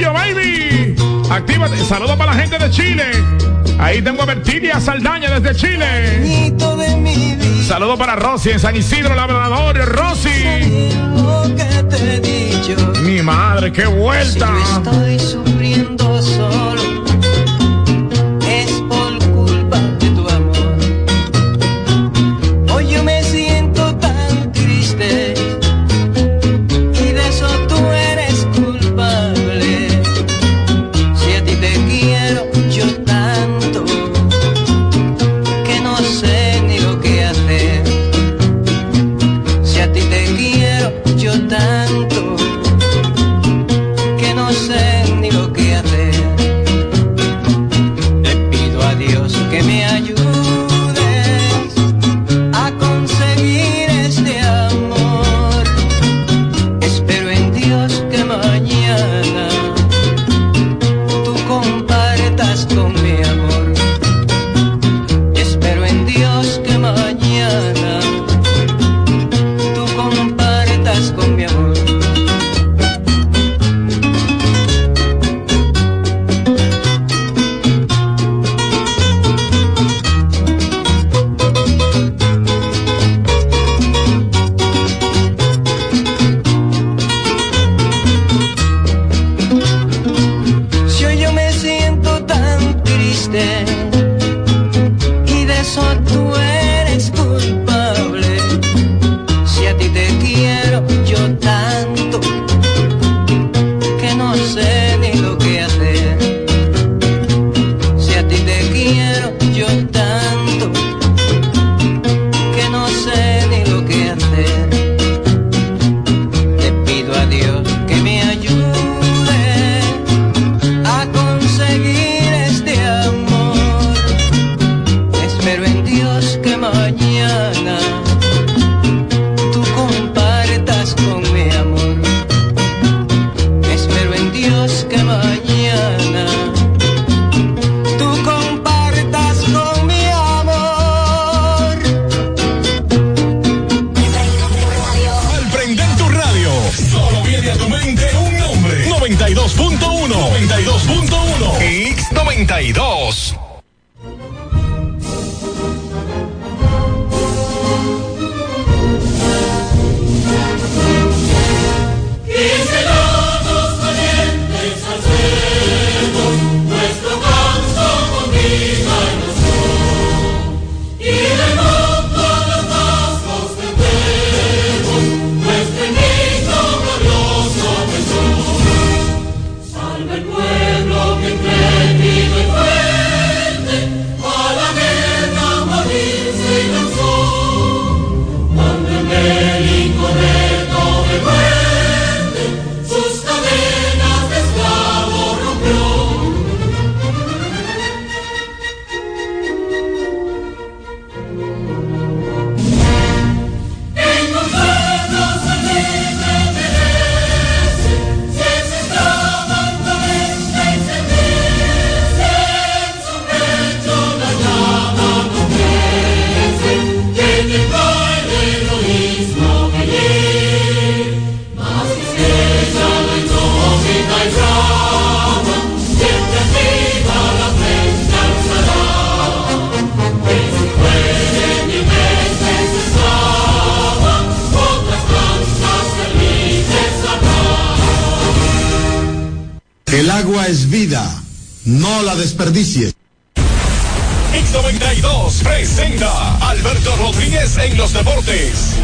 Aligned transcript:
tuyo, 0.00 0.12
baby. 0.12 0.94
Actívate. 1.30 1.76
Saludos 1.84 2.16
para 2.16 2.34
la 2.34 2.40
gente 2.40 2.58
de 2.58 2.70
Chile. 2.70 3.04
Ahí 3.78 4.02
tengo 4.02 4.22
a 4.22 4.26
Bertilia 4.26 4.80
Saldaña 4.80 5.38
desde 5.38 5.54
Chile. 5.54 6.52
Saludos 7.66 7.98
para 7.98 8.16
Rosy 8.16 8.50
en 8.50 8.60
San 8.60 8.76
Isidro 8.76 9.14
Labrador. 9.14 9.76
Rosy. 9.76 10.30
Mi 13.02 13.22
madre, 13.22 13.72
qué 13.72 13.86
vuelta. 13.86 14.50
Estoy 14.78 15.18
sufriendo 15.18 16.22
solo. 16.22 16.89
92 244.52 245.42
presenta 245.44 246.36
Alberto 246.38 246.96
Rodríguez 246.96 247.56
en 247.58 247.76
los 247.76 247.92
deportes. 247.92 248.76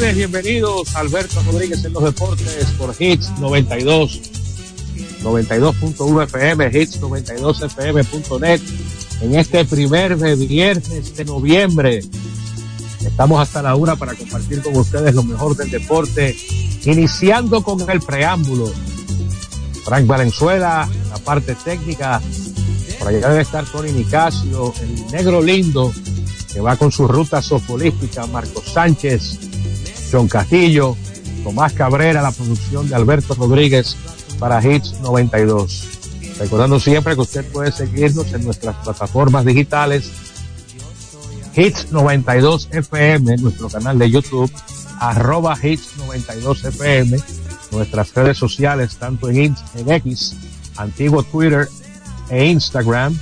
tardes, 0.00 0.16
bienvenidos. 0.16 0.96
Alberto 0.96 1.42
Rodríguez 1.42 1.84
en 1.84 1.92
los 1.92 2.02
deportes 2.02 2.66
por 2.78 2.94
Hits 2.98 3.30
92, 3.38 4.20
92.1 5.22 6.24
FM, 6.24 6.70
Hits 6.72 7.00
92 7.00 7.62
FM.net. 7.62 8.60
En 9.20 9.34
este 9.34 9.64
primer 9.66 10.16
viernes 10.16 11.14
de 11.16 11.24
noviembre, 11.26 12.00
estamos 13.04 13.42
hasta 13.42 13.60
la 13.60 13.74
hora 13.76 13.94
para 13.96 14.14
compartir 14.14 14.62
con 14.62 14.74
ustedes 14.74 15.14
lo 15.14 15.22
mejor 15.22 15.54
del 15.54 15.70
deporte, 15.70 16.34
iniciando 16.84 17.62
con 17.62 17.88
el 17.90 18.00
preámbulo. 18.00 18.72
Frank 19.84 20.06
Valenzuela, 20.06 20.88
la 21.10 21.18
parte 21.18 21.54
técnica, 21.56 22.22
por 22.98 23.08
allá 23.08 23.28
debe 23.28 23.42
estar 23.42 23.66
Tony 23.66 23.92
Nicasio, 23.92 24.72
el 24.80 25.12
negro 25.12 25.42
lindo, 25.42 25.92
que 26.50 26.60
va 26.60 26.76
con 26.76 26.90
su 26.90 27.06
ruta 27.06 27.42
sofolística, 27.42 28.26
Marcos 28.26 28.64
Sánchez, 28.64 29.49
John 30.10 30.28
Castillo, 30.28 30.96
Tomás 31.44 31.72
Cabrera, 31.72 32.22
la 32.22 32.32
producción 32.32 32.88
de 32.88 32.94
Alberto 32.94 33.34
Rodríguez 33.34 33.96
para 34.38 34.64
Hits 34.64 35.00
92. 35.00 35.84
Recordando 36.38 36.80
siempre 36.80 37.14
que 37.14 37.20
usted 37.20 37.44
puede 37.52 37.70
seguirnos 37.70 38.32
en 38.32 38.44
nuestras 38.44 38.76
plataformas 38.76 39.44
digitales 39.44 40.10
Hits 41.54 41.90
92 41.90 42.68
FM, 42.70 43.36
nuestro 43.38 43.68
canal 43.68 43.98
de 43.98 44.10
YouTube, 44.10 44.50
arroba 45.00 45.56
Hits 45.60 45.96
92 45.98 46.64
FM, 46.64 47.18
nuestras 47.72 48.14
redes 48.14 48.38
sociales, 48.38 48.96
tanto 48.96 49.28
en, 49.28 49.56
en 49.74 49.90
X, 49.90 50.36
antiguo 50.76 51.22
Twitter 51.22 51.68
e 52.28 52.46
Instagram, 52.46 53.18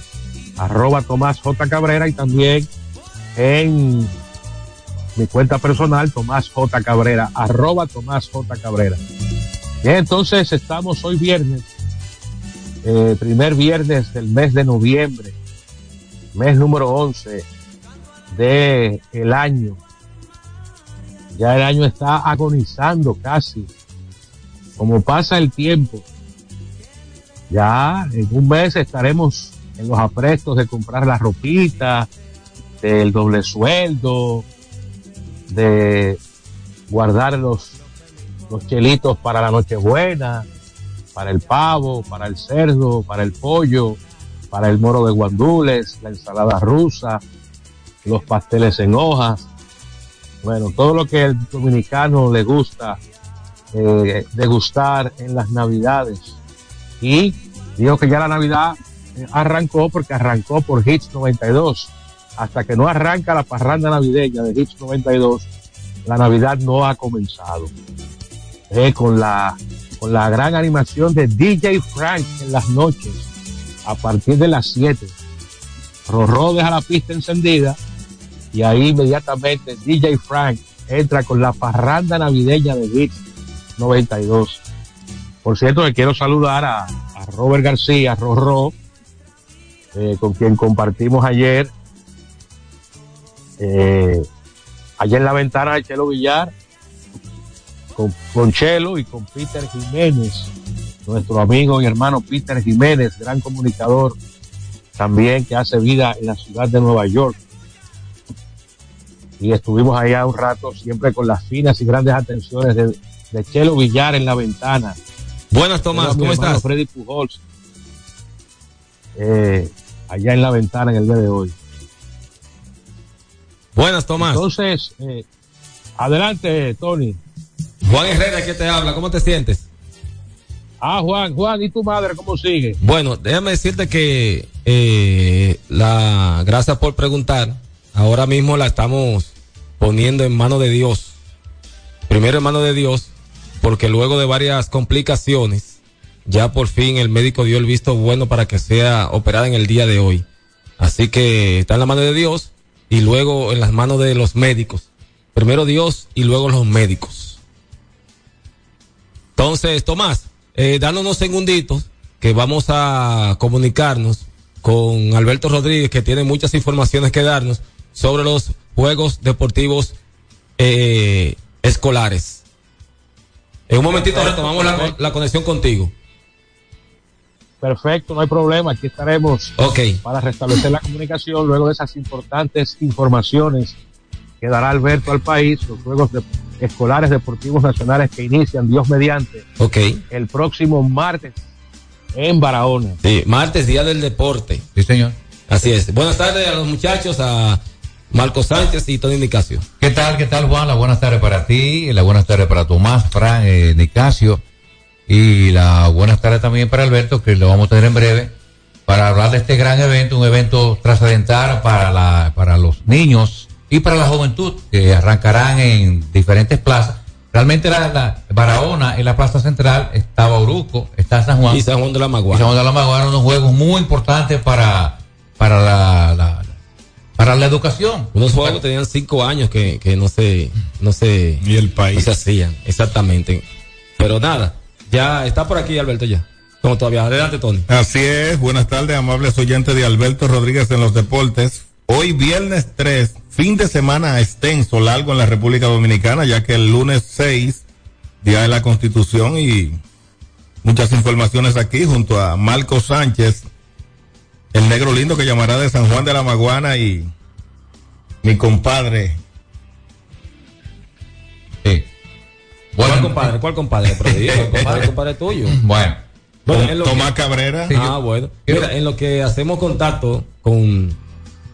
arroba 0.56 1.02
Tomás 1.02 1.40
J. 1.40 1.69
Cabrera 1.69 2.06
y 2.06 2.12
también 2.12 2.69
en 3.37 4.06
mi 5.19 5.26
cuenta 5.26 5.59
personal, 5.59 6.12
Tomás 6.12 6.49
J. 6.49 6.81
Cabrera, 6.82 7.31
arroba 7.35 7.87
Tomás 7.87 8.29
J. 8.31 8.56
Cabrera. 8.56 8.97
Bien, 9.82 9.97
entonces 9.97 10.53
estamos 10.53 11.05
hoy 11.05 11.17
viernes, 11.17 11.62
eh, 12.85 13.17
primer 13.19 13.55
viernes 13.55 14.15
del 14.15 14.29
mes 14.29 14.55
de 14.55 14.65
noviembre, 14.65 15.35
mes 16.35 16.56
número 16.56 16.91
11 16.91 17.44
de 18.37 19.00
el 19.12 19.32
año. 19.32 19.76
Ya 21.37 21.56
el 21.56 21.62
año 21.62 21.85
está 21.85 22.19
agonizando 22.19 23.14
casi. 23.14 23.67
Como 24.76 25.00
pasa 25.00 25.38
el 25.38 25.50
tiempo, 25.50 26.03
ya 27.50 28.06
en 28.12 28.29
un 28.31 28.49
mes 28.49 28.76
estaremos 28.76 29.53
en 29.76 29.88
los 29.88 29.99
aprestos 29.99 30.56
de 30.56 30.67
comprar 30.67 31.06
la 31.06 31.19
ropita, 31.19 32.09
del 32.81 33.11
doble 33.11 33.43
sueldo, 33.43 34.44
de 35.49 36.19
guardar 36.91 37.39
los, 37.39 37.73
los 38.50 38.67
chelitos 38.67 39.17
para 39.19 39.41
la 39.41 39.50
Nochebuena, 39.50 40.45
para 41.15 41.31
el 41.31 41.41
pavo, 41.41 42.03
para 42.03 42.27
el 42.27 42.37
cerdo, 42.37 43.03
para 43.03 43.23
el 43.23 43.33
pollo, 43.33 43.97
para 44.50 44.69
el 44.69 44.79
moro 44.79 45.05
de 45.06 45.12
guandules, 45.12 45.99
la 46.03 46.11
ensalada 46.11 46.59
rusa, 46.61 47.19
los 48.05 48.25
pasteles 48.25 48.79
en 48.79 48.95
hojas, 48.95 49.47
bueno, 50.43 50.71
todo 50.75 50.95
lo 50.95 51.06
que 51.06 51.25
el 51.25 51.49
dominicano 51.50 52.33
le 52.33 52.45
gusta 52.45 52.99
eh, 53.75 54.27
degustar 54.35 55.12
en 55.19 55.35
las 55.35 55.50
navidades. 55.50 56.37
Y 57.00 57.35
digo 57.77 57.99
que 57.99 58.09
ya 58.09 58.21
la 58.21 58.29
Navidad 58.29 58.75
eh, 59.17 59.27
arrancó 59.33 59.89
porque 59.89 60.15
arrancó 60.15 60.61
por 60.61 60.87
Hits 60.89 61.12
92. 61.12 61.91
Hasta 62.38 62.62
que 62.62 62.76
no 62.76 62.87
arranca 62.87 63.35
la 63.35 63.43
parranda 63.43 63.90
navideña 63.90 64.43
de 64.44 64.61
Hits 64.61 64.81
92, 64.81 65.43
la 66.06 66.17
Navidad 66.17 66.56
no 66.58 66.87
ha 66.87 66.94
comenzado. 66.94 67.67
Eh, 68.70 68.93
con, 68.93 69.19
la, 69.19 69.56
con 69.99 70.12
la 70.12 70.31
gran 70.31 70.55
animación 70.55 71.14
de 71.14 71.26
DJ 71.26 71.81
Frank 71.81 72.25
en 72.43 72.52
las 72.52 72.69
noches, 72.69 73.12
a 73.87 73.94
partir 73.96 74.37
de 74.37 74.46
las 74.46 74.67
7. 74.69 75.06
Rorró 76.08 76.55
deja 76.55 76.70
la 76.70 76.81
pista 76.81 77.12
encendida 77.12 77.76
y 78.52 78.62
ahí 78.62 78.88
inmediatamente 78.88 79.76
DJ 79.85 80.17
Frank 80.19 80.58
entra 80.87 81.23
con 81.25 81.40
la 81.40 81.52
parranda 81.52 82.19
navideña 82.19 82.76
de 82.76 82.87
Hits 82.87 83.20
92. 83.79 84.61
Por 85.43 85.58
cierto, 85.58 85.85
que 85.85 85.94
quiero 85.94 86.14
saludar 86.14 86.64
a, 86.64 86.87
Robert 87.37 87.64
García, 87.64 88.14
Rorro, 88.14 88.73
eh, 89.96 90.17
con 90.19 90.32
quien 90.32 90.56
compartimos 90.56 91.25
ayer, 91.25 91.70
eh, 93.58 94.22
ayer 94.99 95.19
en 95.19 95.25
la 95.25 95.32
ventana 95.32 95.75
de 95.75 95.82
Chelo 95.82 96.08
Villar, 96.08 96.52
con, 97.94 98.14
con 98.32 98.52
Chelo 98.52 98.99
y 98.99 99.05
con 99.05 99.25
Peter 99.26 99.69
Jiménez, 99.69 100.32
nuestro 101.06 101.40
amigo 101.40 101.81
y 101.82 101.87
hermano 101.87 102.20
Peter 102.20 102.62
Jiménez, 102.62 103.19
gran 103.19 103.40
comunicador 103.40 104.14
también 104.96 105.44
que 105.44 105.55
hace 105.55 105.78
vida 105.78 106.14
en 106.20 106.26
la 106.26 106.34
ciudad 106.34 106.69
de 106.69 106.81
Nueva 106.81 107.06
York 107.06 107.37
y 109.40 109.52
estuvimos 109.52 109.99
allá 109.99 110.26
un 110.26 110.37
rato 110.37 110.72
siempre 110.72 111.12
con 111.12 111.26
las 111.26 111.44
finas 111.44 111.81
y 111.81 111.84
grandes 111.84 112.14
atenciones 112.14 112.75
de, 112.75 112.99
de 113.32 113.44
Chelo 113.44 113.76
Villar 113.76 114.14
en 114.14 114.25
la 114.25 114.34
ventana. 114.34 114.94
Buenas, 115.50 115.82
Tomás, 115.82 116.16
¿cómo 116.16 116.32
estás? 116.32 116.61
Freddy 116.61 116.87
Pujols, 116.87 117.40
eh, 119.16 119.70
allá 120.08 120.34
en 120.34 120.43
la 120.43 120.50
ventana 120.50 120.90
en 120.90 120.99
el 120.99 121.04
día 121.04 121.16
de 121.16 121.28
hoy. 121.28 121.52
Buenas, 123.78 124.06
Tomás. 124.06 124.34
Entonces, 124.34 124.92
eh, 124.98 125.25
adelante, 125.96 126.75
Tony. 126.75 127.14
Juan 127.88 128.06
Herrera, 128.06 128.44
¿qué 128.44 128.52
te 128.52 128.69
habla? 128.69 128.92
¿Cómo 128.92 129.08
te 129.08 129.20
sientes? 129.20 129.69
Ah, 130.80 130.98
Juan, 131.00 131.32
Juan, 131.32 131.62
¿y 131.62 131.70
tu 131.70 131.84
madre 131.84 132.16
cómo 132.16 132.36
sigue? 132.36 132.75
Bueno, 132.80 133.14
déjame 133.14 133.52
decirte 133.52 133.88
que 133.88 134.48
eh, 134.64 135.60
la 135.69 136.42
gracias 136.44 136.78
por 136.78 136.96
preguntar 136.96 137.54
ahora 137.94 138.26
mismo 138.26 138.56
la 138.56 138.66
estamos 138.66 139.30
poniendo 139.78 140.25
en 140.25 140.36
mano 140.36 140.58
de 140.58 140.70
Dios. 140.70 141.12
Primero 142.08 142.38
en 142.38 142.44
mano 142.44 142.60
de 142.60 142.75
Dios, 142.75 143.10
porque 143.60 143.88
luego 143.88 144.19
de 144.19 144.26
varias 144.26 144.70
complicaciones, 144.70 145.78
ya 146.25 146.50
por 146.50 146.66
fin 146.66 146.96
el 146.96 147.10
médico 147.10 147.44
dio 147.44 147.58
el 147.58 147.64
visto 147.64 147.94
bueno 147.94 148.26
para 148.26 148.48
que 148.48 148.58
sea 148.58 149.08
operada 149.12 149.46
en 149.46 149.54
el 149.54 149.69
día 149.69 149.86
de 149.86 150.00
hoy. 150.00 150.25
Así 150.78 151.10
que 151.10 151.60
está 151.60 151.75
en 151.75 151.80
la 151.80 151.86
mano 151.86 152.00
de 152.00 152.12
Dios 152.12 152.50
y 152.90 153.00
luego 153.00 153.52
en 153.52 153.61
las 153.61 153.73
manos 153.73 153.99
de 154.00 154.14
los 154.14 154.35
médicos. 154.35 154.90
Primero 155.35 155.64
Dios 155.64 156.08
y 156.14 156.25
luego 156.25 156.49
los 156.49 156.67
médicos. 156.67 157.38
Entonces, 159.31 159.85
Tomás, 159.85 160.25
eh, 160.55 160.79
danos 160.81 161.02
unos 161.02 161.19
segunditos 161.19 161.87
que 162.19 162.32
vamos 162.32 162.67
a 162.69 163.37
comunicarnos 163.38 164.26
con 164.62 165.14
Alberto 165.14 165.49
Rodríguez, 165.49 165.90
que 165.90 166.02
tiene 166.02 166.25
muchas 166.25 166.55
informaciones 166.55 167.12
que 167.12 167.23
darnos 167.23 167.61
sobre 167.93 168.25
los 168.25 168.52
Juegos 168.75 169.20
Deportivos 169.23 169.94
eh, 170.58 171.37
Escolares. 171.62 172.43
En 173.68 173.78
un 173.78 173.85
momentito 173.85 174.25
retomamos 174.25 174.64
la, 174.64 174.97
la, 174.99 175.12
conexión 175.12 175.42
contigo. 175.45 175.92
Perfecto, 177.61 178.15
no 178.15 178.21
hay 178.21 178.29
problema. 178.29 178.73
Aquí 178.73 178.87
estaremos 178.87 179.53
okay. 179.57 179.95
para 179.95 180.21
restablecer 180.21 180.71
la 180.71 180.81
comunicación 180.81 181.47
luego 181.47 181.67
de 181.67 181.73
esas 181.73 181.97
importantes 181.97 182.77
informaciones 182.81 183.75
que 184.41 184.47
dará 184.47 184.71
Alberto 184.71 185.11
al 185.11 185.21
país, 185.21 185.61
los 185.69 185.81
Juegos 185.83 186.12
de, 186.12 186.23
Escolares 186.61 187.11
Deportivos 187.11 187.62
Nacionales 187.62 188.11
que 188.11 188.25
inician, 188.25 188.69
Dios 188.69 188.88
mediante, 188.88 189.45
okay. 189.59 190.05
el 190.11 190.27
próximo 190.27 190.83
martes 190.83 191.33
en 192.17 192.41
Barahona. 192.41 192.95
Sí, 193.00 193.23
martes, 193.27 193.67
Día 193.67 193.85
del 193.85 194.00
Deporte. 194.00 194.61
Sí, 194.75 194.83
señor. 194.83 195.12
Así 195.49 195.71
es. 195.71 195.95
Buenas 195.95 196.19
tardes 196.19 196.49
a 196.49 196.55
los 196.55 196.67
muchachos, 196.67 197.19
a 197.21 197.61
Marco 198.11 198.43
Sánchez 198.43 198.88
y 198.88 198.99
Tony 198.99 199.19
Nicasio. 199.19 199.61
¿Qué 199.81 199.91
tal, 199.91 200.17
qué 200.17 200.27
tal, 200.27 200.49
Juan? 200.49 200.67
La 200.67 200.75
buenas 200.75 200.99
tardes 200.99 201.21
para 201.21 201.47
ti, 201.47 201.93
la 201.93 202.03
buenas 202.03 202.27
tardes 202.27 202.49
para 202.49 202.67
Tomás, 202.67 203.09
Fran, 203.11 203.43
eh, 203.45 203.75
Nicasio 203.77 204.41
y 205.09 205.50
la 205.53 205.88
buenas 205.88 206.21
tardes 206.21 206.43
también 206.43 206.69
para 206.69 206.83
Alberto, 206.83 207.23
que 207.23 207.35
lo 207.35 207.49
vamos 207.49 207.67
a 207.67 207.69
tener 207.71 207.85
en 207.87 207.95
breve, 207.95 208.31
para 208.85 209.09
hablar 209.09 209.31
de 209.31 209.38
este 209.38 209.57
gran 209.57 209.81
evento, 209.81 210.19
un 210.19 210.27
evento 210.27 210.79
trascendental 210.83 211.62
para, 211.62 211.91
la, 211.91 212.33
para 212.35 212.59
los 212.59 212.87
niños 212.87 213.49
y 213.71 213.81
para 213.81 213.97
la 213.97 214.07
juventud, 214.07 214.55
que 214.71 214.95
arrancarán 214.95 215.59
en 215.59 216.12
diferentes 216.12 216.59
plazas. 216.59 216.97
Realmente 217.33 217.71
la, 217.71 217.88
la 217.88 218.23
Barahona 218.31 218.97
en 218.99 219.05
la 219.05 219.17
plaza 219.17 219.41
central, 219.41 219.91
está 219.93 220.29
Bauruco, 220.29 220.88
está 220.97 221.25
San 221.25 221.41
Juan. 221.41 221.57
Y 221.57 221.62
San 221.62 221.79
Juan 221.79 221.93
de 221.93 221.99
la 221.99 222.09
Maguana. 222.09 222.37
Y 222.37 222.38
San 222.38 222.47
Juan 222.47 222.59
de 222.59 222.65
la 222.65 222.73
Maguana, 222.73 223.09
unos 223.09 223.23
juegos 223.23 223.53
muy 223.53 223.81
importantes 223.81 224.41
para, 224.41 224.99
para 225.37 225.61
la, 225.62 226.15
la 226.15 226.43
para 227.17 227.35
la 227.35 227.47
educación. 227.47 228.09
Unos 228.15 228.33
juegos 228.33 228.55
que 228.55 228.61
tenían 228.61 228.87
cinco 228.87 229.25
años 229.25 229.50
que, 229.50 229.81
que 229.81 229.97
no 229.97 230.09
se, 230.09 230.50
no 230.81 230.93
se, 230.93 231.38
y 231.45 231.57
el 231.57 231.71
país. 231.71 231.97
no 231.97 232.03
se 232.03 232.11
hacían, 232.12 232.57
exactamente. 232.65 233.43
Pero 233.99 234.21
nada, 234.21 234.55
ya 234.90 235.26
está 235.26 235.47
por 235.47 235.59
aquí 235.59 235.78
Alberto 235.78 236.04
ya. 236.04 236.26
Como 236.61 236.76
todavía, 236.76 237.04
adelante 237.07 237.38
Tony. 237.38 237.62
Así 237.68 238.00
es, 238.00 238.38
buenas 238.38 238.66
tardes, 238.66 238.97
amables 238.97 239.38
oyentes 239.38 239.75
de 239.75 239.85
Alberto 239.85 240.26
Rodríguez 240.26 240.71
en 240.71 240.80
los 240.80 240.92
deportes. 240.92 241.62
Hoy 241.87 242.12
viernes 242.12 242.66
3, 242.75 243.14
fin 243.30 243.57
de 243.57 243.68
semana 243.68 244.21
extenso, 244.21 244.80
largo 244.80 245.12
en 245.12 245.18
la 245.18 245.26
República 245.26 245.66
Dominicana, 245.66 246.25
ya 246.25 246.42
que 246.42 246.54
el 246.57 246.71
lunes 246.71 247.04
6, 247.09 247.62
día 248.23 248.42
de 248.42 248.49
la 248.49 248.61
Constitución 248.61 249.38
y 249.38 249.78
muchas 250.64 250.92
informaciones 250.92 251.57
aquí 251.57 251.85
junto 251.85 252.21
a 252.21 252.37
Marco 252.37 252.80
Sánchez, 252.80 253.45
el 254.52 254.68
negro 254.68 254.92
lindo 254.92 255.16
que 255.16 255.25
llamará 255.25 255.59
de 255.59 255.71
San 255.71 255.88
Juan 255.88 256.04
de 256.04 256.12
la 256.12 256.23
Maguana 256.23 256.76
y 256.76 257.09
mi 258.23 258.37
compadre 258.37 259.16
¿Cuál 262.87 263.00
compadre? 263.02 263.38
¿Cuál 263.40 263.54
compadre? 263.54 263.97
Pero 264.02 264.14
¿cuál 264.35 264.50
compadre, 264.50 264.87
compadre 264.87 265.14
tuyo? 265.14 265.47
Bueno. 265.62 265.97
Que- 266.47 266.76
Tomás 266.82 267.12
Cabrera. 267.12 267.68
Ah, 267.76 267.99
bueno. 267.99 268.30
Mira, 268.47 268.75
en 268.75 268.85
lo 268.85 268.97
que 268.97 269.23
hacemos 269.23 269.58
contacto 269.58 270.25
con, 270.40 270.94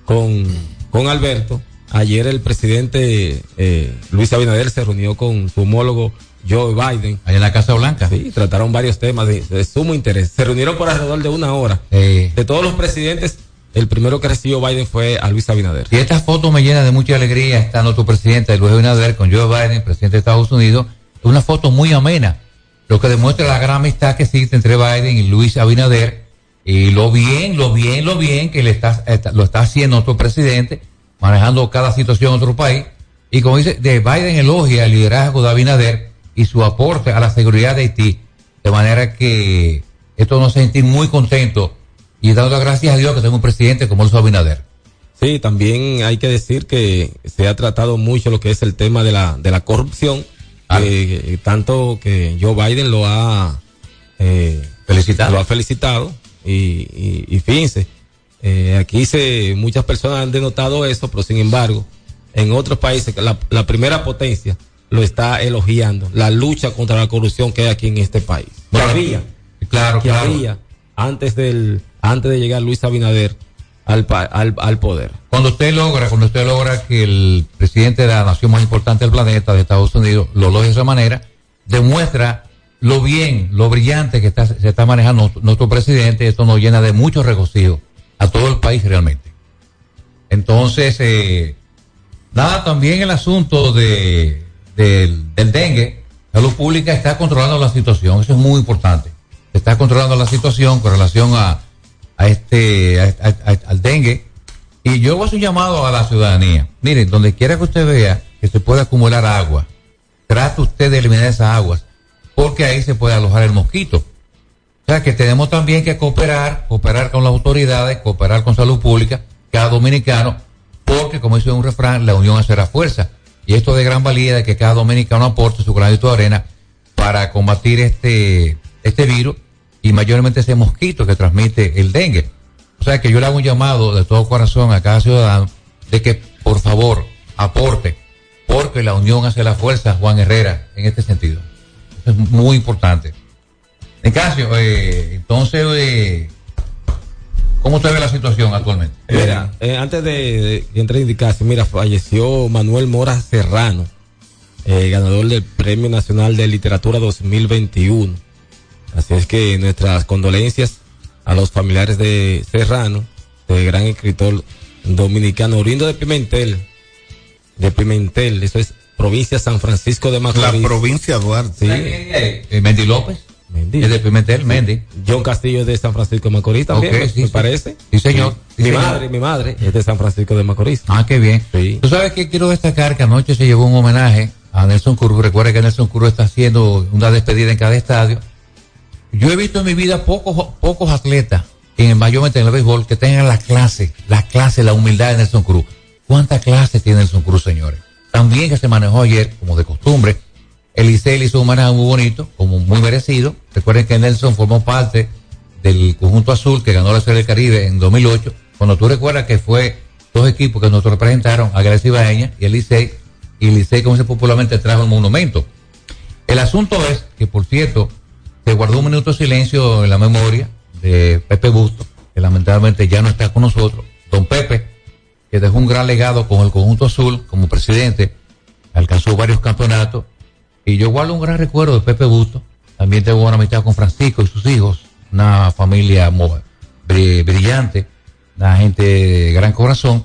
con, 0.04 0.44
con 0.90 1.08
Alberto, 1.08 1.60
ayer 1.90 2.28
el 2.28 2.40
presidente 2.40 3.42
eh, 3.56 3.92
Luis 4.12 4.32
Abinader 4.32 4.70
se 4.70 4.84
reunió 4.84 5.16
con 5.16 5.48
su 5.48 5.62
homólogo 5.62 6.12
Joe 6.48 6.74
Biden. 6.74 7.18
Allá 7.24 7.36
en 7.38 7.42
la 7.42 7.52
Casa 7.52 7.74
Blanca. 7.74 8.08
Sí, 8.08 8.30
trataron 8.32 8.70
varios 8.70 9.00
temas 9.00 9.26
de, 9.26 9.40
de 9.40 9.64
sumo 9.64 9.94
interés. 9.94 10.30
Se 10.30 10.44
reunieron 10.44 10.76
por 10.76 10.88
alrededor 10.88 11.20
de 11.22 11.28
una 11.28 11.52
hora. 11.54 11.80
Eh, 11.90 12.30
De 12.36 12.44
todos 12.44 12.62
los 12.62 12.74
presidentes, 12.74 13.38
el 13.74 13.88
primero 13.88 14.20
que 14.20 14.28
recibió 14.28 14.60
Biden 14.60 14.86
fue 14.86 15.18
a 15.20 15.28
Luis 15.30 15.50
Abinader. 15.50 15.88
Y 15.90 15.96
esta 15.96 16.20
foto 16.20 16.52
me 16.52 16.62
llena 16.62 16.84
de 16.84 16.92
mucha 16.92 17.16
alegría, 17.16 17.58
está 17.58 17.82
nuestro 17.82 18.06
presidente 18.06 18.56
Luis 18.58 18.72
Abinader 18.72 19.16
con 19.16 19.32
Joe 19.32 19.46
Biden, 19.48 19.82
presidente 19.82 20.12
de 20.16 20.18
Estados 20.20 20.52
Unidos. 20.52 20.86
Una 21.24 21.42
foto 21.42 21.70
muy 21.70 21.92
amena, 21.92 22.38
lo 22.88 23.00
que 23.00 23.08
demuestra 23.08 23.46
la 23.46 23.58
gran 23.58 23.76
amistad 23.76 24.14
que 24.16 24.24
existe 24.24 24.56
entre 24.56 24.76
Biden 24.76 25.16
y 25.16 25.22
Luis 25.24 25.56
Abinader 25.56 26.24
y 26.64 26.90
lo 26.90 27.10
bien, 27.10 27.56
lo 27.56 27.72
bien, 27.72 28.04
lo 28.04 28.16
bien 28.16 28.50
que 28.50 28.62
le 28.62 28.70
está, 28.70 29.04
lo 29.32 29.42
está 29.42 29.60
haciendo 29.60 29.96
nuestro 29.96 30.16
presidente, 30.16 30.82
manejando 31.20 31.70
cada 31.70 31.92
situación 31.92 32.34
en 32.34 32.36
otro 32.36 32.56
país. 32.56 32.84
Y 33.30 33.40
como 33.40 33.56
dice, 33.56 33.74
de 33.74 34.00
Biden 34.00 34.36
elogia 34.36 34.84
el 34.84 34.92
liderazgo 34.92 35.42
de 35.42 35.50
Abinader 35.50 36.10
y 36.34 36.44
su 36.44 36.62
aporte 36.62 37.12
a 37.12 37.20
la 37.20 37.30
seguridad 37.30 37.74
de 37.74 37.82
Haití, 37.82 38.20
de 38.62 38.70
manera 38.70 39.14
que 39.14 39.82
esto 40.16 40.38
nos 40.38 40.50
hace 40.50 40.62
sentir 40.62 40.84
muy 40.84 41.08
contentos 41.08 41.70
y 42.20 42.32
dando 42.32 42.50
las 42.50 42.60
gracias 42.60 42.94
a 42.94 42.98
Dios 42.98 43.12
que 43.12 43.20
tenemos 43.20 43.38
un 43.38 43.42
presidente 43.42 43.88
como 43.88 44.04
Luis 44.04 44.14
Abinader. 44.14 44.62
Sí, 45.20 45.38
también 45.38 46.02
hay 46.02 46.18
que 46.18 46.28
decir 46.28 46.66
que 46.66 47.12
se 47.24 47.48
ha 47.48 47.56
tratado 47.56 47.96
mucho 47.96 48.30
lo 48.30 48.40
que 48.40 48.50
es 48.50 48.62
el 48.62 48.74
tema 48.74 49.02
de 49.02 49.12
la, 49.12 49.36
de 49.38 49.50
la 49.50 49.60
corrupción, 49.60 50.24
Ah. 50.68 50.80
que, 50.80 51.38
tanto 51.42 51.98
que 52.02 52.36
Joe 52.40 52.54
Biden 52.54 52.90
lo 52.90 53.06
ha 53.06 53.60
eh, 54.18 54.62
Felicitado. 54.86 55.32
lo 55.32 55.38
ha 55.40 55.44
felicitado 55.44 56.12
y, 56.44 56.52
y, 56.52 57.24
y 57.28 57.40
fíjense, 57.40 57.86
eh, 58.42 58.76
aquí 58.78 59.06
se 59.06 59.54
muchas 59.56 59.84
personas 59.84 60.20
han 60.20 60.32
denotado 60.32 60.84
eso, 60.86 61.08
pero 61.08 61.22
sin 61.22 61.38
embargo, 61.38 61.86
en 62.32 62.52
otros 62.52 62.78
países 62.78 63.14
la, 63.16 63.38
la 63.50 63.66
primera 63.66 64.04
potencia 64.04 64.56
lo 64.90 65.02
está 65.02 65.42
elogiando, 65.42 66.08
la 66.14 66.30
lucha 66.30 66.70
contra 66.72 66.96
la 66.96 67.08
corrupción 67.08 67.52
que 67.52 67.62
hay 67.62 67.68
aquí 67.68 67.88
en 67.88 67.98
este 67.98 68.20
país. 68.20 68.46
Que 68.70 68.78
Claro. 68.78 68.90
había, 68.90 69.22
Claro, 69.68 70.00
que 70.02 70.08
claro. 70.10 70.30
había 70.32 70.58
antes 70.96 71.34
del 71.34 71.80
antes 72.00 72.30
de 72.30 72.38
llegar 72.38 72.60
Luis 72.62 72.84
Abinader 72.84 73.34
al, 73.86 74.06
al, 74.08 74.54
al 74.58 74.78
poder. 74.78 75.10
Cuando 75.30 75.50
usted 75.50 75.74
logra, 75.74 76.08
cuando 76.08 76.26
usted 76.26 76.46
logra 76.46 76.82
que 76.86 77.04
el 77.04 77.46
presidente 77.58 78.02
de 78.02 78.08
la 78.08 78.24
nación 78.24 78.50
más 78.50 78.62
importante 78.62 79.04
del 79.04 79.12
planeta, 79.12 79.52
de 79.52 79.60
Estados 79.60 79.94
Unidos, 79.94 80.28
lo 80.34 80.50
logre 80.50 80.68
de 80.68 80.72
esa 80.72 80.84
manera, 80.84 81.22
demuestra 81.66 82.44
lo 82.80 83.00
bien, 83.00 83.48
lo 83.52 83.70
brillante 83.70 84.20
que 84.20 84.26
está, 84.26 84.46
se 84.46 84.68
está 84.68 84.86
manejando 84.86 85.32
nuestro 85.42 85.68
presidente. 85.68 86.26
Esto 86.26 86.44
nos 86.44 86.60
llena 86.60 86.80
de 86.80 86.92
mucho 86.92 87.22
regocijo 87.22 87.80
a 88.18 88.28
todo 88.28 88.48
el 88.48 88.58
país 88.58 88.84
realmente. 88.84 89.32
Entonces, 90.30 90.96
eh, 91.00 91.56
nada, 92.32 92.64
también 92.64 93.00
el 93.02 93.10
asunto 93.10 93.72
de, 93.72 94.42
del, 94.76 95.34
dengue, 95.34 96.04
salud 96.32 96.52
pública 96.54 96.92
está 96.92 97.16
controlando 97.16 97.58
la 97.58 97.70
situación. 97.70 98.20
Eso 98.20 98.34
es 98.34 98.38
muy 98.38 98.58
importante. 98.60 99.10
Está 99.52 99.78
controlando 99.78 100.16
la 100.16 100.26
situación 100.26 100.80
con 100.80 100.92
relación 100.92 101.32
a, 101.34 101.60
a 102.16 102.28
este, 102.28 103.00
a- 103.00 103.58
al 103.66 103.82
dengue. 103.82 104.26
Y 104.82 105.00
yo 105.00 105.22
hacer 105.24 105.36
un 105.36 105.40
llamado 105.42 105.86
a 105.86 105.90
la 105.90 106.04
ciudadanía. 106.06 106.68
Miren, 106.82 107.08
donde 107.10 107.34
quiera 107.34 107.56
que 107.56 107.64
usted 107.64 107.86
vea 107.86 108.22
que 108.40 108.48
se 108.48 108.60
puede 108.60 108.82
acumular 108.82 109.24
agua, 109.24 109.66
trate 110.26 110.60
usted 110.60 110.90
de 110.90 110.98
eliminar 110.98 111.24
esas 111.24 111.56
aguas, 111.56 111.84
porque 112.34 112.64
ahí 112.64 112.82
se 112.82 112.94
puede 112.94 113.14
alojar 113.14 113.42
el 113.44 113.52
mosquito. 113.52 113.98
O 114.86 114.90
sea 114.92 115.02
que 115.02 115.14
tenemos 115.14 115.48
también 115.48 115.82
que 115.84 115.96
cooperar, 115.96 116.66
cooperar 116.68 117.10
con 117.10 117.24
las 117.24 117.30
autoridades, 117.30 117.98
cooperar 117.98 118.44
con 118.44 118.54
salud 118.54 118.78
pública, 118.80 119.22
cada 119.50 119.70
dominicano, 119.70 120.36
porque 120.84 121.20
como 121.20 121.36
dice 121.36 121.50
un 121.50 121.64
refrán, 121.64 122.04
la 122.04 122.14
unión 122.14 122.38
hace 122.38 122.54
la 122.54 122.66
fuerza. 122.66 123.08
Y 123.46 123.54
esto 123.54 123.74
de 123.74 123.84
gran 123.84 124.02
valía 124.02 124.34
de 124.36 124.42
que 124.42 124.56
cada 124.58 124.74
dominicano 124.74 125.24
aporte 125.24 125.62
su 125.62 125.72
granito 125.72 126.08
de 126.08 126.12
arena 126.14 126.44
para 126.94 127.30
combatir 127.30 127.80
este, 127.80 128.58
este 128.82 129.06
virus 129.06 129.36
y 129.84 129.92
mayormente 129.92 130.40
ese 130.40 130.54
mosquito 130.54 131.06
que 131.06 131.14
transmite 131.14 131.78
el 131.78 131.92
dengue. 131.92 132.30
O 132.80 132.84
sea 132.84 133.02
que 133.02 133.12
yo 133.12 133.20
le 133.20 133.26
hago 133.26 133.36
un 133.36 133.42
llamado 133.42 133.94
de 133.94 134.04
todo 134.04 134.26
corazón 134.26 134.72
a 134.72 134.80
cada 134.80 135.02
ciudadano 135.02 135.46
de 135.90 136.00
que 136.00 136.22
por 136.42 136.58
favor 136.58 137.04
aporte, 137.36 137.94
porque 138.46 138.82
la 138.82 138.94
unión 138.94 139.26
hace 139.26 139.44
la 139.44 139.54
fuerza, 139.54 139.92
Juan 140.00 140.18
Herrera, 140.18 140.68
en 140.74 140.86
este 140.86 141.02
sentido. 141.02 141.38
Eso 142.00 142.10
es 142.12 142.30
muy 142.30 142.56
importante. 142.56 143.12
En 144.02 144.10
caso, 144.12 144.40
eh, 144.56 145.16
entonces, 145.16 145.66
eh, 145.76 146.28
¿cómo 147.60 147.76
usted 147.76 147.92
ve 147.92 148.00
la 148.00 148.08
situación 148.08 148.54
actualmente? 148.54 148.96
Mira, 149.10 149.52
eh, 149.60 149.76
antes 149.76 150.02
de, 150.02 150.10
de 150.12 150.66
que 150.72 150.80
entre 150.80 150.98
a 150.98 151.02
indicarse, 151.02 151.44
mira, 151.44 151.66
falleció 151.66 152.48
Manuel 152.48 152.86
Mora 152.86 153.20
Serrano, 153.20 153.84
eh, 154.64 154.88
ganador 154.88 155.28
del 155.28 155.42
Premio 155.42 155.90
Nacional 155.90 156.38
de 156.38 156.46
Literatura 156.46 156.98
2021. 156.98 158.23
Así 158.94 159.14
es 159.14 159.26
que 159.26 159.58
nuestras 159.58 160.04
condolencias 160.04 160.78
a 161.24 161.34
los 161.34 161.50
familiares 161.50 161.98
de 161.98 162.44
Serrano, 162.50 163.04
del 163.48 163.64
gran 163.66 163.82
escritor 163.82 164.44
dominicano, 164.84 165.58
oriundo 165.58 165.86
de 165.86 165.94
Pimentel, 165.94 166.64
de 167.56 167.70
Pimentel, 167.70 168.42
eso 168.42 168.58
es 168.58 168.74
provincia 168.96 169.38
San 169.38 169.60
Francisco 169.60 170.08
de 170.10 170.20
La 170.20 170.32
Macorís. 170.32 170.62
provincia 170.62 171.18
Duarte. 171.18 171.66
Sí, 171.66 171.66
Eh, 171.70 172.60
Mendy 172.62 172.86
López, 172.86 173.18
Mendy. 173.48 173.82
es 173.82 173.90
de 173.90 173.98
Pimentel, 173.98 174.44
Mendy. 174.44 174.82
John 175.06 175.22
Castillo 175.22 175.60
es 175.60 175.66
de 175.66 175.76
San 175.76 175.92
Francisco 175.92 176.28
de 176.28 176.34
Macorís 176.36 176.66
también, 176.66 176.94
Ok, 176.94 177.00
me- 177.00 177.08
sí, 177.08 177.20
me 177.22 177.26
sí. 177.26 177.32
parece. 177.32 177.76
Sí, 177.90 177.98
señor. 177.98 178.34
Sí, 178.56 178.62
mi 178.62 178.64
señor. 178.70 178.82
madre, 178.82 179.08
mi 179.08 179.18
madre 179.18 179.56
es 179.60 179.72
de 179.72 179.82
San 179.82 179.98
Francisco 179.98 180.36
de 180.36 180.44
Macorís. 180.44 180.82
Ah, 180.86 181.04
qué 181.06 181.18
bien. 181.18 181.42
Sí. 181.52 181.78
Tú 181.82 181.88
sabes 181.88 182.12
que 182.12 182.28
quiero 182.28 182.48
destacar 182.48 182.96
que 182.96 183.02
anoche 183.02 183.34
se 183.34 183.46
llevó 183.46 183.66
un 183.66 183.74
homenaje 183.74 184.30
a 184.52 184.66
Nelson 184.66 184.94
Cruz. 184.96 185.20
Recuerda 185.22 185.52
que 185.52 185.62
Nelson 185.62 185.88
Cruz 185.88 186.10
está 186.10 186.24
haciendo 186.24 186.86
una 186.92 187.10
despedida 187.10 187.50
en 187.50 187.58
cada 187.58 187.74
estadio. 187.74 188.20
Yo 189.18 189.30
he 189.30 189.36
visto 189.36 189.60
en 189.60 189.66
mi 189.66 189.74
vida 189.74 190.04
pocos, 190.04 190.48
pocos 190.60 190.90
atletas, 190.90 191.44
en 191.76 191.96
mayormente 191.98 192.40
en 192.40 192.46
el 192.46 192.52
béisbol, 192.52 192.86
que 192.86 192.96
tengan 192.96 193.28
la 193.28 193.38
clase, 193.38 193.92
la 194.08 194.22
clase, 194.22 194.64
la 194.64 194.72
humildad 194.72 195.12
de 195.12 195.18
Nelson 195.18 195.44
Cruz. 195.44 195.64
¿Cuánta 196.06 196.40
clase 196.40 196.80
tiene 196.80 196.98
Nelson 196.98 197.22
Cruz, 197.22 197.44
señores? 197.44 197.78
También 198.10 198.50
que 198.50 198.56
se 198.56 198.66
manejó 198.66 199.02
ayer, 199.02 199.32
como 199.38 199.56
de 199.56 199.64
costumbre. 199.64 200.16
Eliseo 200.74 201.16
le 201.16 201.26
hizo 201.26 201.40
un 201.40 201.48
homenaje 201.48 201.72
muy 201.72 201.86
bonito, 201.86 202.28
como 202.36 202.58
muy 202.58 202.80
merecido. 202.80 203.36
Recuerden 203.54 203.86
que 203.86 203.98
Nelson 204.00 204.34
formó 204.34 204.64
parte 204.64 205.08
del 205.62 205.96
conjunto 205.96 206.32
azul 206.32 206.64
que 206.64 206.72
ganó 206.72 206.92
la 206.92 207.00
Serie 207.00 207.18
del 207.18 207.26
Caribe 207.26 207.66
en 207.66 207.78
2008. 207.78 208.34
Cuando 208.58 208.76
tú 208.76 208.88
recuerdas 208.88 209.26
que 209.26 209.38
fue 209.38 209.78
dos 210.12 210.28
equipos 210.28 210.60
que 210.60 210.70
nos 210.70 210.82
representaron, 210.82 211.52
Águilas 211.54 211.84
Ibaeñas 211.84 212.32
y 212.40 212.46
el 212.46 212.52
Licey, 212.52 212.92
y 213.38 213.48
el 213.48 213.54
Licey, 213.54 213.82
como 213.82 213.96
se 213.96 214.04
popularmente 214.04 214.58
trajo 214.58 214.82
el 214.82 214.88
monumento. 214.88 215.46
El 216.26 216.40
asunto 216.40 216.84
es 216.88 217.04
que, 217.16 217.28
por 217.28 217.44
cierto, 217.44 217.88
se 218.44 218.52
guardó 218.52 218.78
un 218.78 218.86
minuto 218.86 219.10
de 219.10 219.16
silencio 219.16 219.84
en 219.84 219.90
la 219.90 219.98
memoria 219.98 220.48
de 220.82 221.22
Pepe 221.26 221.48
Busto, 221.48 221.86
que 222.14 222.20
lamentablemente 222.20 222.88
ya 222.88 223.02
no 223.02 223.08
está 223.08 223.32
con 223.32 223.42
nosotros. 223.42 223.84
Don 224.10 224.26
Pepe, 224.26 224.68
que 225.30 225.40
dejó 225.40 225.58
un 225.58 225.66
gran 225.66 225.86
legado 225.86 226.28
con 226.28 226.40
el 226.40 226.50
conjunto 226.50 226.86
azul 226.86 227.24
como 227.26 227.48
presidente, 227.48 228.14
alcanzó 228.74 229.16
varios 229.16 229.40
campeonatos. 229.40 230.04
Y 230.64 230.76
yo 230.76 230.90
guardo 230.90 231.14
un 231.14 231.20
gran 231.20 231.38
recuerdo 231.38 231.74
de 231.74 231.80
Pepe 231.80 232.04
Busto. 232.04 232.42
También 232.76 233.04
tengo 233.04 233.22
una 233.22 233.34
amistad 233.34 233.62
con 233.62 233.74
Francisco 233.74 234.22
y 234.22 234.26
sus 234.26 234.44
hijos, 234.46 234.80
una 235.12 235.50
familia 235.52 236.10
brillante, 236.86 237.86
una 238.36 238.56
gente 238.56 238.82
de 238.82 239.32
gran 239.32 239.52
corazón. 239.52 240.04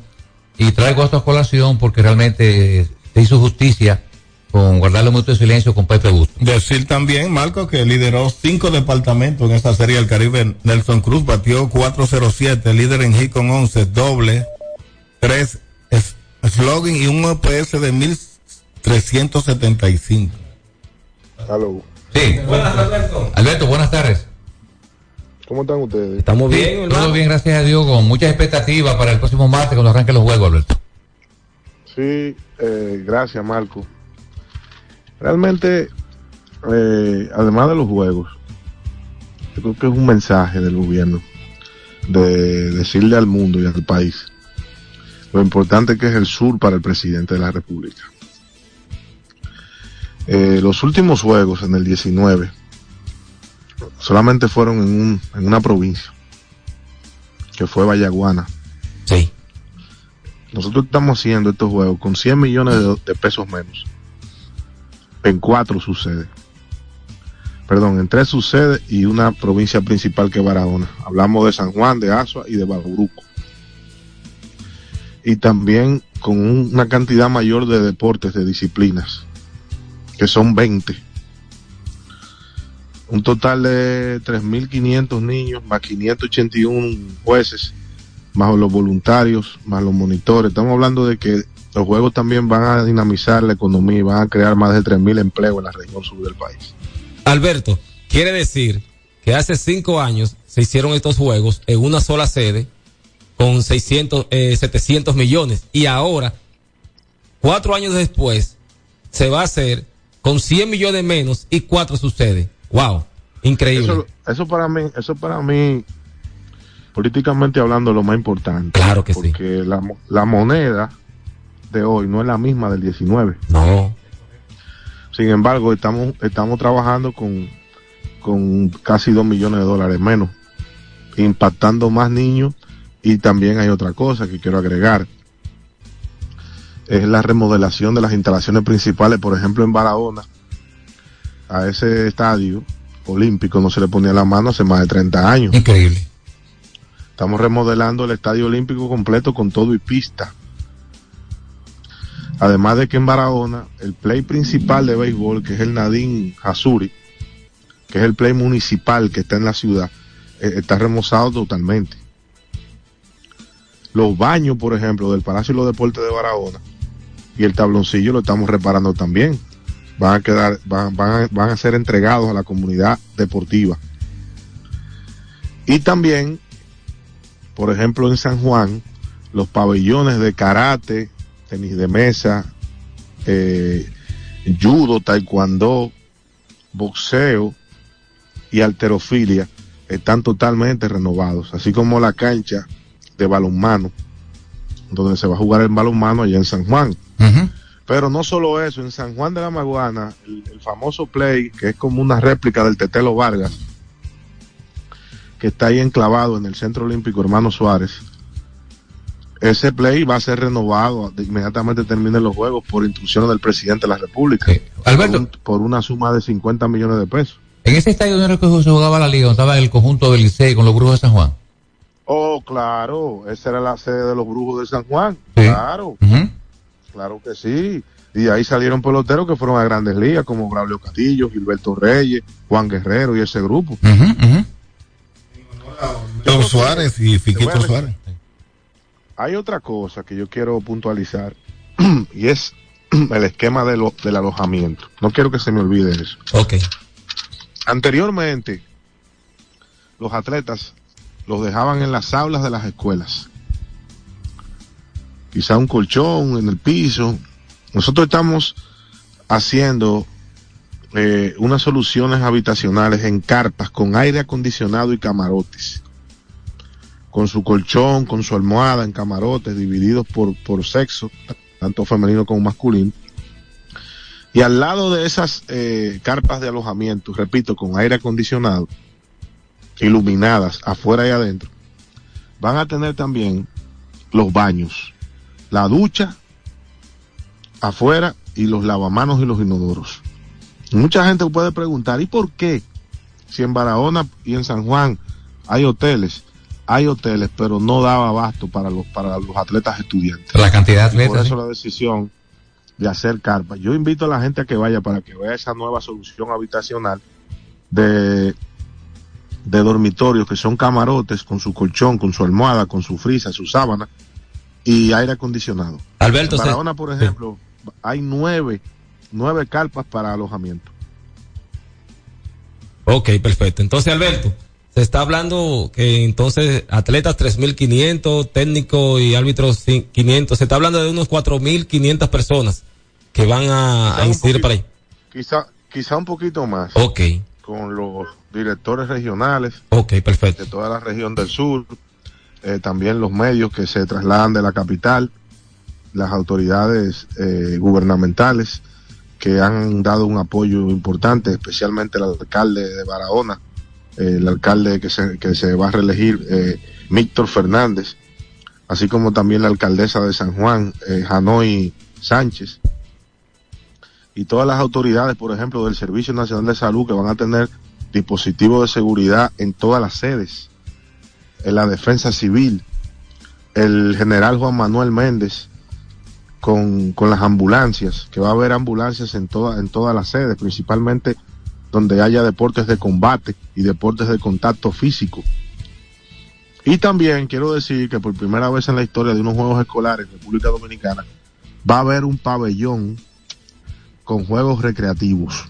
Y 0.57 0.71
traigo 0.71 1.03
esto 1.03 1.17
a 1.17 1.25
colación 1.25 1.77
porque 1.77 2.01
realmente 2.01 2.87
se 3.13 3.21
hizo 3.21 3.39
justicia 3.39 4.03
con 4.51 4.79
guardarle 4.79 5.09
un 5.09 5.15
minuto 5.15 5.31
de 5.31 5.37
silencio 5.37 5.75
con 5.75 5.85
Pepe 5.85 6.09
Busto. 6.09 6.33
Decir 6.43 6.87
también, 6.87 7.31
Marco, 7.31 7.67
que 7.67 7.85
lideró 7.85 8.29
cinco 8.29 8.71
departamentos 8.71 9.47
en 9.49 9.55
esta 9.55 9.73
serie 9.75 9.97
del 9.97 10.07
Caribe. 10.07 10.55
Nelson 10.63 11.01
Cruz 11.01 11.23
batió 11.25 11.69
407, 11.69 12.73
líder 12.73 13.01
en 13.03 13.13
hit 13.13 13.31
con 13.31 13.49
11, 13.51 13.85
doble, 13.85 14.45
3 15.19 15.59
es- 15.91 16.15
slogan 16.51 16.95
y 16.95 17.05
un 17.07 17.23
OPS 17.25 17.79
de 17.79 17.91
1375. 17.91 20.35
Aló. 21.47 21.83
Sí. 22.13 22.39
Alberto, 23.35 23.67
buenas 23.67 23.91
tardes. 23.91 24.25
¿Cómo 25.47 25.61
están 25.61 25.77
ustedes? 25.81 26.19
Estamos 26.19 26.49
bien, 26.51 26.75
todo 26.89 26.97
hermano. 26.97 27.13
bien, 27.13 27.27
gracias 27.27 27.57
a 27.57 27.63
Dios, 27.63 27.85
con 27.85 28.07
muchas 28.07 28.29
expectativas 28.29 28.95
para 28.95 29.11
el 29.11 29.19
próximo 29.19 29.47
martes 29.47 29.73
cuando 29.73 29.89
arranquen 29.89 30.15
los 30.15 30.23
juegos, 30.23 30.47
Alberto. 30.47 30.79
Sí, 31.95 32.35
eh, 32.59 33.03
gracias 33.05 33.43
Marco. 33.43 33.85
Realmente, 35.19 35.89
eh, 36.71 37.29
además 37.35 37.69
de 37.69 37.75
los 37.75 37.87
juegos, 37.87 38.29
yo 39.55 39.61
creo 39.61 39.73
que 39.75 39.87
es 39.87 39.93
un 39.93 40.05
mensaje 40.05 40.59
del 40.61 40.75
gobierno 40.75 41.21
de 42.07 42.71
decirle 42.71 43.17
al 43.17 43.25
mundo 43.25 43.59
y 43.59 43.65
al 43.65 43.83
país 43.83 44.31
lo 45.33 45.41
importante 45.41 45.97
que 45.97 46.07
es 46.07 46.15
el 46.15 46.25
sur 46.25 46.57
para 46.57 46.75
el 46.75 46.81
presidente 46.81 47.35
de 47.35 47.39
la 47.39 47.51
República. 47.51 48.01
Eh, 50.27 50.59
los 50.61 50.83
últimos 50.83 51.21
juegos 51.21 51.63
en 51.63 51.75
el 51.75 51.83
19 51.83 52.51
solamente 53.99 54.47
fueron 54.47 54.77
en, 54.79 55.01
un, 55.01 55.21
en 55.35 55.47
una 55.47 55.61
provincia, 55.61 56.13
que 57.55 57.67
fue 57.67 57.85
Vallaguana. 57.85 58.47
Sí. 59.05 59.31
Nosotros 60.53 60.85
estamos 60.85 61.19
haciendo 61.19 61.51
estos 61.51 61.69
juegos 61.69 61.99
con 61.99 62.15
100 62.15 62.39
millones 62.39 62.75
de, 62.75 62.95
de 63.05 63.15
pesos 63.15 63.47
menos. 63.47 63.85
En 65.23 65.39
cuatro 65.39 65.79
sucede. 65.79 66.27
Perdón, 67.67 67.99
en 67.99 68.07
tres 68.07 68.27
sucede 68.29 68.81
y 68.87 69.05
una 69.05 69.31
provincia 69.31 69.81
principal 69.81 70.31
que 70.31 70.39
es 70.39 70.45
Barahona. 70.45 70.89
Hablamos 71.05 71.45
de 71.45 71.51
San 71.53 71.71
Juan, 71.71 71.99
de 71.99 72.11
Azua 72.11 72.45
y 72.47 72.55
de 72.55 72.65
Bauruco. 72.65 73.23
Y 75.23 75.35
también 75.35 76.01
con 76.19 76.39
un- 76.39 76.69
una 76.73 76.87
cantidad 76.87 77.29
mayor 77.29 77.67
de 77.67 77.79
deportes, 77.79 78.33
de 78.33 78.45
disciplinas, 78.45 79.23
que 80.17 80.27
son 80.27 80.55
20. 80.55 80.95
Un 83.09 83.21
total 83.23 83.63
de 83.63 84.19
3.500 84.23 85.21
niños, 85.21 85.63
más 85.65 85.81
581 85.81 86.97
jueces, 87.23 87.73
más 88.33 88.55
los 88.55 88.71
voluntarios, 88.71 89.59
más 89.65 89.83
los 89.83 89.93
monitores. 89.93 90.49
Estamos 90.49 90.73
hablando 90.73 91.05
de 91.07 91.17
que 91.17 91.43
los 91.79 91.87
juegos 91.87 92.13
también 92.13 92.49
van 92.49 92.63
a 92.63 92.83
dinamizar 92.83 93.41
la 93.41 93.53
economía 93.53 93.99
y 93.99 94.01
van 94.01 94.21
a 94.21 94.27
crear 94.27 94.53
más 94.55 94.73
de 94.73 94.81
3.000 94.81 95.19
empleos 95.19 95.57
en 95.59 95.63
la 95.63 95.71
región 95.71 96.03
sur 96.03 96.21
del 96.21 96.35
país. 96.35 96.75
Alberto, 97.23 97.79
quiere 98.09 98.33
decir 98.33 98.83
que 99.23 99.33
hace 99.33 99.55
cinco 99.55 100.01
años 100.01 100.35
se 100.45 100.61
hicieron 100.61 100.91
estos 100.91 101.15
juegos 101.15 101.61
en 101.67 101.79
una 101.79 102.01
sola 102.01 102.27
sede 102.27 102.67
con 103.37 103.63
600, 103.63 104.27
eh, 104.29 104.57
700 104.57 105.15
millones 105.15 105.67
y 105.71 105.85
ahora, 105.85 106.33
cuatro 107.39 107.73
años 107.73 107.93
después, 107.93 108.57
se 109.09 109.29
va 109.29 109.39
a 109.39 109.45
hacer 109.45 109.85
con 110.21 110.41
100 110.41 110.69
millones 110.69 111.03
menos 111.05 111.47
y 111.49 111.61
cuatro 111.61 111.95
sucede. 111.95 112.49
Wow, 112.71 113.05
increíble. 113.41 113.93
Eso, 113.93 114.07
eso 114.27 114.45
para 114.45 114.67
mí, 114.67 114.81
eso 114.97 115.15
para 115.15 115.41
mí, 115.41 115.85
políticamente 116.93 117.61
hablando, 117.61 117.93
lo 117.93 118.03
más 118.03 118.17
importante. 118.17 118.77
Claro 118.77 119.05
que 119.05 119.13
sí. 119.13 119.29
Porque 119.29 119.63
la, 119.63 119.81
la 120.09 120.25
moneda 120.25 120.89
de 121.71 121.83
hoy 121.83 122.07
no 122.07 122.21
es 122.21 122.27
la 122.27 122.37
misma 122.37 122.69
del 122.69 122.81
19. 122.81 123.37
No. 123.49 123.95
Sin 125.11 125.29
embargo, 125.29 125.73
estamos, 125.73 126.13
estamos 126.21 126.59
trabajando 126.59 127.11
con, 127.11 127.49
con 128.21 128.69
casi 128.69 129.11
2 129.11 129.25
millones 129.25 129.59
de 129.59 129.65
dólares 129.65 129.99
menos, 129.99 130.29
impactando 131.17 131.89
más 131.89 132.09
niños 132.09 132.53
y 133.01 133.17
también 133.17 133.59
hay 133.59 133.69
otra 133.69 133.93
cosa 133.93 134.27
que 134.27 134.39
quiero 134.39 134.57
agregar. 134.57 135.07
Es 136.87 137.07
la 137.07 137.21
remodelación 137.21 137.93
de 137.93 138.01
las 138.01 138.13
instalaciones 138.13 138.63
principales, 138.63 139.19
por 139.19 139.37
ejemplo 139.37 139.63
en 139.63 139.73
Barahona, 139.73 140.23
a 141.47 141.67
ese 141.67 142.07
estadio 142.07 142.63
olímpico 143.05 143.59
no 143.59 143.69
se 143.69 143.79
le 143.79 143.87
ponía 143.87 144.13
la 144.13 144.25
mano 144.25 144.49
hace 144.49 144.63
más 144.63 144.81
de 144.81 144.87
30 144.87 145.31
años. 145.31 145.55
Increíble. 145.55 146.05
Estamos 147.11 147.41
remodelando 147.41 148.05
el 148.05 148.11
estadio 148.11 148.45
olímpico 148.45 148.87
completo 148.87 149.33
con 149.33 149.51
todo 149.51 149.73
y 149.73 149.79
pista. 149.79 150.33
Además 152.39 152.77
de 152.77 152.87
que 152.87 152.97
en 152.97 153.05
Barahona, 153.05 153.65
el 153.79 153.93
play 153.93 154.21
principal 154.21 154.85
de 154.85 154.95
béisbol, 154.95 155.43
que 155.43 155.55
es 155.55 155.59
el 155.59 155.73
Nadine 155.73 156.35
Hasuri, 156.41 156.91
que 157.87 157.97
es 157.97 158.03
el 158.03 158.15
play 158.15 158.33
municipal 158.33 159.11
que 159.11 159.21
está 159.21 159.35
en 159.35 159.45
la 159.45 159.53
ciudad, 159.53 159.91
eh, 160.39 160.53
está 160.55 160.77
remozado 160.77 161.31
totalmente. 161.31 161.97
Los 163.93 164.17
baños, 164.17 164.57
por 164.57 164.73
ejemplo, 164.73 165.11
del 165.11 165.21
Palacio 165.21 165.53
de 165.53 165.57
los 165.57 165.67
Deportes 165.67 166.03
de 166.03 166.11
Barahona 166.11 166.59
y 167.37 167.43
el 167.43 167.53
tabloncillo 167.53 168.13
lo 168.13 168.19
estamos 168.19 168.49
reparando 168.49 168.93
también. 168.93 169.39
Van 169.97 170.15
a 170.15 170.21
quedar, 170.21 170.59
van, 170.65 170.95
van 170.95 171.23
a, 171.23 171.27
van 171.31 171.49
a 171.49 171.57
ser 171.57 171.75
entregados 171.75 172.29
a 172.29 172.33
la 172.33 172.43
comunidad 172.43 172.99
deportiva. 173.17 173.77
Y 175.65 175.79
también 175.79 176.39
por 177.59 177.73
ejemplo 177.73 178.07
en 178.07 178.15
San 178.15 178.39
Juan, 178.39 178.81
los 179.33 179.49
pabellones 179.49 180.17
de 180.17 180.31
karate, 180.31 181.09
tenis 181.49 181.75
de 181.75 181.87
mesa, 181.87 182.45
eh, 183.25 183.89
judo, 184.61 184.99
taekwondo, 184.99 185.91
boxeo 186.73 187.53
y 188.51 188.61
alterofilia 188.61 189.47
están 189.87 190.21
totalmente 190.21 190.87
renovados, 190.87 191.53
así 191.53 191.71
como 191.71 191.99
la 191.99 192.13
cancha 192.13 192.67
de 193.17 193.25
balonmano, 193.25 193.91
donde 194.91 195.17
se 195.17 195.27
va 195.27 195.35
a 195.35 195.37
jugar 195.37 195.61
el 195.61 195.69
balonmano 195.69 196.23
allá 196.23 196.37
en 196.37 196.45
San 196.45 196.65
Juan. 196.65 196.95
Pero 197.85 198.11
no 198.11 198.23
solo 198.23 198.63
eso, 198.63 198.81
en 198.81 198.91
San 198.91 199.15
Juan 199.15 199.33
de 199.33 199.41
la 199.41 199.49
Maguana, 199.49 200.13
el, 200.27 200.43
el 200.51 200.61
famoso 200.61 201.07
play, 201.07 201.49
que 201.49 201.69
es 201.69 201.75
como 201.75 202.03
una 202.03 202.19
réplica 202.19 202.63
del 202.63 202.77
Tetelo 202.77 203.15
Vargas, 203.15 203.51
que 205.39 205.47
está 205.47 205.67
ahí 205.67 205.79
enclavado 205.79 206.37
en 206.37 206.45
el 206.45 206.53
Centro 206.53 206.85
Olímpico 206.85 207.19
Hermano 207.21 207.49
Suárez. 207.49 208.01
Ese 209.41 209.71
play 209.71 210.03
va 210.03 210.15
a 210.17 210.19
ser 210.19 210.39
renovado 210.41 211.13
inmediatamente 211.17 211.83
terminen 211.85 212.23
los 212.23 212.35
juegos 212.35 212.63
por 212.69 212.83
instrucciones 212.85 213.29
del 213.29 213.39
presidente 213.39 213.87
de 213.87 213.93
la 213.93 213.97
República. 213.97 214.51
Alberto. 214.85 215.11
Por, 215.13 215.21
un- 215.21 215.29
por 215.43 215.61
una 215.61 215.81
suma 215.81 216.11
de 216.11 216.19
50 216.21 216.67
millones 216.67 216.99
de 216.99 217.07
pesos. 217.07 217.39
En 217.63 217.75
ese 217.75 217.91
estadio 217.91 218.17
donde 218.17 218.63
se 218.63 218.69
jugaba 218.69 218.99
la 218.99 219.07
liga, 219.07 219.27
donde 219.27 219.33
estaba 219.41 219.57
el 219.57 219.69
conjunto 219.69 220.11
del 220.11 220.23
Licey 220.23 220.55
con 220.55 220.65
los 220.65 220.75
Brujos 220.75 220.95
de 220.95 220.99
San 221.07 221.11
Juan. 221.11 221.33
Oh, 222.05 222.41
claro, 222.41 223.23
esa 223.29 223.49
era 223.49 223.59
la 223.61 223.77
sede 223.77 224.05
de 224.07 224.15
los 224.15 224.27
Brujos 224.27 224.61
de 224.61 224.65
San 224.67 224.83
Juan. 224.85 225.17
Claro, 225.35 225.95
claro 226.91 227.21
que 227.23 227.35
sí. 227.35 227.83
Y 228.15 228.27
ahí 228.27 228.43
salieron 228.43 228.81
peloteros 228.81 229.27
que 229.27 229.35
fueron 229.35 229.57
a 229.59 229.63
grandes 229.63 229.95
ligas, 229.95 230.25
como 230.25 230.49
Braulio 230.49 230.79
Castillo, 230.79 231.29
Gilberto 231.29 231.75
Reyes, 231.75 232.23
Juan 232.47 232.67
Guerrero 232.67 233.15
y 233.15 233.21
ese 233.21 233.39
grupo. 233.41 233.77
Don 236.25 236.43
Suárez 236.43 236.99
y 236.99 237.19
Fiquito 237.19 237.61
Suárez. 237.61 237.95
Hay 239.21 239.35
otra 239.35 239.59
cosa 239.59 240.03
que 240.03 240.15
yo 240.15 240.29
quiero 240.29 240.61
puntualizar 240.61 241.35
y 242.13 242.27
es 242.29 242.53
el 242.91 243.23
esquema 243.25 243.65
de 243.65 243.75
lo- 243.75 243.93
del 244.01 244.15
alojamiento. 244.15 244.85
No 245.01 245.11
quiero 245.11 245.29
que 245.29 245.39
se 245.39 245.51
me 245.51 245.59
olvide 245.59 245.91
eso. 245.91 246.17
Ok. 246.31 246.53
Anteriormente, 247.65 248.63
los 249.99 250.13
atletas 250.13 250.73
los 251.27 251.43
dejaban 251.43 251.81
en 251.81 251.91
las 251.91 252.13
aulas 252.13 252.43
de 252.43 252.49
las 252.49 252.63
escuelas. 252.63 253.29
Quizá 255.33 255.57
un 255.57 255.67
colchón 255.67 256.37
en 256.37 256.47
el 256.47 256.57
piso. 256.57 257.19
Nosotros 257.73 258.05
estamos 258.05 258.55
haciendo 259.27 260.07
eh, 260.95 261.35
unas 261.37 261.61
soluciones 261.61 262.21
habitacionales 262.21 263.03
en 263.03 263.19
carpas 263.19 263.69
con 263.69 263.97
aire 263.97 264.19
acondicionado 264.19 264.93
y 264.93 264.97
camarotes. 264.97 265.83
Con 267.11 267.27
su 267.27 267.43
colchón, 267.43 268.05
con 268.05 268.23
su 268.23 268.35
almohada 268.35 268.83
en 268.83 268.91
camarotes 268.91 269.57
divididos 269.57 270.05
por, 270.07 270.35
por 270.43 270.63
sexo, 270.65 271.09
tanto 271.59 271.85
femenino 271.85 272.25
como 272.25 272.39
masculino. 272.39 272.91
Y 274.33 274.41
al 274.41 274.59
lado 274.59 274.93
de 274.93 275.05
esas 275.05 275.43
eh, 275.47 275.99
carpas 276.03 276.39
de 276.39 276.49
alojamiento, 276.49 277.13
repito, 277.13 277.55
con 277.55 277.79
aire 277.79 277.95
acondicionado, 277.95 278.67
iluminadas 279.79 280.59
afuera 280.65 281.07
y 281.07 281.09
adentro, 281.09 281.49
van 282.39 282.57
a 282.57 282.67
tener 282.67 282.95
también 282.95 283.47
los 284.11 284.31
baños, 284.31 284.93
la 285.49 285.67
ducha 285.67 286.15
afuera 287.59 288.15
y 288.35 288.45
los 288.45 288.63
lavamanos 288.63 289.19
y 289.19 289.25
los 289.25 289.39
inodoros. 289.39 290.01
Mucha 290.71 291.05
gente 291.05 291.25
puede 291.25 291.51
preguntar, 291.51 291.99
¿y 291.99 292.05
por 292.05 292.31
qué? 292.31 292.61
Si 293.27 293.41
en 293.43 293.53
Barahona 293.53 294.07
y 294.23 294.35
en 294.35 294.43
San 294.43 294.63
Juan 294.63 294.99
hay 295.47 295.65
hoteles, 295.65 296.23
hay 296.71 296.85
hoteles, 296.85 297.31
pero 297.35 297.59
no 297.59 297.81
daba 297.81 298.09
abasto 298.09 298.47
para 298.47 298.69
los, 298.69 298.85
para 298.87 299.17
los 299.17 299.35
atletas 299.35 299.79
estudiantes. 299.79 300.35
La 300.35 300.51
cantidad 300.51 300.91
de 300.91 301.03
Y 301.03 301.07
por 301.07 301.17
atletas. 301.17 301.25
eso 301.25 301.35
la 301.35 301.47
decisión 301.47 302.11
de 302.77 302.87
hacer 302.87 303.19
carpas. 303.21 303.59
Yo 303.59 303.73
invito 303.73 304.05
a 304.05 304.07
la 304.07 304.21
gente 304.21 304.41
a 304.41 304.45
que 304.45 304.55
vaya 304.55 304.79
para 304.79 305.01
que 305.01 305.15
vea 305.15 305.33
esa 305.33 305.55
nueva 305.55 305.81
solución 305.81 306.29
habitacional 306.29 307.01
de, 307.71 308.35
de 309.45 309.59
dormitorios 309.63 310.27
que 310.27 310.35
son 310.35 310.55
camarotes 310.55 311.23
con 311.23 311.39
su 311.39 311.55
colchón, 311.55 311.97
con 311.97 312.13
su 312.13 312.23
almohada, 312.23 312.67
con 312.67 312.83
su 312.83 312.99
frisa, 312.99 313.31
su 313.31 313.47
sábana 313.47 313.89
y 314.63 314.93
aire 314.93 315.13
acondicionado. 315.13 315.79
Alberto, 315.97 316.35
en 316.35 316.39
Barahona, 316.43 316.75
por 316.75 316.93
ejemplo, 316.93 317.39
hay 317.81 317.99
nueve, 317.99 318.61
nueve 319.11 319.47
carpas 319.47 319.87
para 319.87 320.13
alojamiento. 320.13 320.71
Ok, 322.85 323.09
perfecto. 323.23 323.63
Entonces, 323.63 323.91
Alberto, 323.91 324.31
se 324.73 324.81
está 324.81 325.01
hablando 325.01 325.71
que 325.73 326.03
entonces 326.05 326.63
atletas 326.69 327.17
3.500, 327.17 328.31
técnicos 328.31 329.01
y 329.01 329.15
árbitros 329.15 329.65
cin- 329.67 329.87
500, 329.91 330.37
se 330.37 330.43
está 330.45 330.55
hablando 330.55 330.81
de 330.83 330.89
unos 330.89 331.09
4.500 331.09 332.09
personas 332.09 332.63
que 333.11 333.25
van 333.25 333.49
a, 333.49 333.97
a 333.97 334.05
incidir 334.05 334.39
para 334.41 334.53
ahí. 334.53 334.65
Quizá, 335.11 335.47
quizá 335.71 335.97
un 335.97 336.05
poquito 336.05 336.45
más. 336.45 336.71
Ok, 336.75 336.99
Con 337.41 337.75
los 337.75 338.07
directores 338.31 338.87
regionales. 338.87 339.55
ok, 339.69 339.93
perfecto. 340.03 340.43
de 340.43 340.49
toda 340.49 340.69
la 340.69 340.79
región 340.79 341.15
del 341.15 341.27
sur, 341.27 341.65
eh, 342.43 342.59
también 342.61 343.01
los 343.01 343.11
medios 343.11 343.51
que 343.51 343.65
se 343.67 343.85
trasladan 343.85 344.33
de 344.33 344.41
la 344.43 344.51
capital, 344.51 345.11
las 345.93 346.11
autoridades 346.11 347.07
eh, 347.19 347.57
gubernamentales 347.59 348.61
que 349.17 349.41
han 349.41 349.81
dado 349.83 350.05
un 350.05 350.17
apoyo 350.17 350.69
importante, 350.69 351.31
especialmente 351.31 351.97
el 351.97 352.03
alcalde 352.05 352.69
de 352.75 352.83
Barahona, 352.85 353.41
el 353.99 354.27
alcalde 354.27 354.79
que 354.79 354.89
se, 354.89 355.17
que 355.17 355.35
se 355.35 355.53
va 355.55 355.67
a 355.67 355.71
reelegir, 355.71 356.25
eh, 356.29 356.59
Víctor 356.89 357.27
Fernández, 357.27 357.97
así 358.67 358.87
como 358.87 359.11
también 359.11 359.41
la 359.41 359.49
alcaldesa 359.49 359.99
de 359.99 360.13
San 360.13 360.33
Juan, 360.33 360.73
eh, 360.87 361.03
Hanoi 361.07 361.73
Sánchez, 361.99 362.59
y 364.15 364.25
todas 364.25 364.47
las 364.47 364.59
autoridades, 364.59 365.17
por 365.17 365.33
ejemplo, 365.33 365.65
del 365.65 365.75
Servicio 365.75 366.13
Nacional 366.13 366.45
de 366.45 366.55
Salud, 366.55 366.87
que 366.87 366.93
van 366.93 367.07
a 367.07 367.15
tener 367.15 367.49
dispositivos 367.91 368.61
de 368.61 368.73
seguridad 368.73 369.31
en 369.37 369.53
todas 369.53 369.81
las 369.81 369.95
sedes, 369.95 370.49
en 371.43 371.55
la 371.55 371.67
defensa 371.67 372.11
civil, 372.13 372.63
el 373.53 373.95
general 373.97 374.37
Juan 374.37 374.55
Manuel 374.55 374.91
Méndez, 374.91 375.49
con, 376.39 376.93
con 376.93 377.09
las 377.09 377.21
ambulancias, 377.21 378.07
que 378.11 378.21
va 378.21 378.29
a 378.29 378.31
haber 378.31 378.53
ambulancias 378.53 379.13
en, 379.13 379.27
toda, 379.27 379.59
en 379.59 379.67
todas 379.67 379.93
las 379.93 380.07
sedes, 380.07 380.37
principalmente 380.37 381.17
donde 381.71 382.01
haya 382.01 382.23
deportes 382.23 382.67
de 382.67 382.77
combate 382.77 383.35
y 383.55 383.63
deportes 383.63 384.07
de 384.07 384.19
contacto 384.19 384.71
físico. 384.71 385.23
Y 386.65 386.77
también 386.77 387.27
quiero 387.27 387.53
decir 387.53 387.89
que 387.89 387.99
por 387.99 388.13
primera 388.13 388.49
vez 388.49 388.67
en 388.67 388.75
la 388.75 388.83
historia 388.83 389.13
de 389.13 389.21
unos 389.21 389.35
Juegos 389.35 389.61
Escolares 389.61 390.07
en 390.07 390.13
República 390.13 390.49
Dominicana 390.49 391.05
va 391.69 391.77
a 391.77 391.79
haber 391.79 392.05
un 392.05 392.17
pabellón 392.17 392.97
con 394.03 394.25
juegos 394.25 394.61
recreativos. 394.61 395.45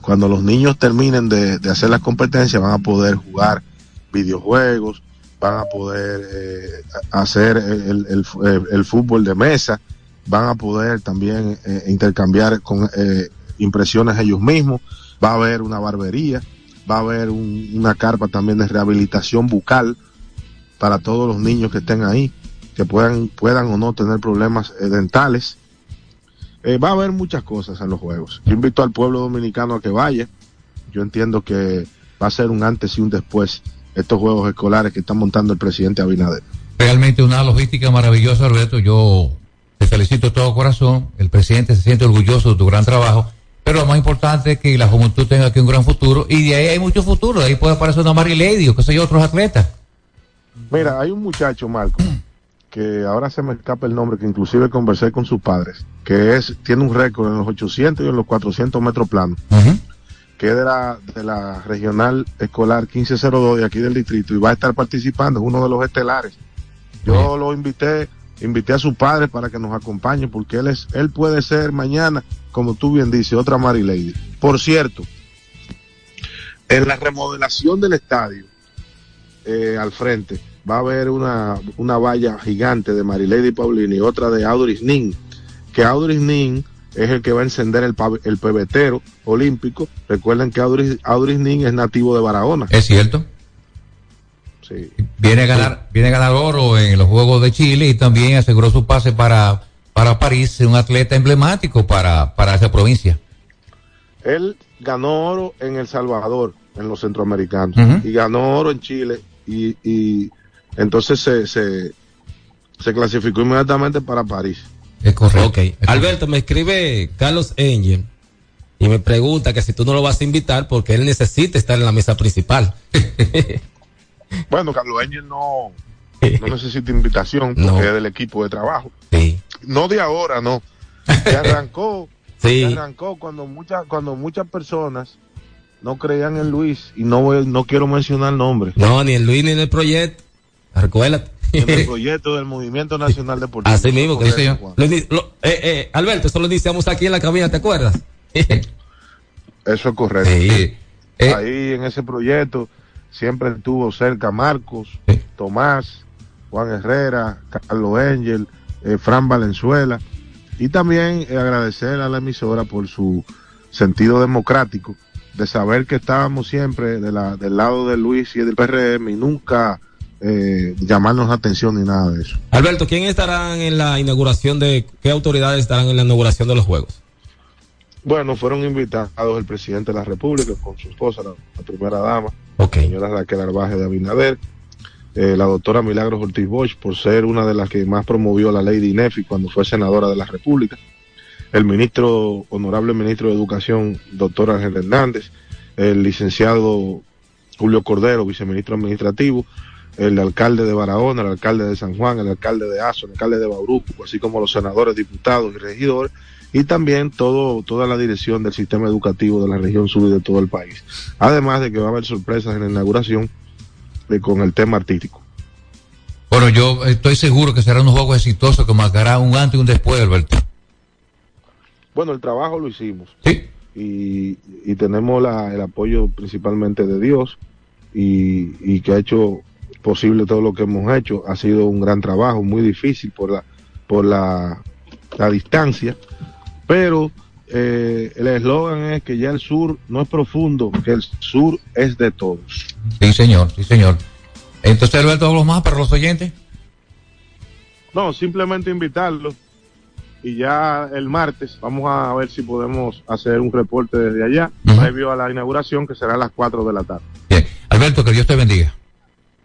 Cuando 0.00 0.28
los 0.28 0.42
niños 0.42 0.78
terminen 0.78 1.28
de, 1.28 1.60
hacer 1.70 1.90
las 1.90 2.00
competencias 2.00 2.60
van 2.60 2.72
a 2.72 2.78
poder 2.78 3.14
jugar 3.14 3.62
videojuegos, 4.12 5.02
van 5.38 5.58
a 5.58 5.64
poder 5.64 6.28
eh, 6.32 6.82
hacer 7.10 7.56
el, 7.56 8.84
fútbol 8.84 9.24
de 9.24 9.34
mesa, 9.34 9.80
van 10.26 10.48
a 10.48 10.54
poder 10.54 11.00
también 11.00 11.58
eh, 11.64 11.84
intercambiar 11.88 12.60
con 12.62 12.88
eh, 12.96 13.28
impresiones 13.58 14.18
ellos 14.18 14.40
mismos, 14.40 14.80
va 15.22 15.30
a 15.30 15.34
haber 15.34 15.62
una 15.62 15.78
barbería, 15.78 16.42
va 16.90 16.96
a 16.96 17.00
haber 17.00 17.30
un, 17.30 17.70
una 17.74 17.94
carpa 17.94 18.28
también 18.28 18.58
de 18.58 18.68
rehabilitación 18.68 19.46
bucal 19.46 19.96
para 20.78 20.98
todos 20.98 21.28
los 21.28 21.38
niños 21.38 21.70
que 21.70 21.78
estén 21.78 22.02
ahí, 22.02 22.32
que 22.74 22.84
puedan, 22.84 23.28
puedan 23.28 23.66
o 23.66 23.78
no 23.78 23.92
tener 23.92 24.18
problemas 24.18 24.72
eh, 24.80 24.88
dentales. 24.88 25.58
Eh, 26.64 26.78
va 26.78 26.90
a 26.90 26.92
haber 26.92 27.12
muchas 27.12 27.42
cosas 27.42 27.80
en 27.80 27.90
los 27.90 28.00
juegos. 28.00 28.42
Yo 28.44 28.52
invito 28.52 28.82
al 28.82 28.92
pueblo 28.92 29.20
dominicano 29.20 29.74
a 29.74 29.80
que 29.80 29.88
vaya. 29.90 30.28
Yo 30.92 31.02
entiendo 31.02 31.42
que 31.42 31.86
va 32.20 32.26
a 32.26 32.30
ser 32.30 32.50
un 32.50 32.62
antes 32.62 32.98
y 32.98 33.00
un 33.00 33.10
después 33.10 33.62
estos 33.94 34.18
juegos 34.18 34.48
escolares 34.48 34.92
que 34.92 35.00
está 35.00 35.14
montando 35.14 35.52
el 35.52 35.58
presidente 35.58 36.02
Abinader. 36.02 36.42
Realmente 36.78 37.22
una 37.22 37.42
logística 37.42 37.90
maravillosa, 37.90 38.48
Roberto. 38.48 38.78
Yo 38.78 39.30
te 39.78 39.86
felicito 39.86 40.28
de 40.28 40.32
todo 40.32 40.54
corazón. 40.54 41.08
El 41.18 41.30
presidente 41.30 41.76
se 41.76 41.82
siente 41.82 42.04
orgulloso 42.04 42.50
de 42.50 42.56
tu 42.56 42.66
gran 42.66 42.84
trabajo. 42.84 43.30
Pero 43.64 43.80
lo 43.80 43.86
más 43.86 43.96
importante 43.96 44.52
es 44.52 44.58
que 44.58 44.76
la 44.76 44.88
juventud 44.88 45.26
tenga 45.26 45.46
aquí 45.46 45.60
un 45.60 45.66
gran 45.66 45.84
futuro. 45.84 46.26
Y 46.28 46.48
de 46.48 46.54
ahí 46.56 46.66
hay 46.68 46.78
mucho 46.78 47.02
futuro. 47.02 47.40
De 47.40 47.46
ahí 47.46 47.56
puede 47.56 47.74
aparecer 47.74 48.02
una 48.02 48.12
Mary 48.12 48.34
Lady 48.34 48.68
o 48.68 48.74
qué 48.74 48.82
sé 48.82 48.94
yo, 48.94 49.04
otros 49.04 49.22
atletas. 49.22 49.68
Mira, 50.70 51.00
hay 51.00 51.10
un 51.10 51.22
muchacho, 51.22 51.68
Marco, 51.68 52.02
que 52.70 53.04
ahora 53.06 53.30
se 53.30 53.42
me 53.42 53.54
escapa 53.54 53.86
el 53.86 53.94
nombre, 53.94 54.18
que 54.18 54.26
inclusive 54.26 54.68
conversé 54.68 55.12
con 55.12 55.24
sus 55.24 55.40
padres, 55.40 55.86
que 56.04 56.36
es 56.36 56.56
tiene 56.64 56.82
un 56.82 56.94
récord 56.94 57.28
en 57.28 57.38
los 57.38 57.48
800 57.48 58.04
y 58.04 58.08
en 58.08 58.16
los 58.16 58.26
400 58.26 58.82
metros 58.82 59.08
planos. 59.08 59.38
Uh 59.50 59.56
-huh 59.56 59.78
que 60.42 60.48
es 60.48 60.56
de 60.56 60.64
la, 60.64 60.98
de 61.14 61.22
la 61.22 61.62
regional 61.68 62.26
escolar 62.40 62.88
1502 62.92 63.58
de 63.58 63.64
aquí 63.64 63.78
del 63.78 63.94
distrito 63.94 64.34
y 64.34 64.38
va 64.38 64.50
a 64.50 64.54
estar 64.54 64.74
participando, 64.74 65.38
es 65.38 65.46
uno 65.46 65.62
de 65.62 65.68
los 65.68 65.84
estelares. 65.84 66.32
Yo 67.04 67.12
Bien. 67.12 67.38
lo 67.38 67.52
invité, 67.52 68.08
invité 68.42 68.72
a 68.72 68.78
su 68.78 68.94
padre 68.94 69.28
para 69.28 69.50
que 69.50 69.58
nos 69.58 69.72
acompañe 69.74 70.28
porque 70.28 70.58
él 70.58 70.68
es, 70.68 70.88
él 70.92 71.10
puede 71.10 71.42
ser 71.42 71.72
mañana, 71.72 72.24
como 72.50 72.74
tú 72.74 72.92
bien 72.92 73.10
dices, 73.10 73.34
otra 73.34 73.58
Mary 73.58 73.82
Lady. 73.82 74.14
Por 74.40 74.58
cierto, 74.60 75.02
en 76.68 76.88
la 76.88 76.96
remodelación 76.96 77.80
del 77.80 77.94
estadio, 77.94 78.44
eh, 79.44 79.76
al 79.78 79.92
frente, 79.92 80.40
va 80.68 80.76
a 80.76 80.80
haber 80.80 81.10
una, 81.10 81.56
una 81.76 81.98
valla 81.98 82.38
gigante 82.38 82.94
de 82.94 83.02
Mary 83.02 83.26
Lady 83.26 83.52
Paulini 83.52 83.96
y 83.96 84.00
otra 84.00 84.30
de 84.30 84.44
Audris 84.44 84.82
Nin, 84.82 85.14
que 85.72 85.84
Audris 85.84 86.20
Nin 86.20 86.64
es 86.94 87.10
el 87.10 87.22
que 87.22 87.32
va 87.32 87.40
a 87.40 87.44
encender 87.44 87.84
el, 87.84 87.94
el 88.24 88.38
pebetero 88.38 89.02
olímpico. 89.24 89.88
Recuerden 90.08 90.50
que 90.50 90.60
Audris, 90.60 90.98
Audris 91.02 91.38
Nin 91.38 91.66
es 91.66 91.72
nativo 91.72 92.14
de 92.14 92.22
Barahona. 92.22 92.66
Es 92.70 92.86
cierto. 92.86 93.24
Sí. 94.66 94.92
Viene 95.18 95.42
a 95.42 95.46
ganar, 95.46 95.72
sí. 95.84 95.88
viene 95.92 96.08
a 96.08 96.12
ganar 96.12 96.32
oro 96.32 96.78
en 96.78 96.98
los 96.98 97.08
Juegos 97.08 97.42
de 97.42 97.52
Chile 97.52 97.88
y 97.88 97.94
también 97.94 98.36
aseguró 98.36 98.70
su 98.70 98.86
pase 98.86 99.12
para, 99.12 99.62
para 99.92 100.18
París, 100.18 100.60
un 100.60 100.76
atleta 100.76 101.16
emblemático 101.16 101.86
para, 101.86 102.34
para 102.34 102.54
esa 102.54 102.70
provincia. 102.70 103.18
Él 104.24 104.56
ganó 104.80 105.26
oro 105.26 105.54
en 105.60 105.76
El 105.76 105.88
Salvador, 105.88 106.54
en 106.76 106.88
los 106.88 107.00
centroamericanos, 107.00 107.76
uh 107.76 107.80
-huh. 107.80 108.04
y 108.04 108.12
ganó 108.12 108.58
oro 108.58 108.70
en 108.70 108.80
Chile, 108.80 109.20
y, 109.46 109.76
y 109.82 110.30
entonces 110.76 111.20
se, 111.20 111.46
se, 111.46 111.92
se 112.78 112.94
clasificó 112.94 113.42
inmediatamente 113.42 114.00
para 114.00 114.24
París. 114.24 114.58
Es 115.02 115.14
correcto. 115.14 115.48
Okay. 115.48 115.74
Alberto, 115.86 116.26
me 116.26 116.38
escribe 116.38 117.10
Carlos 117.16 117.54
Engel 117.56 118.04
y 118.78 118.88
me 118.88 118.98
pregunta 118.98 119.52
que 119.52 119.62
si 119.62 119.72
tú 119.72 119.84
no 119.84 119.94
lo 119.94 120.02
vas 120.02 120.20
a 120.20 120.24
invitar 120.24 120.68
porque 120.68 120.94
él 120.94 121.04
necesita 121.04 121.58
estar 121.58 121.78
en 121.78 121.84
la 121.84 121.92
mesa 121.92 122.16
principal. 122.16 122.74
bueno, 124.50 124.72
Carlos 124.72 125.02
Engel 125.02 125.28
no, 125.28 125.72
no 126.40 126.46
necesita 126.46 126.90
invitación 126.90 127.54
porque 127.54 127.70
no. 127.70 127.82
es 127.82 127.92
del 127.92 128.06
equipo 128.06 128.42
de 128.44 128.50
trabajo. 128.50 128.90
Sí. 129.10 129.38
No 129.62 129.88
de 129.88 130.00
ahora, 130.00 130.40
no. 130.40 130.62
Se 131.06 131.36
arrancó, 131.36 132.08
sí. 132.38 132.60
se 132.60 132.66
arrancó 132.66 133.16
cuando 133.16 133.46
muchas, 133.46 133.84
cuando 133.86 134.16
muchas 134.16 134.46
personas 134.46 135.18
no 135.82 135.96
creían 135.98 136.36
en 136.36 136.50
Luis 136.50 136.92
y 136.96 137.04
no, 137.04 137.32
no 137.44 137.64
quiero 137.64 137.86
mencionar 137.86 138.32
nombres. 138.32 138.76
No, 138.76 139.02
ni 139.04 139.14
en 139.14 139.26
Luis 139.26 139.44
ni 139.44 139.50
en 139.50 139.58
el 139.58 139.68
proyecto. 139.68 140.22
Recuérdate 140.74 141.30
en 141.52 141.68
el 141.68 141.84
proyecto 141.86 142.36
del 142.36 142.44
Movimiento 142.44 142.98
Nacional 142.98 143.40
Deportivo. 143.40 143.74
Así 143.74 143.92
mismo, 143.92 144.18
que 144.18 144.26
dice 144.26 144.44
yo. 144.44 144.74
Lo, 144.76 144.86
lo, 144.86 145.32
eh, 145.42 145.60
eh, 145.62 145.90
Alberto, 145.92 146.28
eso 146.28 146.38
lo 146.38 146.46
iniciamos 146.46 146.88
aquí 146.88 147.06
en 147.06 147.12
la 147.12 147.20
cabina, 147.20 147.50
¿te 147.50 147.58
acuerdas? 147.58 147.98
eso 148.32 148.64
es 149.64 149.94
correcto. 149.94 150.30
Sí. 150.30 150.76
Eh. 151.18 151.34
Ahí 151.34 151.72
en 151.74 151.84
ese 151.84 152.02
proyecto 152.02 152.68
siempre 153.12 153.50
estuvo 153.50 153.92
cerca 153.92 154.32
Marcos. 154.32 154.98
Tomás, 155.36 156.04
Juan 156.50 156.70
Herrera, 156.70 157.38
Carlos 157.50 158.00
Engel, 158.00 158.48
eh, 158.82 158.98
Fran 158.98 159.28
Valenzuela. 159.28 160.00
Y 160.58 160.68
también 160.68 161.22
agradecer 161.30 162.00
a 162.00 162.08
la 162.08 162.18
emisora 162.18 162.64
por 162.64 162.88
su 162.88 163.24
sentido 163.70 164.20
democrático 164.20 164.96
de 165.34 165.46
saber 165.46 165.86
que 165.86 165.96
estábamos 165.96 166.48
siempre 166.48 167.00
de 167.00 167.12
la, 167.12 167.36
del 167.36 167.56
lado 167.56 167.88
de 167.88 167.96
Luis 167.96 168.36
y 168.36 168.40
del 168.40 168.54
PRM 168.54 169.08
y 169.08 169.14
nunca 169.14 169.80
eh, 170.20 170.76
llamarnos 170.78 171.28
la 171.28 171.34
atención 171.34 171.74
ni 171.74 171.86
nada 171.86 172.10
de 172.10 172.22
eso. 172.22 172.36
Alberto, 172.50 172.86
¿quién 172.86 173.04
estarán 173.04 173.60
en 173.60 173.78
la 173.78 173.98
inauguración 173.98 174.58
de, 174.58 174.86
qué 175.02 175.10
autoridades 175.10 175.60
estarán 175.60 175.88
en 175.88 175.96
la 175.96 176.02
inauguración 176.02 176.48
de 176.48 176.54
los 176.54 176.66
Juegos? 176.66 177.01
Bueno, 178.04 178.34
fueron 178.36 178.64
invitados 178.64 179.38
el 179.38 179.44
presidente 179.44 179.92
de 179.92 179.98
la 179.98 180.04
República 180.04 180.52
con 180.60 180.76
su 180.76 180.88
esposa, 180.88 181.22
la, 181.22 181.30
la 181.30 181.62
primera 181.64 181.98
dama, 181.98 182.28
okay. 182.56 182.82
la 182.82 182.88
señora 182.88 183.08
Raquel 183.08 183.40
Arbaje 183.40 183.76
de 183.76 183.84
Abinader, 183.84 184.38
eh, 185.14 185.34
la 185.36 185.44
doctora 185.44 185.82
Milagros 185.82 186.20
Ortiz 186.20 186.48
Bosch, 186.48 186.76
por 186.76 186.96
ser 186.96 187.24
una 187.24 187.46
de 187.46 187.54
las 187.54 187.68
que 187.68 187.84
más 187.84 188.04
promovió 188.04 188.50
la 188.50 188.62
ley 188.62 188.80
de 188.80 188.88
INEFI 188.88 189.24
cuando 189.24 189.48
fue 189.50 189.64
senadora 189.64 190.08
de 190.08 190.16
la 190.16 190.24
República, 190.24 190.76
el 191.52 191.64
ministro, 191.64 192.46
honorable 192.48 192.94
ministro 192.94 193.28
de 193.28 193.34
Educación, 193.34 194.00
doctor 194.12 194.50
Ángel 194.50 194.76
Hernández, 194.76 195.30
el 195.76 196.02
licenciado 196.02 197.02
Julio 197.58 197.82
Cordero, 197.82 198.24
viceministro 198.24 198.74
administrativo, 198.74 199.46
el 199.98 200.18
alcalde 200.18 200.64
de 200.64 200.72
Barahona, 200.72 201.22
el 201.22 201.28
alcalde 201.28 201.68
de 201.68 201.76
San 201.76 201.96
Juan, 201.96 202.18
el 202.18 202.28
alcalde 202.28 202.66
de 202.68 202.80
Azo, 202.80 203.06
el 203.06 203.12
alcalde 203.12 203.38
de 203.38 203.46
Bauruco, 203.46 204.04
así 204.04 204.18
como 204.18 204.40
los 204.40 204.50
senadores, 204.50 204.96
diputados 204.96 205.54
y 205.54 205.58
regidores, 205.58 206.10
y 206.52 206.64
también 206.64 207.10
todo, 207.10 207.62
toda 207.62 207.86
la 207.86 207.96
dirección 207.96 208.42
del 208.42 208.52
sistema 208.52 208.86
educativo 208.86 209.42
de 209.42 209.48
la 209.48 209.58
región 209.58 209.88
sur 209.88 210.08
y 210.08 210.12
de 210.12 210.20
todo 210.20 210.38
el 210.38 210.48
país. 210.48 210.84
Además 211.18 211.60
de 211.60 211.72
que 211.72 211.78
va 211.78 211.86
a 211.86 211.90
haber 211.90 212.04
sorpresas 212.04 212.54
en 212.54 212.60
la 212.60 212.70
inauguración 212.70 213.30
de, 214.08 214.20
con 214.20 214.40
el 214.42 214.52
tema 214.52 214.76
artístico. 214.76 215.22
Bueno, 216.30 216.48
yo 216.48 216.84
estoy 216.86 217.16
seguro 217.16 217.52
que 217.54 217.62
será 217.62 217.80
un 217.80 217.88
juego 217.88 218.14
exitoso 218.14 218.66
que 218.66 218.74
marcará 218.74 219.18
un 219.18 219.36
antes 219.36 219.58
y 219.58 219.60
un 219.60 219.66
después, 219.66 220.00
Alberto. 220.00 220.36
Bueno, 221.94 222.12
el 222.12 222.20
trabajo 222.20 222.58
lo 222.58 222.68
hicimos. 222.68 223.08
Sí. 223.24 223.44
Y, 223.74 224.38
y 224.64 224.74
tenemos 224.76 225.22
la, 225.22 225.54
el 225.54 225.60
apoyo 225.60 226.08
principalmente 226.08 226.86
de 226.86 227.00
Dios 227.00 227.38
y, 227.94 228.52
y 228.60 228.80
que 228.80 228.92
ha 228.92 228.98
hecho 228.98 229.40
posible 229.82 230.24
todo 230.26 230.40
lo 230.40 230.54
que 230.54 230.62
hemos 230.62 230.94
hecho. 230.94 231.22
Ha 231.26 231.36
sido 231.36 231.66
un 231.66 231.80
gran 231.80 232.00
trabajo, 232.00 232.42
muy 232.42 232.62
difícil 232.62 233.10
por 233.10 233.30
la, 233.30 233.44
por 233.86 234.04
la, 234.04 234.62
la 235.18 235.30
distancia, 235.30 235.96
pero 236.72 237.10
eh, 237.48 238.10
el 238.16 238.26
eslogan 238.28 238.94
es 238.94 239.02
que 239.02 239.18
ya 239.18 239.28
el 239.28 239.38
sur 239.40 239.78
no 239.88 240.00
es 240.00 240.08
profundo, 240.08 240.72
que 240.82 240.92
el 240.92 241.02
sur 241.18 241.60
es 241.74 241.98
de 241.98 242.10
todos. 242.10 242.40
Sí, 242.98 243.12
señor, 243.12 243.50
sí, 243.54 243.62
señor. 243.62 243.98
Entonces, 244.62 244.98
Alberto, 244.98 245.26
¿algo 245.26 245.44
más 245.44 245.60
para 245.60 245.76
los 245.76 245.92
oyentes? 245.92 246.32
No, 247.92 248.14
simplemente 248.14 248.70
invitarlos 248.70 249.34
y 250.22 250.36
ya 250.36 250.88
el 250.94 251.10
martes 251.10 251.58
vamos 251.60 251.90
a 251.90 252.14
ver 252.14 252.30
si 252.30 252.40
podemos 252.40 253.02
hacer 253.06 253.38
un 253.38 253.52
reporte 253.52 253.98
desde 253.98 254.24
allá, 254.24 254.50
Ujú. 254.66 254.80
previo 254.80 255.12
a 255.12 255.16
la 255.16 255.30
inauguración 255.30 255.86
que 255.86 255.94
será 255.94 256.14
a 256.14 256.16
las 256.16 256.30
4 256.34 256.64
de 256.64 256.72
la 256.72 256.84
tarde. 256.84 257.04
Bien. 257.28 257.46
Alberto, 257.68 258.02
que 258.02 258.12
Dios 258.12 258.26
te 258.26 258.34
bendiga. 258.34 258.74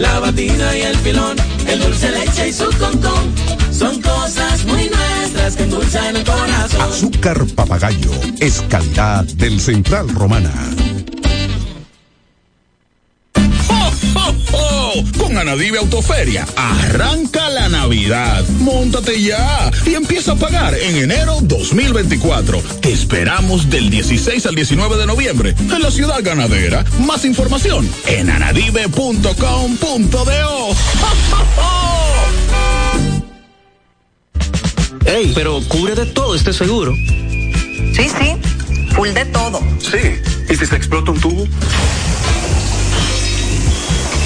la 0.00 0.18
batida 0.18 0.76
y 0.76 0.82
el 0.82 0.96
filón, 0.96 1.36
el 1.68 1.80
dulce 1.80 2.10
leche 2.10 2.48
y 2.48 2.52
su 2.52 2.64
concón. 2.78 3.34
Son 3.70 4.00
cosas 4.00 4.64
muy 4.64 4.88
nuestras 4.88 5.56
que 5.56 5.62
endulzan 5.64 6.16
el 6.16 6.24
corazón. 6.24 6.80
Azúcar 6.80 7.46
papagayo 7.54 8.10
es 8.40 8.62
calidad 8.68 9.24
del 9.24 9.60
Central 9.60 10.08
Romana. 10.08 10.52
Con 15.18 15.38
Anadive 15.38 15.78
Autoferia, 15.78 16.46
arranca 16.56 17.48
la 17.48 17.68
Navidad. 17.68 18.44
Móntate 18.60 19.22
ya 19.22 19.70
y 19.86 19.94
empieza 19.94 20.32
a 20.32 20.36
pagar 20.36 20.74
en 20.74 20.96
enero 20.96 21.38
2024. 21.42 22.60
Te 22.80 22.92
esperamos 22.92 23.70
del 23.70 23.90
16 23.90 24.46
al 24.46 24.54
19 24.54 24.96
de 24.96 25.06
noviembre 25.06 25.54
en 25.58 25.82
la 25.82 25.90
ciudad 25.90 26.20
ganadera. 26.22 26.84
Más 27.06 27.24
información 27.24 27.88
en 28.06 28.30
anadive.com.do. 28.30 30.70
Ey, 35.06 35.32
pero 35.34 35.60
cubre 35.68 35.94
de 35.94 36.06
todo 36.06 36.34
este 36.34 36.52
seguro. 36.52 36.94
Sí, 36.94 38.08
sí, 38.08 38.36
full 38.94 39.08
de 39.08 39.24
todo. 39.26 39.60
Sí. 39.80 39.98
¿Y 40.48 40.54
si 40.54 40.66
se 40.66 40.76
explota 40.76 41.10
un 41.10 41.20
tubo? 41.20 41.46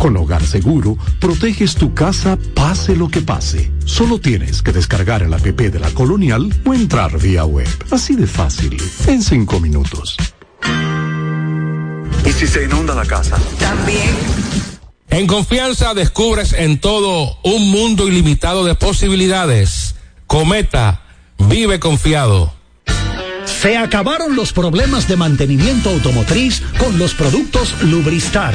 Con 0.00 0.16
Hogar 0.16 0.42
Seguro, 0.46 0.96
proteges 1.18 1.74
tu 1.74 1.92
casa 1.92 2.38
pase 2.54 2.96
lo 2.96 3.10
que 3.10 3.20
pase. 3.20 3.70
Solo 3.84 4.18
tienes 4.18 4.62
que 4.62 4.72
descargar 4.72 5.22
el 5.22 5.34
app 5.34 5.42
de 5.42 5.78
la 5.78 5.90
Colonial 5.90 6.48
o 6.64 6.72
entrar 6.72 7.18
vía 7.18 7.44
web. 7.44 7.68
Así 7.90 8.16
de 8.16 8.26
fácil, 8.26 8.82
en 9.06 9.22
cinco 9.22 9.60
minutos. 9.60 10.16
¿Y 12.24 12.32
si 12.32 12.46
se 12.46 12.64
inunda 12.64 12.94
la 12.94 13.04
casa? 13.04 13.36
También. 13.58 14.08
En 15.10 15.26
confianza 15.26 15.92
descubres 15.92 16.54
en 16.54 16.80
todo 16.80 17.36
un 17.44 17.70
mundo 17.70 18.08
ilimitado 18.08 18.64
de 18.64 18.74
posibilidades. 18.74 19.96
Cometa, 20.26 21.02
vive 21.36 21.78
confiado. 21.78 22.54
Se 23.44 23.76
acabaron 23.76 24.34
los 24.34 24.54
problemas 24.54 25.08
de 25.08 25.16
mantenimiento 25.16 25.90
automotriz 25.90 26.62
con 26.78 26.98
los 26.98 27.12
productos 27.12 27.82
Lubristar. 27.82 28.54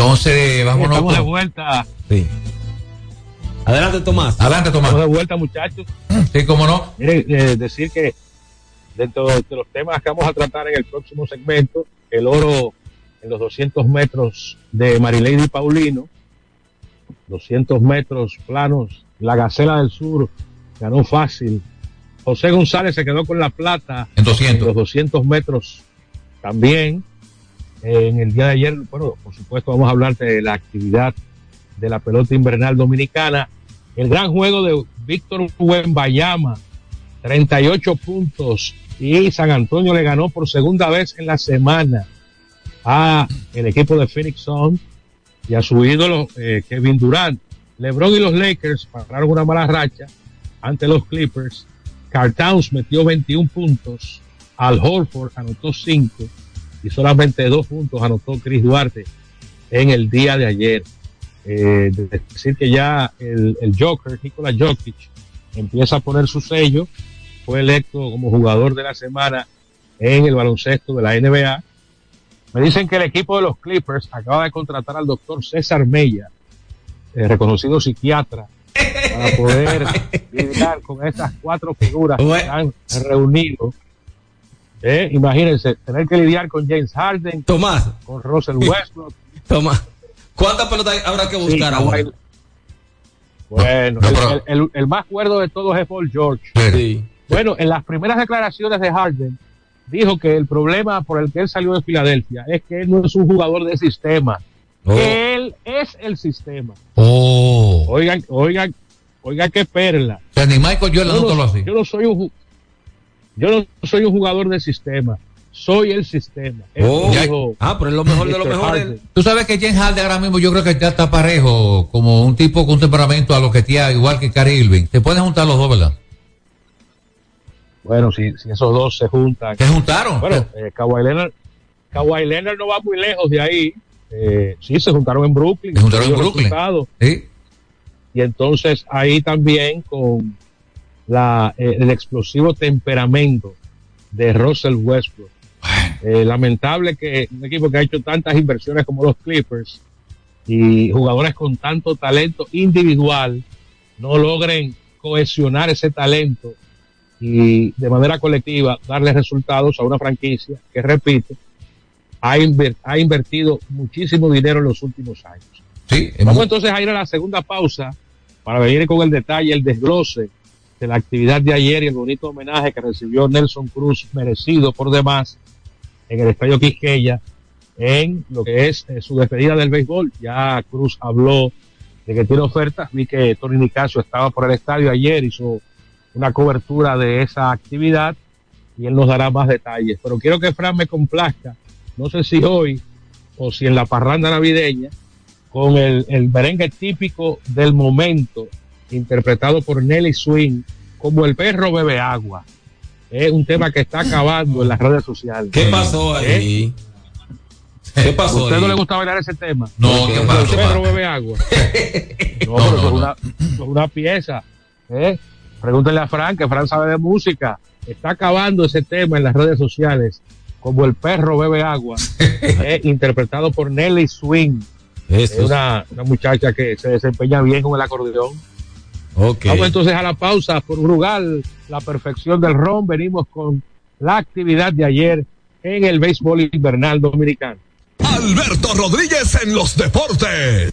Entonces, 0.00 0.64
vámonos. 0.64 0.92
Estamos 0.96 1.14
de 1.14 1.20
vuelta. 1.20 1.86
Sí. 2.08 2.26
Adelante, 3.66 4.00
Tomás. 4.00 4.40
Adelante, 4.40 4.70
Tomás. 4.70 4.92
Estamos 4.92 5.06
de 5.10 5.14
vuelta, 5.14 5.36
muchachos. 5.36 5.86
Sí, 6.32 6.46
cómo 6.46 6.66
no. 6.66 6.94
Miren, 6.96 7.26
eh, 7.28 7.56
decir 7.56 7.90
que 7.90 8.14
dentro 8.96 9.26
de 9.26 9.44
los 9.50 9.66
temas 9.70 10.00
que 10.02 10.08
vamos 10.08 10.26
a 10.26 10.32
tratar 10.32 10.68
en 10.68 10.76
el 10.78 10.84
próximo 10.86 11.26
segmento, 11.26 11.86
el 12.10 12.26
oro 12.26 12.72
en 13.20 13.28
los 13.28 13.38
200 13.40 13.86
metros 13.86 14.56
de 14.72 14.98
Marilady 14.98 15.48
Paulino, 15.48 16.08
200 17.26 17.82
metros 17.82 18.38
planos, 18.46 19.04
la 19.18 19.36
Gacela 19.36 19.80
del 19.80 19.90
Sur 19.90 20.30
ganó 20.80 21.04
fácil. 21.04 21.60
José 22.24 22.50
González 22.52 22.94
se 22.94 23.04
quedó 23.04 23.26
con 23.26 23.38
la 23.38 23.50
plata 23.50 24.08
En 24.16 24.24
200. 24.24 24.66
los 24.66 24.76
200 24.76 25.26
metros 25.26 25.82
también. 26.40 27.04
En 27.82 28.20
el 28.20 28.32
día 28.32 28.46
de 28.46 28.52
ayer, 28.52 28.74
bueno, 28.90 29.14
por 29.22 29.34
supuesto 29.34 29.70
vamos 29.70 29.88
a 29.88 29.92
hablar 29.92 30.16
de 30.16 30.42
la 30.42 30.54
actividad 30.54 31.14
de 31.78 31.88
la 31.88 31.98
pelota 31.98 32.34
invernal 32.34 32.76
dominicana. 32.76 33.48
El 33.96 34.08
gran 34.08 34.30
juego 34.32 34.62
de 34.62 34.84
Víctor 35.06 35.46
Wembayama, 35.58 36.58
38 37.22 37.96
puntos. 37.96 38.74
Y 38.98 39.30
San 39.30 39.50
Antonio 39.50 39.94
le 39.94 40.02
ganó 40.02 40.28
por 40.28 40.46
segunda 40.46 40.90
vez 40.90 41.14
en 41.18 41.26
la 41.26 41.38
semana 41.38 42.06
a 42.84 43.26
el 43.54 43.66
equipo 43.66 43.96
de 43.96 44.06
Phoenix 44.06 44.40
Suns 44.40 44.80
y 45.48 45.54
a 45.54 45.62
su 45.62 45.82
ídolo 45.84 46.28
eh, 46.36 46.62
Kevin 46.68 46.98
Durant. 46.98 47.40
LeBron 47.78 48.12
y 48.12 48.18
los 48.18 48.34
Lakers 48.34 48.86
pararon 48.86 49.30
una 49.30 49.44
mala 49.46 49.66
racha 49.66 50.04
ante 50.60 50.86
los 50.86 51.06
Clippers. 51.06 51.66
Carl 52.10 52.34
metió 52.72 53.04
21 53.04 53.48
puntos. 53.48 54.20
Al 54.58 54.78
Horford 54.78 55.32
anotó 55.36 55.72
5 55.72 56.28
y 56.82 56.90
solamente 56.90 57.48
dos 57.48 57.66
puntos 57.66 58.02
anotó 58.02 58.32
Chris 58.38 58.62
Duarte 58.62 59.04
en 59.70 59.90
el 59.90 60.08
día 60.10 60.36
de 60.36 60.46
ayer. 60.46 60.82
Eh, 61.44 61.90
de 61.92 62.20
decir 62.30 62.56
que 62.56 62.70
ya 62.70 63.12
el, 63.18 63.56
el 63.60 63.74
Joker, 63.78 64.18
Nikola 64.22 64.52
Jokic, 64.56 64.94
empieza 65.56 65.96
a 65.96 66.00
poner 66.00 66.26
su 66.26 66.40
sello. 66.40 66.86
Fue 67.44 67.60
electo 67.60 67.98
como 67.98 68.30
jugador 68.30 68.74
de 68.74 68.82
la 68.82 68.94
semana 68.94 69.46
en 69.98 70.26
el 70.26 70.34
baloncesto 70.34 70.94
de 70.94 71.02
la 71.02 71.20
NBA. 71.20 71.62
Me 72.52 72.60
dicen 72.62 72.88
que 72.88 72.96
el 72.96 73.02
equipo 73.02 73.36
de 73.36 73.42
los 73.42 73.58
Clippers 73.58 74.08
acaba 74.10 74.44
de 74.44 74.50
contratar 74.50 74.96
al 74.96 75.06
doctor 75.06 75.44
César 75.44 75.86
Mella, 75.86 76.28
eh, 77.14 77.28
reconocido 77.28 77.80
psiquiatra, 77.80 78.48
para 78.72 79.36
poder 79.36 79.86
lidiar 80.32 80.80
con 80.82 81.06
estas 81.06 81.32
cuatro 81.40 81.74
figuras 81.74 82.18
que 82.18 82.34
han 82.34 82.72
reunido. 83.08 83.72
Eh, 84.82 85.08
imagínense, 85.12 85.74
tener 85.84 86.06
que 86.06 86.16
lidiar 86.16 86.48
con 86.48 86.66
James 86.66 86.92
Harden, 86.92 87.42
Tomás, 87.42 87.88
con 88.04 88.22
Russell 88.22 88.56
Westbrook. 88.58 89.12
Tomás, 89.46 89.86
¿cuántas 90.34 90.68
pelotas 90.68 91.02
habrá 91.06 91.28
que 91.28 91.36
buscar 91.36 91.72
Sí, 91.74 91.78
ahora? 91.82 92.04
Bueno, 93.48 94.00
el, 94.00 94.42
el- 94.46 94.70
el 94.74 94.86
más 94.86 95.04
cuerdo 95.06 95.40
de 95.40 95.48
todos 95.48 95.76
es 95.78 95.86
Paul 95.86 96.08
George. 96.10 96.44
Sí. 96.72 97.04
Bueno, 97.28 97.56
en 97.58 97.68
las 97.68 97.84
primeras 97.84 98.16
declaraciones 98.16 98.80
de 98.80 98.90
Harden, 98.92 99.38
dijo 99.88 100.18
que 100.18 100.36
el 100.36 100.46
problema 100.46 101.02
por 101.02 101.20
el 101.20 101.32
que 101.32 101.40
él 101.40 101.48
salió 101.48 101.72
de 101.74 101.82
Filadelfia 101.82 102.44
es 102.48 102.62
que 102.68 102.82
él 102.82 102.90
no 102.90 103.04
es 103.04 103.14
un 103.16 103.26
jugador 103.26 103.64
de 103.64 103.76
sistema, 103.76 104.38
Oh. 104.86 104.94
que 104.94 105.34
él 105.34 105.54
es 105.64 105.94
el 106.00 106.16
sistema. 106.16 106.72
Oh. 106.94 107.84
Oigan, 107.88 108.24
oigan, 108.28 108.74
oigan 109.20 109.50
qué 109.50 109.66
perla. 109.66 110.20
O 110.30 110.34
sea, 110.34 110.46
ni 110.46 110.58
Michael 110.58 110.92
Jordan 110.96 111.16
Yo 111.16 111.20
no 111.22 111.34
lo 111.34 111.54
yo 111.58 111.74
no 111.74 111.84
soy 111.84 112.06
un 112.06 112.18
ju- 112.18 112.30
yo 113.40 113.50
no 113.50 113.66
soy 113.86 114.04
un 114.04 114.12
jugador 114.12 114.48
de 114.48 114.60
sistema, 114.60 115.18
soy 115.50 115.92
el 115.92 116.04
sistema. 116.04 116.62
Oh. 116.78 117.10
dijo 117.10 117.56
Ah, 117.58 117.76
pero 117.78 117.90
es 117.90 117.96
lo 117.96 118.04
mejor 118.04 118.28
de 118.30 118.38
lo 118.38 118.44
mejor. 118.44 118.98
Tú 119.14 119.22
sabes 119.22 119.46
que 119.46 119.58
James 119.58 119.78
Harden 119.78 120.04
ahora 120.04 120.18
mismo 120.18 120.38
yo 120.38 120.52
creo 120.52 120.62
que 120.62 120.78
ya 120.78 120.88
está 120.88 121.10
parejo, 121.10 121.88
como 121.90 122.24
un 122.24 122.36
tipo 122.36 122.66
con 122.66 122.74
un 122.74 122.80
temperamento 122.80 123.34
a 123.34 123.40
lo 123.40 123.50
que 123.50 123.62
tiene 123.62 123.92
igual 123.92 124.20
que 124.20 124.30
Cary 124.30 124.52
Irving. 124.52 124.86
Te 124.86 125.00
pueden 125.00 125.24
juntar 125.24 125.46
los 125.46 125.56
dos, 125.56 125.70
¿verdad? 125.70 125.94
Bueno, 127.82 128.12
si, 128.12 128.32
si 128.36 128.50
esos 128.50 128.74
dos 128.74 128.98
se 128.98 129.08
juntan. 129.08 129.56
¿Se 129.56 129.66
juntaron? 129.66 130.20
Bueno, 130.20 130.46
eh, 130.54 130.70
Kawhi 130.72 131.02
Leonard, 131.02 131.32
Kawhi 131.90 132.26
Leonard 132.26 132.58
no 132.58 132.66
va 132.66 132.78
muy 132.80 132.98
lejos 132.98 133.30
de 133.30 133.40
ahí. 133.40 133.74
Eh, 134.10 134.56
sí, 134.60 134.78
se 134.78 134.90
juntaron 134.90 135.24
en 135.24 135.32
Brooklyn. 135.32 135.74
Se 135.74 135.80
juntaron 135.80 136.10
en 136.10 136.16
Brooklyn. 136.16 136.50
Sí. 137.00 137.24
Y 138.12 138.20
entonces 138.20 138.84
ahí 138.90 139.22
también 139.22 139.82
con 139.82 140.36
la, 141.06 141.54
eh, 141.56 141.76
el 141.78 141.90
explosivo 141.90 142.54
temperamento 142.54 143.54
de 144.10 144.32
Russell 144.32 144.74
Westbrook. 144.74 145.30
Eh, 146.02 146.24
lamentable 146.24 146.96
que 146.96 147.28
un 147.30 147.44
equipo 147.44 147.70
que 147.70 147.76
ha 147.76 147.82
hecho 147.82 148.00
tantas 148.00 148.34
inversiones 148.34 148.86
como 148.86 149.04
los 149.04 149.16
Clippers 149.16 149.82
y 150.46 150.90
jugadores 150.90 151.34
con 151.34 151.56
tanto 151.56 151.94
talento 151.94 152.46
individual 152.52 153.42
no 153.98 154.16
logren 154.16 154.74
cohesionar 154.98 155.68
ese 155.68 155.90
talento 155.90 156.54
y 157.20 157.72
de 157.72 157.90
manera 157.90 158.18
colectiva 158.18 158.78
darle 158.88 159.12
resultados 159.12 159.78
a 159.78 159.82
una 159.82 159.98
franquicia 159.98 160.56
que, 160.72 160.80
repito, 160.80 161.34
ha, 162.22 162.36
ha 162.82 162.98
invertido 162.98 163.60
muchísimo 163.68 164.30
dinero 164.30 164.60
en 164.60 164.64
los 164.64 164.82
últimos 164.82 165.24
años. 165.26 165.62
Sí, 165.86 166.12
Vamos 166.24 166.44
entonces 166.44 166.70
a 166.70 166.80
ir 166.80 166.88
a 166.88 166.94
la 166.94 167.04
segunda 167.04 167.42
pausa 167.42 167.90
para 168.42 168.58
venir 168.58 168.86
con 168.86 169.02
el 169.02 169.10
detalle, 169.10 169.52
el 169.52 169.62
desglose 169.62 170.30
de 170.80 170.86
la 170.86 170.96
actividad 170.96 171.42
de 171.42 171.52
ayer 171.52 171.82
y 171.82 171.88
el 171.88 171.94
bonito 171.94 172.30
homenaje 172.30 172.72
que 172.72 172.80
recibió 172.80 173.28
Nelson 173.28 173.68
Cruz, 173.68 174.06
merecido 174.14 174.72
por 174.72 174.90
demás, 174.90 175.36
en 176.08 176.20
el 176.20 176.28
Estadio 176.28 176.58
Quisqueya, 176.58 177.20
en 177.78 178.24
lo 178.30 178.42
que 178.42 178.68
es 178.68 178.86
eh, 178.88 179.02
su 179.02 179.16
despedida 179.18 179.54
del 179.54 179.68
béisbol. 179.68 180.10
Ya 180.20 180.62
Cruz 180.70 180.96
habló 181.00 181.52
de 182.06 182.14
que 182.14 182.24
tiene 182.24 182.42
ofertas. 182.42 182.88
Vi 182.92 183.06
que 183.06 183.34
Tony 183.34 183.58
Nicasio 183.58 184.00
estaba 184.00 184.30
por 184.30 184.46
el 184.46 184.52
estadio 184.52 184.90
ayer, 184.90 185.22
hizo 185.22 185.60
una 186.14 186.32
cobertura 186.32 186.96
de 186.96 187.22
esa 187.22 187.52
actividad 187.52 188.16
y 188.76 188.86
él 188.86 188.94
nos 188.94 189.06
dará 189.06 189.30
más 189.30 189.48
detalles. 189.48 189.98
Pero 190.02 190.18
quiero 190.18 190.40
que 190.40 190.52
Fran 190.52 190.76
me 190.76 190.86
complazca, 190.86 191.54
no 191.98 192.08
sé 192.08 192.24
si 192.24 192.42
hoy 192.42 192.80
o 193.36 193.52
si 193.52 193.66
en 193.66 193.74
la 193.74 193.84
parranda 193.86 194.30
navideña, 194.30 194.88
con 195.50 195.76
el, 195.76 196.06
el 196.08 196.28
merengue 196.28 196.70
típico 196.70 197.38
del 197.48 197.74
momento, 197.74 198.48
interpretado 198.90 199.62
por 199.62 199.82
Nelly 199.82 200.12
Swing, 200.12 200.62
como 200.98 201.24
el 201.26 201.34
perro 201.36 201.72
bebe 201.72 201.98
agua. 201.98 202.44
Es 203.10 203.32
un 203.32 203.44
tema 203.44 203.70
que 203.72 203.80
está 203.80 204.00
acabando 204.00 204.62
en 204.62 204.68
las 204.68 204.78
redes 204.78 205.04
sociales. 205.04 205.50
¿Qué 205.52 205.64
pasó 205.66 206.14
ahí? 206.14 206.72
¿Qué 207.94 208.12
pasó 208.12 208.38
¿A 208.38 208.42
usted 208.44 208.56
ahí? 208.56 208.60
no 208.62 208.68
le 208.68 208.74
gusta 208.74 208.96
bailar 208.96 209.18
ese 209.18 209.34
tema? 209.34 209.68
No, 209.78 210.06
¿qué 210.06 210.20
El 210.20 210.26
pasó, 210.26 210.56
perro 210.56 210.82
pa? 210.82 210.88
bebe 210.88 211.04
agua. 211.04 211.38
No, 212.46 212.56
pero 212.56 212.76
es 212.78 212.84
una, 212.84 213.12
eso 213.12 213.62
es 213.62 213.68
una 213.68 213.86
pieza. 213.88 214.42
¿eh? 214.88 215.18
Pregúntenle 215.60 216.00
a 216.00 216.08
Fran, 216.08 216.36
que 216.36 216.48
Fran 216.48 216.66
sabe 216.66 216.90
de 216.90 216.96
música. 216.98 217.60
Está 217.86 218.10
acabando 218.10 218.64
ese 218.64 218.82
tema 218.82 219.18
en 219.18 219.24
las 219.24 219.34
redes 219.34 219.56
sociales, 219.58 220.20
como 220.58 220.84
el 220.84 220.94
perro 220.94 221.38
bebe 221.38 221.62
agua, 221.62 221.96
¿eh? 222.18 222.80
interpretado 222.84 223.52
por 223.52 223.70
Nelly 223.70 224.08
Swing. 224.08 224.60
Es 225.08 225.36
una, 225.38 225.84
una 225.90 226.02
muchacha 226.02 226.52
que 226.52 226.76
se 226.76 226.88
desempeña 226.88 227.40
bien 227.42 227.62
con 227.62 227.74
el 227.74 227.82
acordeón. 227.82 228.32
Ok. 229.14 229.46
Vamos 229.46 229.66
entonces 229.66 229.94
a 229.94 230.02
la 230.02 230.14
pausa 230.14 230.60
por 230.60 230.78
Urugal, 230.78 231.42
la 231.68 231.80
perfección 231.80 232.40
del 232.40 232.54
ron. 232.54 232.86
Venimos 232.86 233.26
con 233.28 233.62
la 233.98 234.16
actividad 234.18 234.72
de 234.72 234.84
ayer 234.84 235.24
en 235.62 235.84
el 235.84 236.00
béisbol 236.00 236.48
invernal 236.52 237.00
dominicano. 237.00 237.60
Alberto 237.98 238.74
Rodríguez 238.74 239.38
en 239.42 239.54
los 239.54 239.76
deportes. 239.76 240.72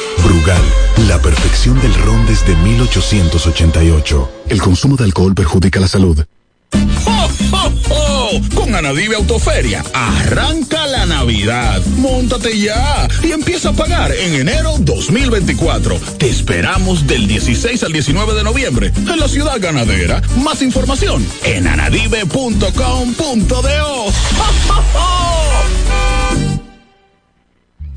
Brugal, 0.23 0.61
la 1.07 1.21
perfección 1.21 1.79
del 1.81 1.93
ron 1.95 2.25
desde 2.25 2.55
1888. 2.55 4.31
El 4.49 4.61
consumo 4.61 4.95
de 4.95 5.05
alcohol 5.05 5.33
perjudica 5.33 5.79
la 5.79 5.87
salud. 5.87 6.23
¡Oh, 7.05 7.29
oh, 7.51 7.71
oh! 7.89 8.41
Con 8.55 8.73
Anadive 8.75 9.15
Autoferia, 9.15 9.83
arranca 9.93 10.87
la 10.87 11.05
Navidad. 11.05 11.81
Móntate 11.97 12.57
ya 12.57 13.07
y 13.23 13.31
empieza 13.31 13.69
a 13.69 13.73
pagar 13.73 14.11
en 14.13 14.35
enero 14.35 14.75
2024. 14.79 15.99
Te 16.17 16.29
esperamos 16.29 17.05
del 17.07 17.27
16 17.27 17.83
al 17.83 17.91
19 17.91 18.33
de 18.33 18.43
noviembre 18.43 18.93
en 18.95 19.19
la 19.19 19.27
ciudad 19.27 19.57
ganadera. 19.59 20.21
Más 20.37 20.61
información 20.61 21.25
en 21.43 21.67
anadive.com.do. 21.67 24.05
¡Oh! 24.95 26.50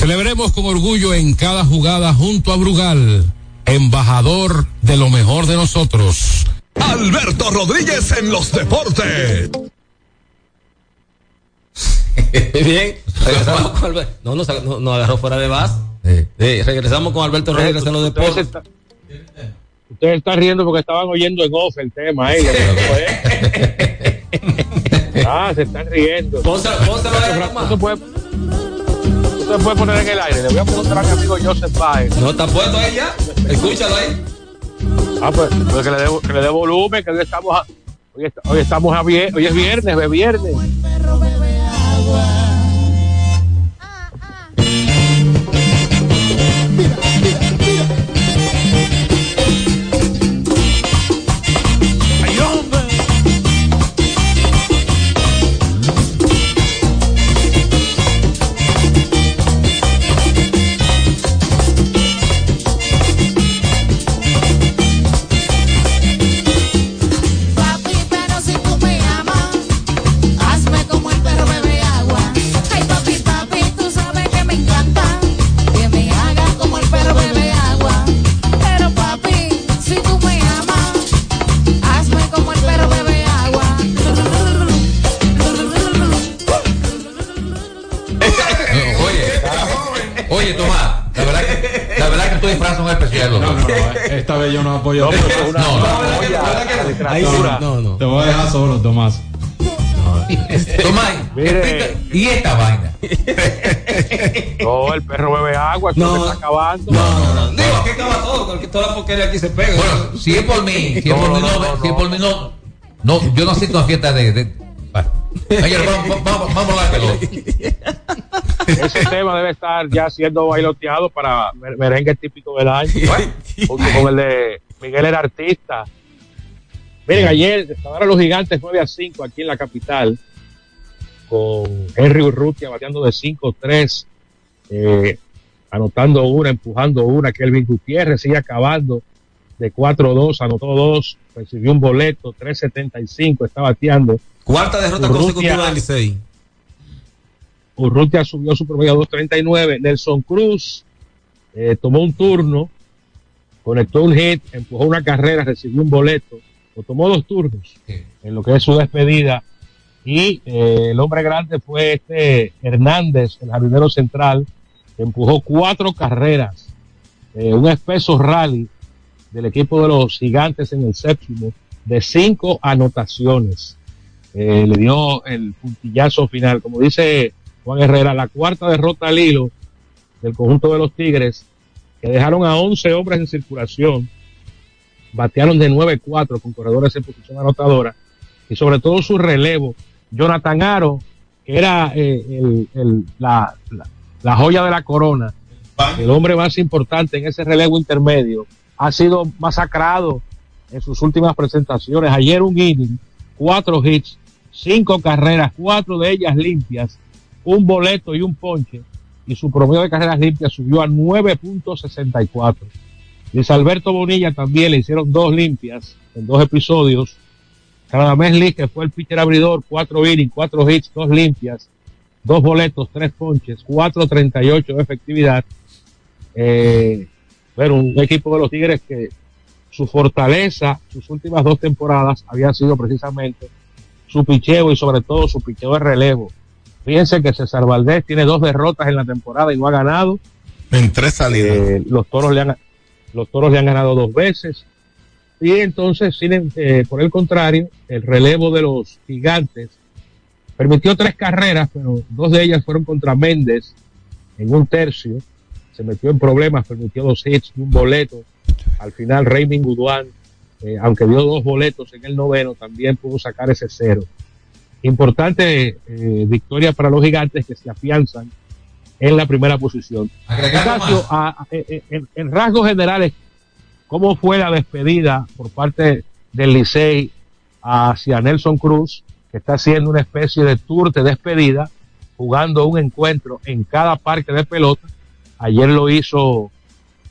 Celebremos 0.00 0.52
con 0.52 0.64
orgullo 0.64 1.12
en 1.12 1.34
cada 1.34 1.62
jugada 1.62 2.14
junto 2.14 2.54
a 2.54 2.56
Brugal, 2.56 3.22
embajador 3.66 4.64
de 4.80 4.96
lo 4.96 5.10
mejor 5.10 5.44
de 5.44 5.56
nosotros. 5.56 6.46
Alberto 6.74 7.50
Rodríguez 7.50 8.10
en 8.18 8.30
los 8.30 8.50
deportes. 8.50 9.50
Bien, 12.32 12.96
regresamos 13.26 13.72
con 13.72 13.84
Alberto. 13.84 14.12
No, 14.24 14.34
nos, 14.36 14.48
no, 14.64 14.80
nos 14.80 14.94
agarró 14.94 15.18
fuera 15.18 15.36
de 15.36 15.48
base. 15.48 15.74
Sí, 16.02 16.62
regresamos 16.62 17.12
con 17.12 17.22
Alberto 17.22 17.52
Rodríguez 17.52 17.84
en 17.84 17.92
los 17.92 18.04
deportes. 18.04 18.48
Ustedes 19.90 20.16
están 20.16 20.38
riendo 20.38 20.64
porque 20.64 20.80
estaban 20.80 21.08
oyendo 21.08 21.44
en 21.44 21.50
off 21.52 21.76
el 21.76 21.92
tema 21.92 22.28
ahí. 22.28 22.46
ah, 25.26 25.52
se 25.54 25.64
están 25.64 25.90
riendo. 25.90 26.40
Pónselo, 26.40 26.78
pónselo 26.86 27.18
ahí, 27.18 27.38
no 27.38 27.52
se 29.58 29.64
puede, 29.64 29.76
poner 29.76 29.96
en 29.96 30.08
el 30.08 30.20
aire. 30.20 30.42
Le 30.42 30.48
voy 30.48 30.58
a 30.58 30.64
preguntar 30.64 30.98
a 30.98 31.02
mi 31.02 31.10
amigo 31.10 31.36
Joseph 31.42 31.76
Baez. 31.76 32.16
No, 32.16 32.30
está 32.30 32.46
puesto 32.46 32.76
ahí 32.76 32.94
ya. 32.94 33.14
Escúchalo 33.48 33.96
ahí. 33.96 34.24
Ah, 35.22 35.30
pues, 35.34 35.50
pues 35.70 35.84
que, 35.84 35.90
le 35.90 35.98
dé, 35.98 36.08
que 36.26 36.32
le 36.32 36.40
dé 36.40 36.48
volumen, 36.48 37.04
que 37.04 37.10
hoy 37.10 37.20
estamos 37.20 37.56
a, 37.56 37.64
hoy, 38.14 38.32
hoy 38.48 38.58
estamos 38.58 38.96
a 38.96 39.02
hoy 39.02 39.16
es 39.16 39.54
viernes, 39.54 39.96
de 39.96 40.08
viernes. 40.08 40.54
Papi, 42.02 42.39
esta 94.20 94.36
vez 94.36 94.52
yo 94.52 94.62
no 94.62 94.76
apoyo. 94.76 95.10
No, 95.10 95.52
no, 95.52 95.80
no. 97.60 97.60
No, 97.60 97.80
no. 97.80 97.96
Te 97.96 98.04
voy 98.04 98.22
a 98.22 98.26
dejar 98.26 98.50
solo, 98.50 98.80
Tomás. 98.80 99.20
Tomás. 100.82 101.14
¿y 102.12 102.26
esta 102.28 102.54
vaina? 102.54 102.92
No, 104.60 104.94
el 104.94 105.02
perro 105.02 105.32
bebe 105.32 105.56
agua, 105.56 105.92
No. 105.96 106.14
se 106.14 106.20
está 106.20 106.32
acabando. 106.32 106.92
No, 106.92 107.34
no, 107.34 107.50
Digo, 107.50 107.84
que 107.84 107.90
acaba 107.92 108.22
todo, 108.22 108.46
porque 108.46 108.68
toda 108.68 108.88
la 108.88 108.94
porquería 108.94 109.24
aquí 109.26 109.38
se 109.38 109.50
pega. 109.50 109.76
Bueno, 109.76 110.18
si 110.18 110.36
es 110.36 110.44
por 110.44 110.62
mí, 110.62 111.00
si 111.02 111.10
es 111.10 111.16
No, 111.16 111.16
por 111.16 111.30
mí, 111.30 111.40
no, 111.40 111.40
no, 111.40 111.74
no, 111.76 111.82
si 111.82 111.88
es 111.88 111.94
por 111.94 112.10
mí, 112.10 112.18
no, 112.18 112.52
no, 113.02 113.34
yo 113.34 113.44
no 113.44 113.50
asisto 113.52 113.78
a 113.78 113.84
fiesta 113.84 114.12
de. 114.12 114.54
Ayer, 115.50 115.86
vamos, 115.86 116.24
vamos, 116.24 116.54
vamos 116.54 116.78
a 116.78 116.86
hablar 116.88 117.00
Ese 118.86 119.04
tema 119.06 119.36
debe 119.36 119.50
estar 119.50 119.88
ya 119.88 120.08
siendo 120.10 120.46
bailoteado 120.48 121.08
para 121.10 121.52
mer- 121.54 121.76
merengue 121.76 122.14
típico 122.14 122.56
del 122.58 122.68
año. 122.68 122.90
junto 123.66 123.84
con 123.98 124.08
el 124.08 124.16
de 124.16 124.60
Miguel 124.80 125.04
era 125.06 125.18
artista. 125.20 125.84
Miren, 127.06 127.28
ayer 127.28 127.66
estaban 127.70 128.06
los 128.06 128.18
gigantes 128.20 128.60
9 128.62 128.80
a 128.80 128.86
5 128.86 129.24
aquí 129.24 129.40
en 129.42 129.48
la 129.48 129.56
capital, 129.56 130.18
con 131.28 131.86
Henry 131.96 132.22
Urrutia 132.22 132.68
bateando 132.70 133.04
de 133.04 133.10
5-3, 133.10 134.04
eh, 134.70 135.18
anotando 135.70 136.22
una, 136.24 136.50
empujando 136.50 137.04
una, 137.04 137.32
Kelvin 137.32 137.64
Gutiérrez 137.66 138.20
sigue 138.20 138.36
acabando 138.36 139.02
de 139.58 139.72
4-2, 139.72 140.36
anotó 140.40 140.66
dos, 140.74 141.16
recibió 141.36 141.72
un 141.72 141.80
boleto, 141.80 142.34
3-75, 142.38 143.46
está 143.46 143.60
bateando. 143.62 144.18
Cuarta 144.44 144.80
derrota 144.80 145.06
Urrutia- 145.08 145.18
consecutiva 145.18 145.64
del 145.66 145.74
Licey. 145.74 146.18
Urrutia 147.76 148.24
subió 148.24 148.54
su 148.54 148.66
promedio 148.66 148.92
a 148.92 148.96
2.39. 148.96 149.80
Nelson 149.80 150.22
Cruz 150.22 150.84
eh, 151.54 151.76
tomó 151.80 152.00
un 152.00 152.12
turno, 152.12 152.70
conectó 153.62 154.02
un 154.02 154.14
hit, 154.14 154.42
empujó 154.52 154.84
una 154.84 155.02
carrera, 155.02 155.44
recibió 155.44 155.82
un 155.82 155.90
boleto, 155.90 156.38
o 156.76 156.82
tomó 156.82 157.08
dos 157.08 157.24
turnos 157.26 157.76
en 158.22 158.34
lo 158.34 158.42
que 158.42 158.54
es 158.56 158.62
su 158.62 158.76
despedida. 158.76 159.42
Y 160.04 160.40
eh, 160.44 160.88
el 160.90 161.00
hombre 161.00 161.22
grande 161.22 161.60
fue 161.60 161.94
este 161.94 162.52
Hernández, 162.62 163.38
el 163.42 163.50
jardinero 163.50 163.90
central, 163.90 164.46
que 164.96 165.02
empujó 165.02 165.40
cuatro 165.40 165.92
carreras, 165.92 166.68
eh, 167.34 167.52
un 167.52 167.68
espeso 167.68 168.18
rally 168.18 168.68
del 169.30 169.46
equipo 169.46 169.80
de 169.82 169.88
los 169.88 170.18
gigantes 170.18 170.72
en 170.72 170.84
el 170.84 170.94
séptimo, 170.94 171.52
de 171.84 172.00
cinco 172.00 172.58
anotaciones. 172.62 173.76
Eh, 174.32 174.64
le 174.66 174.76
dio 174.76 175.24
el 175.24 175.52
puntillazo 175.54 176.28
final, 176.28 176.62
como 176.62 176.80
dice 176.80 177.32
Juan 177.64 177.80
Herrera, 177.82 178.14
la 178.14 178.28
cuarta 178.28 178.68
derrota 178.68 179.08
al 179.08 179.18
hilo 179.18 179.50
del 180.22 180.34
conjunto 180.34 180.72
de 180.72 180.78
los 180.78 180.92
Tigres, 180.92 181.44
que 182.00 182.08
dejaron 182.08 182.44
a 182.44 182.56
11 182.56 182.92
hombres 182.94 183.20
en 183.20 183.26
circulación, 183.26 184.08
batearon 185.12 185.58
de 185.58 185.70
9-4 185.70 186.40
con 186.40 186.52
corredores 186.52 186.94
en 186.96 187.02
posición 187.04 187.38
anotadora 187.38 187.94
y 188.48 188.56
sobre 188.56 188.78
todo 188.78 189.02
su 189.02 189.18
relevo. 189.18 189.74
Jonathan 190.10 190.62
Aro, 190.62 190.98
que 191.44 191.56
era 191.58 191.92
eh, 191.94 192.66
la- 193.18 193.54
la 194.22 194.36
joya 194.36 194.64
de 194.64 194.70
la 194.70 194.82
corona, 194.82 195.32
el 195.98 196.10
hombre 196.10 196.36
más 196.36 196.58
importante 196.58 197.18
en 197.18 197.26
ese 197.26 197.42
relevo 197.44 197.78
intermedio, 197.78 198.46
ha 198.76 198.92
sido 198.92 199.24
masacrado 199.38 200.20
en 200.72 200.80
sus 200.80 201.00
últimas 201.02 201.34
presentaciones. 201.34 202.10
Ayer 202.12 202.42
un 202.42 202.56
inning, 202.58 202.98
cuatro 203.36 203.82
hits, 203.84 204.18
cinco 204.52 205.00
carreras, 205.00 205.52
cuatro 205.56 205.98
de 205.98 206.10
ellas 206.10 206.36
limpias, 206.36 206.98
un 207.44 207.66
boleto 207.66 208.14
y 208.14 208.22
un 208.22 208.34
ponche, 208.34 208.82
y 209.26 209.36
su 209.36 209.50
promedio 209.50 209.82
de 209.82 209.90
carreras 209.90 210.18
limpias 210.18 210.52
subió 210.52 210.82
a 210.82 210.86
9.64. 210.86 212.56
Luis 213.32 213.50
Alberto 213.50 213.92
Bonilla 213.92 214.32
también 214.32 214.72
le 214.72 214.78
hicieron 214.78 215.10
dos 215.12 215.32
limpias 215.32 215.94
en 216.14 216.26
dos 216.26 216.42
episodios. 216.42 217.16
Radamés 217.90 218.32
Lee, 218.34 218.52
que 218.52 218.68
fue 218.68 218.84
el 218.84 218.90
pitcher 218.90 219.18
abridor, 219.18 219.62
cuatro 219.68 220.06
innings, 220.06 220.32
cuatro 220.34 220.68
hits, 220.68 220.90
dos 220.94 221.08
limpias, 221.08 221.68
dos 222.22 222.42
boletos, 222.42 222.88
tres 222.92 223.12
ponches, 223.12 223.64
4.38 223.66 224.76
de 224.76 224.82
efectividad. 224.82 225.44
Eh, 226.34 227.06
un 227.56 227.94
equipo 227.98 228.34
de 228.34 228.40
los 228.40 228.50
Tigres 228.50 228.80
que 228.86 229.10
su 229.70 229.86
fortaleza, 229.86 230.80
sus 230.88 231.08
últimas 231.10 231.44
dos 231.44 231.58
temporadas, 231.58 232.24
había 232.26 232.52
sido 232.54 232.76
precisamente 232.76 233.48
su 234.06 234.24
picheo 234.24 234.72
y 234.72 234.76
sobre 234.76 235.02
todo 235.02 235.28
su 235.28 235.40
picheo 235.40 235.74
de 235.74 235.78
relevo. 235.78 236.32
Fíjense 236.84 237.22
que 237.22 237.32
César 237.32 237.66
Valdés 237.66 238.04
tiene 238.04 238.24
dos 238.24 238.40
derrotas 238.40 238.88
en 238.88 238.96
la 238.96 239.04
temporada 239.04 239.52
y 239.52 239.58
no 239.58 239.66
ha 239.66 239.70
ganado. 239.70 240.18
En 240.70 240.92
tres 240.92 241.14
salidas. 241.14 241.56
Eh, 241.56 241.82
los 241.86 242.06
toros 242.06 242.32
le 242.32 242.40
han 242.40 242.56
los 243.12 243.28
toros 243.28 243.50
le 243.50 243.58
han 243.58 243.66
ganado 243.66 243.94
dos 243.94 244.12
veces 244.12 244.64
y 245.40 245.52
entonces 245.52 246.16
sin, 246.16 246.52
eh, 246.56 246.84
por 246.88 247.00
el 247.00 247.10
contrario 247.10 247.68
el 247.88 248.02
relevo 248.02 248.50
de 248.50 248.62
los 248.62 248.98
gigantes 249.06 249.70
permitió 250.56 250.96
tres 250.96 251.14
carreras 251.16 251.68
pero 251.72 252.02
dos 252.08 252.30
de 252.30 252.42
ellas 252.42 252.64
fueron 252.64 252.84
contra 252.84 253.14
Méndez 253.14 253.74
en 254.38 254.54
un 254.54 254.66
tercio 254.66 255.18
se 255.72 255.82
metió 255.82 256.10
en 256.10 256.18
problemas 256.18 256.66
permitió 256.66 257.02
dos 257.02 257.26
hits 257.26 257.52
y 257.56 257.62
un 257.62 257.70
boleto 257.70 258.22
al 258.78 258.92
final 258.92 259.26
Raymond 259.26 259.64
Guduán 259.64 260.06
eh, 260.62 260.76
aunque 260.80 261.06
dio 261.06 261.22
dos 261.22 261.42
boletos 261.42 261.92
en 261.94 262.04
el 262.04 262.14
noveno 262.14 262.54
también 262.54 262.96
pudo 262.96 263.18
sacar 263.18 263.50
ese 263.50 263.66
cero 263.68 264.04
importante 264.82 265.68
eh, 265.86 266.24
victoria 266.26 266.72
para 266.72 266.90
los 266.90 267.02
gigantes 267.04 267.46
que 267.46 267.54
se 267.54 267.70
afianzan 267.70 268.30
en 268.98 269.16
la 269.16 269.26
primera 269.26 269.58
posición. 269.58 270.10
A- 271.10 271.28
a- 271.40 271.46
en, 271.50 271.82
en- 271.90 272.08
en 272.14 272.30
rasgos 272.30 272.66
generales, 272.68 273.12
¿cómo 273.86 274.16
fue 274.16 274.38
la 274.38 274.50
despedida 274.50 275.26
por 275.36 275.50
parte 275.50 276.04
del 276.32 276.52
Licey 276.54 277.10
hacia 277.62 278.20
Nelson 278.20 278.56
Cruz, 278.58 279.02
que 279.30 279.38
está 279.38 279.54
haciendo 279.54 279.90
una 279.90 280.00
especie 280.00 280.44
de 280.44 280.56
tour 280.56 280.92
de 280.92 281.02
despedida, 281.02 281.70
jugando 282.16 282.66
un 282.66 282.78
encuentro 282.78 283.40
en 283.44 283.64
cada 283.64 283.96
parque 283.96 284.32
de 284.32 284.44
pelota? 284.44 284.86
Ayer 285.38 285.68
lo 285.68 285.88
hizo 285.88 286.50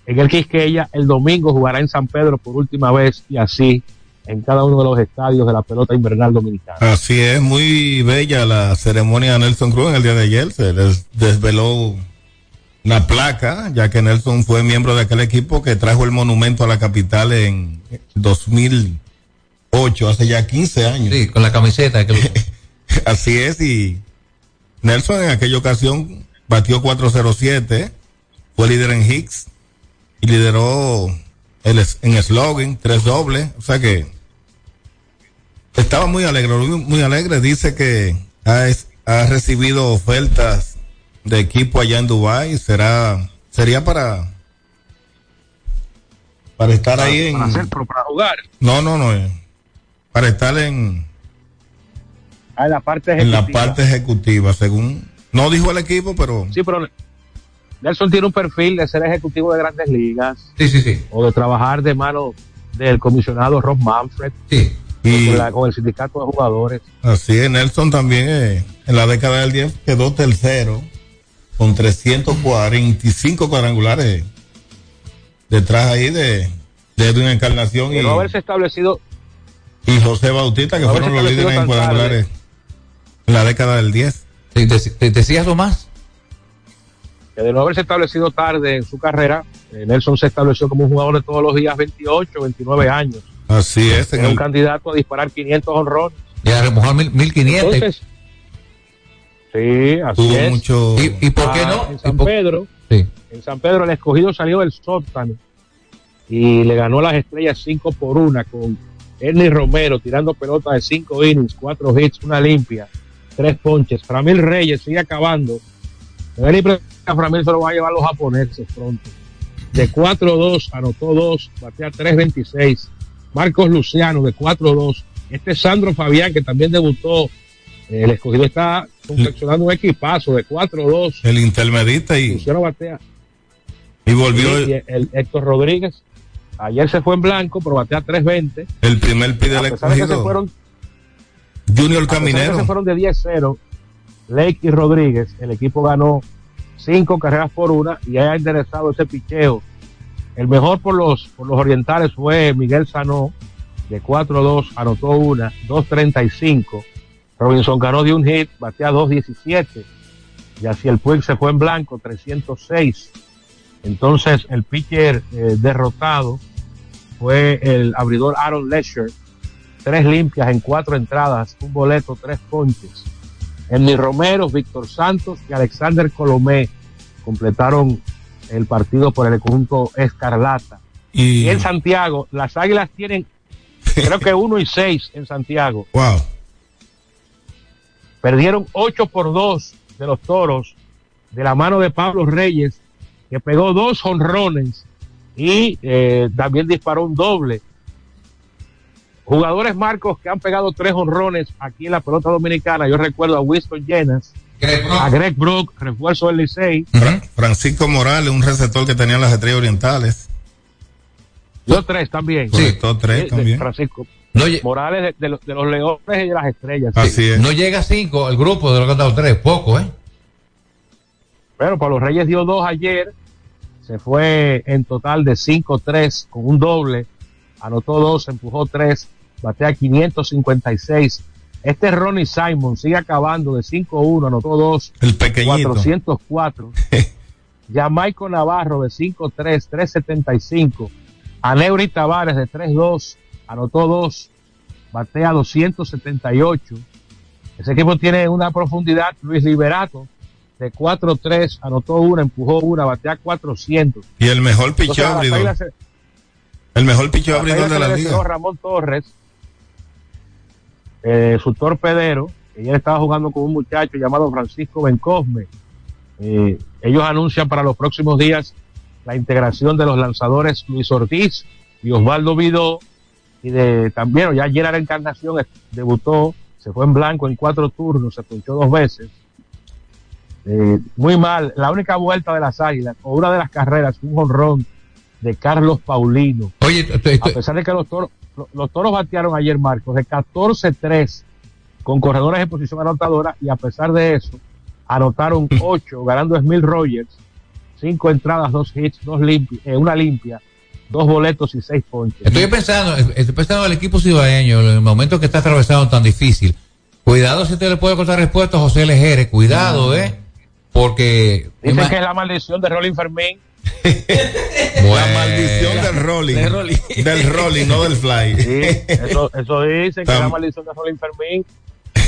en 0.06 0.20
el 0.20 0.28
Quisqueya, 0.30 0.90
el 0.94 1.06
domingo 1.08 1.52
jugará 1.54 1.80
en 1.80 1.88
San 1.88 2.08
Pedro 2.08 2.38
por 2.38 2.56
última 2.56 2.92
vez 2.92 3.24
y 3.30 3.38
así 3.38 3.84
en 4.30 4.42
cada 4.42 4.64
uno 4.64 4.78
de 4.78 4.84
los 4.84 5.00
estadios 5.00 5.46
de 5.48 5.54
la 5.54 5.62
pelota 5.64 5.96
invernal 5.96 6.32
dominicana. 6.34 6.78
Así 6.94 7.20
es, 7.20 7.42
muy 7.42 8.02
bella 8.04 8.46
la 8.46 8.76
ceremonia 8.76 9.34
de 9.34 9.40
Nelson 9.40 9.72
Cruz 9.72 9.90
en 9.90 9.96
el 9.96 10.04
día 10.04 10.14
de 10.14 10.24
ayer. 10.24 10.52
Se 10.54 10.72
les 10.74 11.06
desveló 11.14 11.96
la 12.84 13.08
placa, 13.08 13.72
ya 13.74 13.90
que 13.90 14.02
Nelson 14.02 14.46
fue 14.46 14.64
miembro 14.64 14.96
de 14.96 15.02
aquel 15.02 15.20
equipo 15.20 15.62
que 15.64 15.76
trajo 15.76 16.04
el 16.06 16.12
monumento 16.12 16.64
a 16.64 16.68
la 16.68 16.80
capital 16.80 17.32
en 17.34 17.82
2008, 18.16 20.10
hace 20.10 20.28
ya 20.28 20.46
15 20.48 20.86
años. 20.86 21.14
Sí, 21.14 21.28
con 21.28 21.42
la 21.42 21.52
camiseta. 21.52 22.06
Que 22.06 22.16
Así 23.06 23.38
es, 23.38 23.60
y 23.62 24.00
Nelson 24.82 25.24
en 25.24 25.30
aquella 25.32 25.58
ocasión 25.58 26.26
batió 26.48 26.82
407, 26.82 27.92
fue 28.56 28.68
líder 28.68 28.92
en 28.92 29.12
Hicks 29.12 29.48
y 30.22 30.28
lideró 30.28 31.08
el, 31.64 31.80
es- 31.80 31.98
en 32.02 32.22
slogan, 32.24 32.78
tres 32.82 33.04
dobles, 33.04 33.50
o 33.58 33.62
sea 33.62 33.80
que 33.80 34.08
estaba 35.80 36.06
muy 36.08 36.24
alegre, 36.24 36.54
muy, 36.58 37.02
alegre, 37.02 37.42
dice 37.42 37.76
que 37.76 38.16
ha, 38.46 38.66
ha 39.06 39.26
recibido 39.28 39.92
ofertas 39.92 40.78
de 41.24 41.40
equipo 41.40 41.80
allá 41.82 42.00
en 42.00 42.08
Dubai, 42.08 42.58
será, 42.58 43.30
sería 43.50 43.84
para, 43.84 44.32
para 46.58 46.74
estar 46.74 47.00
ahí 47.00 47.28
en, 47.28 47.34
Para, 47.34 47.46
hacer, 47.46 47.68
pero 47.70 47.86
para 47.86 48.04
jugar. 48.04 48.36
no, 48.60 48.82
no, 48.82 48.98
no, 48.98 49.14
eh, 49.14 49.32
para 50.12 50.28
estar 50.28 50.58
en, 50.58 51.06
Ah, 52.56 52.66
en 52.66 52.72
la 52.72 52.80
parte 52.82 53.12
en 53.14 53.32
la 53.32 53.38
ejecutiva. 53.40 53.60
parte 53.66 53.84
ejecutiva, 53.84 54.54
según, 54.54 55.08
no 55.32 55.50
dijo 55.50 55.72
el 55.72 55.78
equipo, 55.78 56.14
pero 56.16 56.46
Sí, 56.54 56.62
pero 56.64 56.86
Nelson 57.82 58.12
tiene 58.12 58.28
un 58.28 58.34
perfil 58.34 58.76
de 58.76 58.86
ser 58.86 59.06
ejecutivo 59.06 59.54
de 59.54 59.60
grandes 59.60 59.88
ligas. 59.88 60.38
Sí, 60.58 60.68
sí, 60.68 60.82
sí. 60.82 61.06
O 61.12 61.26
de 61.26 61.32
trabajar 61.32 61.82
de 61.82 61.94
mano 61.96 62.34
del 62.74 63.00
comisionado 63.00 63.62
Rob 63.62 63.78
Manfred. 63.78 64.34
Sí. 64.50 64.74
Y- 65.04 65.28
con, 65.28 65.38
la- 65.38 65.52
con 65.52 65.68
el 65.68 65.74
sindicato 65.74 66.20
de 66.20 66.26
jugadores. 66.26 66.82
Así 67.02 67.38
es, 67.38 67.50
Nelson 67.50 67.90
también 67.92 68.26
eh, 68.30 68.66
en 68.88 68.96
la 68.96 69.08
década 69.08 69.42
del 69.42 69.52
10 69.52 69.74
quedó 69.86 70.14
tercero 70.14 70.82
con 71.58 71.76
345 71.76 73.50
cuadrangulares 73.50 74.24
detrás 75.50 75.88
ahí 75.92 76.10
de, 76.10 76.50
de 76.96 77.08
Edwin 77.10 77.28
Encarnación 77.28 77.92
De 77.92 78.00
y, 78.00 78.04
no 78.04 78.12
haberse 78.12 78.38
establecido, 78.38 79.00
y 79.86 80.00
José 80.02 80.32
Bautista, 80.32 80.78
que 80.80 80.86
no 80.86 80.92
fueron 80.92 81.14
los 81.16 81.24
líderes 81.24 81.54
en 81.58 81.66
cuadrangulares 81.66 82.28
en 83.26 83.34
la 83.34 83.44
década 83.44 83.78
del 83.78 83.92
10. 83.92 84.14
Sí, 84.56 84.66
dec- 84.68 84.98
te- 84.98 85.12
¿Decías 85.12 85.46
lo 85.46 85.56
más? 85.56 85.88
que 87.36 87.42
de 87.44 87.54
no 87.54 87.62
haberse 87.62 87.82
establecido 87.82 88.32
tarde 88.32 88.76
en 88.76 88.84
su 88.84 88.98
carrera, 89.00 89.44
eh, 89.72 89.86
Nelson 89.88 90.18
se 90.18 90.28
estableció 90.28 90.68
como 90.68 90.84
un 90.84 90.90
jugador 90.90 91.16
de 91.16 91.22
todos 91.22 91.42
los 91.42 91.56
días 91.56 91.76
28, 91.78 92.42
29 92.42 92.90
años. 92.90 93.24
Así 93.50 93.92
es, 93.92 94.14
en 94.14 94.20
Era 94.20 94.28
un 94.30 94.34
el, 94.34 94.38
candidato 94.38 94.92
a 94.92 94.96
disparar 94.96 95.30
500 95.32 95.76
honrones. 95.76 96.18
Y 96.44 96.50
a 96.52 96.62
remojar 96.62 96.96
mil, 96.96 97.12
1500. 97.12 97.74
Entonces, 97.74 98.02
sí, 99.54 100.00
así 100.00 100.16
tuvo 100.22 100.36
es. 100.38 100.52
mucho. 100.52 100.96
¿Y, 101.00 101.18
y 101.28 101.30
por 101.32 101.52
qué 101.52 101.60
Ah, 101.66 101.70
no? 101.70 101.90
En 101.90 101.96
¿Y 101.96 102.00
San 102.00 102.18
por- 102.18 102.26
Pedro, 102.28 102.68
Sí. 102.90 103.06
en 103.32 103.44
San 103.44 103.60
Pedro 103.60 103.84
el 103.84 103.90
escogido 103.92 104.34
salió 104.34 104.60
del 104.60 104.72
sótano 104.72 105.34
y 106.30 106.64
le 106.64 106.76
ganó 106.76 107.02
las 107.02 107.14
estrellas 107.16 107.60
5 107.64 107.92
por 107.92 108.18
1 108.18 108.44
con 108.50 108.78
Ernie 109.20 109.50
Romero 109.50 110.00
tirando 110.00 110.34
pelota 110.34 110.72
de 110.74 110.82
5 110.82 111.24
innings, 111.26 111.56
4 111.56 112.00
hits, 112.00 112.24
una 112.24 112.40
limpia, 112.40 112.88
3 113.36 113.58
ponches. 113.58 114.04
Framil 114.04 114.38
Reyes 114.40 114.82
sigue 114.82 115.00
acabando. 115.00 115.60
A 117.06 117.16
Framil 117.16 117.44
se 117.44 117.52
lo 117.52 117.60
va 117.60 117.72
a 117.72 117.74
llevar 117.74 117.92
los 117.92 118.04
japoneses 118.06 118.66
pronto. 118.74 119.10
De 119.74 119.90
4-2 119.92 120.70
anotó 120.72 121.14
2, 121.14 121.52
batea 121.62 121.92
3-26. 121.92 122.88
Marcos 123.34 123.70
Luciano 123.70 124.22
de 124.24 124.34
4-2. 124.34 125.04
Este 125.30 125.52
es 125.52 125.62
Sandro 125.62 125.94
Fabián 125.94 126.34
que 126.34 126.42
también 126.42 126.72
debutó. 126.72 127.26
Eh, 127.90 128.04
El 128.04 128.12
escogido 128.12 128.46
está 128.46 128.88
confeccionando 129.08 129.66
un 129.66 129.72
equipazo 129.72 130.36
de 130.36 130.46
4-2. 130.46 131.22
el 131.24 131.40
intermedista 131.40 132.20
y, 132.20 132.34
Luciano 132.34 132.62
batea 132.62 133.00
y 134.06 134.14
volvió 134.14 134.60
y 134.68 134.74
el, 134.74 134.84
el 134.88 135.10
Héctor 135.14 135.44
Rodríguez. 135.44 136.02
Ayer 136.58 136.90
se 136.90 137.02
fue 137.02 137.16
en 137.16 137.22
blanco, 137.22 137.62
pero 137.62 137.76
batea 137.76 138.02
3.20. 138.02 138.68
el 138.82 139.00
primer 139.00 139.38
pide 139.38 139.60
se 139.60 139.68
escogido. 139.68 140.22
fueron, 140.24 140.52
Junior 141.76 142.06
Caminero. 142.06 142.58
se 142.58 142.66
fueron 142.66 142.84
de 142.84 142.96
10-0, 142.96 143.58
Lake 144.28 144.60
y 144.64 144.70
Rodríguez, 144.70 145.34
el 145.40 145.52
equipo 145.52 145.82
ganó 145.84 146.22
cinco 146.78 147.18
carreras 147.18 147.50
por 147.52 147.72
una 147.72 148.00
y 148.06 148.18
ha 148.18 148.36
interesado 148.36 148.92
ese 148.92 149.06
picheo. 149.06 149.62
El 150.36 150.48
mejor 150.48 150.80
por 150.80 150.96
los, 150.96 151.28
por 151.36 151.48
los 151.48 151.60
orientales 151.60 152.14
fue 152.14 152.54
Miguel 152.54 152.88
Sanó, 152.88 153.34
de 153.90 154.02
4-2, 154.02 154.72
anotó 154.76 155.10
una, 155.12 155.52
2.35. 155.68 156.84
Robinson 157.38 157.80
ganó 157.80 158.04
de 158.04 158.14
un 158.14 158.24
hit, 158.24 158.50
batea 158.60 158.92
2.17. 158.92 159.84
Y 160.62 160.68
así 160.68 160.88
el 160.88 161.00
Puig 161.00 161.24
se 161.24 161.36
fue 161.36 161.52
en 161.52 161.60
blanco, 161.60 162.00
306. 162.00 163.12
Entonces 163.84 164.46
el 164.50 164.64
pitcher 164.64 165.24
eh, 165.32 165.56
derrotado 165.58 166.40
fue 167.18 167.60
el 167.62 167.94
abridor 167.96 168.36
Aaron 168.38 168.70
Lesher. 168.70 169.08
Tres 169.84 170.06
limpias 170.06 170.50
en 170.50 170.60
cuatro 170.60 170.96
entradas, 170.96 171.56
un 171.62 171.72
boleto, 171.72 172.18
tres 172.22 172.40
ponches. 172.50 173.06
Emmy 173.70 173.96
Romero, 173.96 174.50
Víctor 174.50 174.88
Santos 174.88 175.40
y 175.48 175.54
Alexander 175.54 176.12
Colomé 176.12 176.70
completaron 177.24 178.02
el 178.52 178.66
partido 178.66 179.12
por 179.12 179.32
el 179.32 179.40
conjunto 179.40 179.92
Escarlata. 179.96 180.80
Y, 181.12 181.44
Y 181.44 181.50
en 181.50 181.60
Santiago, 181.60 182.28
las 182.32 182.56
Águilas 182.58 182.90
tienen, 182.96 183.26
creo 183.96 184.20
que 184.20 184.34
uno 184.34 184.60
y 184.60 184.66
seis 184.66 185.12
en 185.14 185.26
Santiago. 185.26 185.88
wow. 185.94 186.20
Perdieron 188.22 188.66
8 188.74 189.06
por 189.06 189.32
2 189.32 189.74
de 189.98 190.06
los 190.08 190.20
toros 190.20 190.76
de 191.32 191.44
la 191.44 191.56
mano 191.56 191.80
de 191.80 191.90
Pablo 191.90 192.26
Reyes, 192.26 192.82
que 193.30 193.40
pegó 193.40 193.74
dos 193.74 194.04
honrones 194.06 194.86
y 195.36 195.78
eh, 195.82 196.30
también 196.36 196.68
disparó 196.68 197.06
un 197.06 197.16
doble. 197.16 197.62
Jugadores 199.26 199.76
Marcos 199.76 200.20
que 200.20 200.30
han 200.30 200.40
pegado 200.40 200.72
tres 200.72 200.94
honrones 200.94 201.50
aquí 201.60 201.86
en 201.86 201.92
la 201.92 202.00
pelota 202.00 202.30
dominicana. 202.30 202.88
Yo 202.88 202.98
recuerdo 202.98 203.38
a 203.38 203.42
Winston 203.42 203.86
Llenas, 203.86 204.34
a 204.92 205.10
Greg 205.10 205.36
Brook, 205.36 205.74
refuerzo 205.80 206.28
del 206.28 206.38
Licey. 206.38 206.86
Fra- 206.92 207.22
Francisco 207.36 207.88
Morales, 207.88 208.30
un 208.30 208.42
receptor 208.42 208.86
que 208.86 208.96
tenía 208.96 209.18
las 209.18 209.32
estrellas 209.34 209.58
orientales. 209.60 210.30
Yo 211.66 211.84
tres 211.84 212.10
también. 212.10 212.50
Conectó 212.50 212.98
tres 212.98 213.18
De- 213.18 213.24
de 213.24 213.30
también. 213.30 213.60
Francisco 213.60 214.06
No, 214.34 214.46
Morales 214.64 215.02
de, 215.04 215.16
de 215.18 215.30
los, 215.30 215.40
de 215.46 215.54
los 215.54 215.68
Leones 215.68 216.26
y 216.26 216.28
de 216.30 216.34
las 216.34 216.46
Estrellas. 216.48 216.94
Así 216.96 217.30
es. 217.32 217.40
no 217.40 217.52
llega 217.52 217.80
a 217.80 217.84
cinco 217.84 218.30
el 218.30 218.38
grupo 218.38 218.72
de 218.74 218.80
los 218.80 218.88
que 218.88 218.92
han 218.94 218.98
dado 218.98 219.14
tres, 219.16 219.36
poco, 219.38 219.80
¿eh? 219.80 219.86
Pero 221.58 221.78
Pablo 221.78 222.00
Reyes 222.00 222.26
dio 222.28 222.46
dos 222.46 222.66
ayer. 222.66 223.14
Se 223.86 223.98
fue 224.00 224.64
en 224.68 224.84
total 224.86 225.26
de 225.26 225.32
5-3 225.34 226.28
con 226.30 226.46
un 226.46 226.60
doble. 226.60 227.08
Anotó 227.60 228.00
dos, 228.00 228.28
empujó 228.28 228.66
tres. 228.68 229.08
Batea 229.42 229.74
556. 229.74 231.24
Este 231.64 231.92
Ronnie 231.92 232.26
Simon 232.26 232.78
sigue 232.78 232.96
acabando 232.96 233.56
de 233.56 233.62
5-1. 233.62 234.28
Anotó 234.28 234.58
dos. 234.58 234.94
El 235.02 235.16
pequeñito. 235.16 235.70
404. 235.70 236.72
Jamaico 237.74 238.30
Navarro 238.30 238.82
de 238.82 238.90
5-3, 238.90 239.34
375. 239.70 240.90
Aneuri 241.42 241.88
Tavares 241.88 242.36
de 242.36 242.48
3-2, 242.48 243.16
anotó 243.48 243.88
dos, 243.88 244.30
batea 244.92 245.32
278. 245.32 246.76
Ese 247.58 247.72
equipo 247.72 247.98
tiene 247.98 248.28
una 248.28 248.52
profundidad. 248.52 249.16
Luis 249.22 249.44
Liberato 249.44 250.08
de 250.58 250.72
4-3, 250.72 251.60
anotó 251.62 251.96
una, 251.96 252.22
empujó 252.22 252.60
una, 252.60 252.86
batea 252.86 253.18
400. 253.18 254.04
Y 254.18 254.28
el 254.28 254.42
mejor 254.42 254.76
las 254.78 255.00
abridor. 255.00 255.56
El 256.76 256.86
mejor 256.86 257.12
las 257.12 257.28
abridor 257.40 257.70
de 257.70 257.80
la 257.80 257.96
liga. 257.96 258.24
Ramón 258.24 258.58
Torres, 258.58 259.06
eh, 261.04 261.38
su 261.42 261.54
torpedero, 261.54 262.30
ayer 262.58 262.76
estaba 262.76 263.00
jugando 263.00 263.32
con 263.32 263.44
un 263.44 263.54
muchacho 263.54 263.98
llamado 263.98 264.30
Francisco 264.32 264.82
Bencosme. 264.84 265.48
Eh, 266.20 266.58
ellos 266.82 267.04
anuncian 267.04 267.48
para 267.48 267.64
los 267.64 267.78
próximos 267.78 268.18
días 268.18 268.54
la 269.06 269.16
integración 269.16 269.78
de 269.78 269.86
los 269.86 269.98
lanzadores 269.98 270.66
Luis 270.68 270.92
Ortiz 270.92 271.46
y 271.82 271.92
Osvaldo 271.92 272.36
Vidó. 272.36 272.80
Y 273.42 273.52
de 273.52 273.90
también, 273.92 274.34
ya 274.36 274.44
ayer 274.44 274.64
la 274.66 274.78
Encarnación 274.78 275.38
debutó, 275.72 276.36
se 276.58 276.74
fue 276.74 276.86
en 276.86 276.94
blanco 276.94 277.28
en 277.30 277.38
cuatro 277.38 277.70
turnos, 277.70 278.16
se 278.16 278.24
ponchó 278.24 278.56
dos 278.56 278.70
veces. 278.70 279.10
Eh, 280.46 280.80
muy 280.98 281.18
mal, 281.18 281.54
la 281.56 281.72
única 281.72 281.96
vuelta 281.96 282.34
de 282.34 282.42
las 282.42 282.60
águilas, 282.60 282.98
o 283.02 283.14
una 283.14 283.32
de 283.32 283.38
las 283.38 283.50
carreras, 283.50 283.98
un 284.02 284.16
jonrón 284.16 284.66
de 285.22 285.36
Carlos 285.36 285.80
Paulino. 285.80 286.52
Oye, 286.62 286.88
A 287.22 287.28
pesar 287.30 287.56
de 287.56 287.64
que 287.64 287.72
los 287.72 287.88
toros, 287.88 288.10
los 288.54 288.72
toros 288.72 288.92
batearon 288.92 289.36
ayer, 289.36 289.58
Marcos, 289.58 289.96
de 289.96 290.06
14-3 290.06 291.24
con 291.84 292.00
corredores 292.00 292.42
en 292.42 292.50
posición 292.50 292.82
anotadora 292.82 293.36
y 293.42 293.50
a 293.50 293.56
pesar 293.56 293.92
de 293.94 294.16
eso, 294.16 294.32
anotaron 294.88 295.48
8, 295.62 296.04
ganando 296.04 296.38
Smil 296.40 296.62
Rogers, 296.62 297.10
5 297.80 298.10
entradas, 298.12 298.52
2 298.52 298.72
hits, 298.76 299.00
dos 299.04 299.22
limpi- 299.22 299.60
eh, 299.66 299.76
una 299.78 299.96
limpia, 299.96 300.42
dos 300.90 301.06
boletos 301.08 301.56
y 301.56 301.62
6 301.62 301.84
ponches. 301.90 302.26
estoy 302.28 302.48
pensando, 302.48 302.96
estoy 302.98 303.36
pensando 303.36 303.66
en 303.66 303.72
el 303.72 303.78
equipo 303.78 304.00
cibaeño, 304.00 304.60
en 304.62 304.68
el 304.68 304.82
momento 304.82 305.20
que 305.20 305.26
está 305.28 305.40
atravesando 305.40 305.88
tan 305.90 306.04
difícil. 306.04 306.56
Cuidado 307.04 307.46
si 307.46 307.54
usted 307.54 307.70
le 307.70 307.78
puede 307.78 307.96
contar 307.96 308.20
respuesta 308.20 308.58
a 308.58 308.60
José 308.60 308.86
Lejeres, 308.86 309.28
cuidado, 309.30 309.96
¿eh? 309.96 310.20
Porque. 310.72 311.50
Dicen 311.64 311.90
que 311.90 311.96
es 311.96 312.02
la 312.02 312.14
maldición 312.14 312.62
de 312.62 312.70
Rolling 312.70 312.94
Fermín. 312.94 313.40
La 314.84 315.08
maldición 315.14 315.82
del 315.82 316.04
rolling. 316.04 316.36
Del 316.36 317.34
rolling, 317.34 317.68
no 317.68 317.84
del 317.84 317.96
fly. 317.96 318.36
Sí, 318.42 318.62
eso, 318.88 319.32
eso 319.34 319.62
dicen 319.62 320.06
que 320.06 320.12
la 320.12 320.30
maldición 320.30 320.66
de 320.66 320.74
Rolling 320.74 320.98
Fermín. 320.98 321.46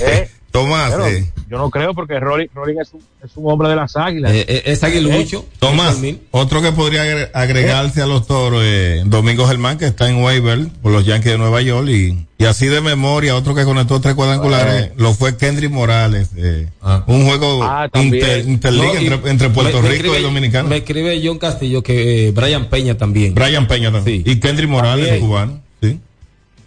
Eh, 0.06 0.30
Tomás, 0.52 0.92
pero 0.92 1.08
eh, 1.08 1.32
yo 1.50 1.58
no 1.58 1.70
creo 1.70 1.94
porque 1.94 2.20
Rolling, 2.20 2.48
Rolling 2.54 2.76
es, 2.82 2.92
un, 2.94 3.00
es 3.24 3.32
un 3.38 3.50
hombre 3.50 3.70
de 3.70 3.78
las 3.78 3.96
águilas. 3.96 4.34
Eh, 4.34 4.44
eh, 4.50 4.64
es 4.66 4.84
aguilucho. 4.84 5.46
Tomás, 5.60 5.98
otro 6.32 6.62
que 6.62 6.74
podría 6.74 7.06
agre- 7.06 7.30
agregarse 7.34 8.02
a 8.02 8.06
los 8.06 8.28
toros, 8.28 8.62
eh, 8.66 9.02
Domingo 9.06 9.48
Germán, 9.48 9.78
que 9.78 9.86
está 9.86 10.10
en 10.10 10.22
waiver 10.22 10.68
por 10.82 10.92
los 10.92 11.06
Yankees 11.06 11.32
de 11.32 11.38
Nueva 11.38 11.62
York, 11.62 11.88
y, 11.88 12.28
y 12.38 12.44
así 12.46 12.68
de 12.68 12.82
memoria, 12.82 13.34
otro 13.38 13.56
que 13.56 13.64
conectó 13.64 14.02
tres 14.02 14.14
cuadrangulares, 14.14 14.92
lo 14.98 15.14
fue 15.14 15.38
Kendrick 15.38 15.72
Morales. 15.72 16.32
eh, 16.36 16.68
Un 17.08 17.26
juego 17.26 17.64
Ah, 17.64 17.88
inter- 17.94 18.46
interliga 18.46 18.94
No, 18.96 19.00
entre, 19.00 19.30
entre 19.32 19.50
Puerto 19.52 19.78
me- 19.82 19.84
me 19.88 19.90
Rico 19.96 20.08
escribe- 20.08 20.20
y 20.20 20.24
Dominicano. 20.24 20.68
Me 20.68 20.78
escribe 20.78 21.22
John 21.24 21.38
Castillo 21.40 21.82
que 21.82 22.28
eh, 22.28 22.32
Brian 22.34 22.66
Peña 22.70 22.98
también. 22.98 23.34
Brian 23.36 23.68
Peña 23.70 23.90
también. 23.90 24.24
Y 24.26 24.38
Kendrick 24.42 24.70
Morales, 24.70 25.06
También. 25.08 25.26
cubano. 25.26 25.62
Sí. 25.82 25.98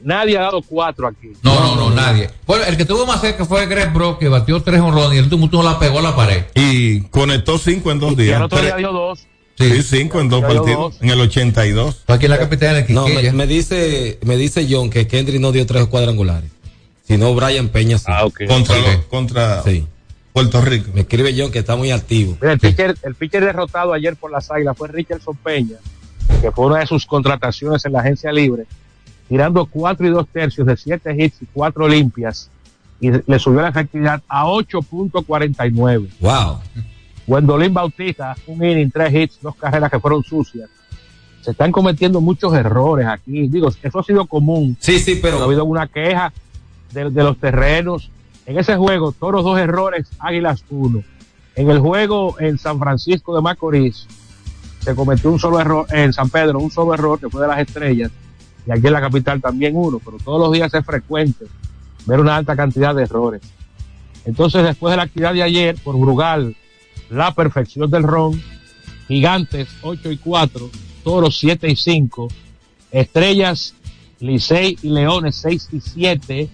Nadie 0.05 0.37
ha 0.39 0.43
dado 0.43 0.61
cuatro 0.63 1.07
aquí. 1.09 1.33
No, 1.43 1.55
no, 1.59 1.77
no, 1.77 1.91
nadie. 1.91 2.31
Bueno, 2.47 2.65
el 2.65 2.77
que 2.77 2.85
tuvo 2.85 3.07
más 3.07 3.21
cerca 3.21 3.45
fue 3.45 3.67
Greg 3.67 3.93
Brock, 3.93 4.19
que 4.21 4.29
batió 4.29 4.63
tres 4.63 4.81
honrones 4.81 5.15
y 5.15 5.19
el 5.19 5.25
último 5.25 5.49
turno 5.51 5.69
la 5.71 5.79
pegó 5.79 5.99
a 5.99 6.03
la 6.03 6.15
pared. 6.15 6.45
Y 6.55 7.01
conectó 7.09 7.57
cinco 7.59 7.91
en 7.91 7.99
dos 8.01 8.13
Y 8.13 8.17
días. 8.17 8.37
al 8.37 8.43
otro 8.45 8.61
día 8.61 8.77
dio 8.77 8.93
dos. 8.93 9.27
Sí, 9.59 9.83
cinco 9.83 10.21
en 10.21 10.29
dos 10.29 10.43
partidos. 10.43 10.67
dos. 10.95 10.97
En 11.01 11.11
el 11.11 11.21
82. 11.21 12.05
Aquí 12.09 12.25
en 12.27 12.31
la 12.33 12.39
capital 12.39 12.87
de 12.87 12.93
No, 12.93 13.07
me, 13.09 13.33
me 13.33 13.47
dice, 13.47 14.19
me 14.25 14.37
dice 14.37 14.67
John 14.69 14.91
que 14.91 15.07
Kendrick 15.07 15.41
no 15.41 15.53
dio 15.53 15.65
tres 15.65 15.87
cuadrangulares. 15.87 16.51
Sino 17.07 17.35
Brian 17.35 17.69
Peña 17.69 17.99
sí. 17.99 18.05
Ah. 18.09 18.25
Contra, 18.49 18.77
los- 18.79 18.97
contra 19.09 19.63
Sí. 19.63 19.87
Puerto 20.33 20.61
Rico. 20.61 20.91
Me 20.93 21.03
escribe 21.03 21.33
John 21.39 21.53
que 21.53 21.61
está 21.61 21.77
muy 21.77 21.93
activo. 21.93 22.37
Mira, 22.41 22.53
el 22.55 22.59
pitcher, 22.59 22.97
el 23.05 23.15
pitcher 23.15 23.45
derrotado 23.45 23.93
ayer 23.93 24.17
por 24.17 24.33
las 24.33 24.51
águilas 24.51 24.77
fue 24.77 24.89
Richardson 24.89 25.37
Peña, 25.37 25.77
que 26.43 26.51
fue 26.51 26.67
una 26.67 26.81
de 26.81 26.87
sus 26.87 27.07
contrataciones 27.07 27.85
en 27.85 27.93
la 27.93 28.01
agencia 28.01 28.33
libre, 28.33 28.65
tirando 29.29 29.67
cuatro 29.67 30.07
y 30.07 30.11
dos 30.11 30.27
tercios 30.29 30.67
de 30.67 30.77
siete 30.77 31.15
hits 31.17 31.43
y 31.43 31.47
cuatro 31.47 31.89
limpias, 31.89 32.51
y 33.01 33.11
le 33.11 33.39
subió 33.39 33.61
la 33.61 33.69
efectividad 33.69 34.23
a 34.29 34.45
8.49. 34.47 36.09
Wow. 36.21 36.59
Gwendolyn 37.27 37.75
Bautista, 37.75 38.37
un 38.47 38.65
inning, 38.65 38.91
tres 38.91 39.13
hits, 39.13 39.41
dos 39.41 39.57
carreras 39.57 39.91
que 39.91 39.99
fueron 39.99 40.23
sucias. 40.23 40.69
Se 41.41 41.51
están 41.51 41.73
cometiendo 41.73 42.21
muchos 42.21 42.55
errores 42.55 43.07
aquí. 43.07 43.49
Digo, 43.49 43.69
eso 43.83 43.99
ha 43.99 44.03
sido 44.03 44.27
común. 44.27 44.77
Sí, 44.81 44.99
sí, 44.99 45.15
No 45.15 45.19
ha 45.19 45.23
pero 45.23 45.43
habido 45.43 45.65
una 45.65 45.87
queja 45.87 46.33
de, 46.93 47.11
de 47.11 47.23
los 47.23 47.37
terrenos. 47.39 48.11
En 48.47 48.59
ese 48.59 48.77
juego, 48.77 49.13
Toros 49.13 49.45
dos 49.45 49.59
errores, 49.59 50.07
Águilas 50.19 50.65
uno. 50.71 51.03
En 51.57 51.71
el 51.71 51.79
juego 51.81 52.37
en 52.41 52.59
San 52.59 52.79
Francisco 52.79 53.35
de 53.35 53.43
Macorís, 53.43 54.07
se 54.81 54.95
cometió 54.95 55.31
un 55.31 55.39
solo 55.39 55.61
error, 55.61 55.87
en 55.91 56.13
San 56.13 56.29
Pedro, 56.29 56.59
un 56.59 56.71
solo 56.71 56.93
error 56.95 57.19
que 57.19 57.29
fue 57.31 57.41
de 57.41 57.49
las 57.49 57.59
estrellas, 57.59 58.11
y 58.67 58.73
aquí 58.73 58.87
en 58.87 58.93
la 58.93 59.01
capital 59.01 59.41
también 59.41 59.77
uno, 59.77 60.01
pero 60.05 60.19
todos 60.19 60.41
los 60.41 60.53
días 60.53 60.73
es 60.73 60.85
frecuente 60.85 61.47
ver 62.07 62.21
una 62.21 62.37
alta 62.37 62.57
cantidad 62.57 62.95
de 62.95 63.03
errores. 63.03 63.43
Entonces, 64.25 64.63
después 64.63 64.93
de 64.93 64.97
la 64.97 65.03
actividad 65.05 65.35
de 65.35 65.43
ayer, 65.43 65.77
por 65.83 65.99
Brugal, 65.99 66.57
la 67.11 67.35
perfección 67.35 67.91
del 67.91 68.05
ron, 68.05 68.41
Gigantes 69.07 69.69
8 69.83 70.13
y 70.13 70.17
4, 70.17 70.71
Toros 71.03 71.39
7 71.39 71.71
y 71.71 71.77
5, 71.77 72.29
Estrellas, 72.91 73.75
Licey 74.21 74.79
y 74.83 74.89
Leones 74.89 75.37
6 75.37 75.69
y 75.73 75.81
7, 75.81 76.49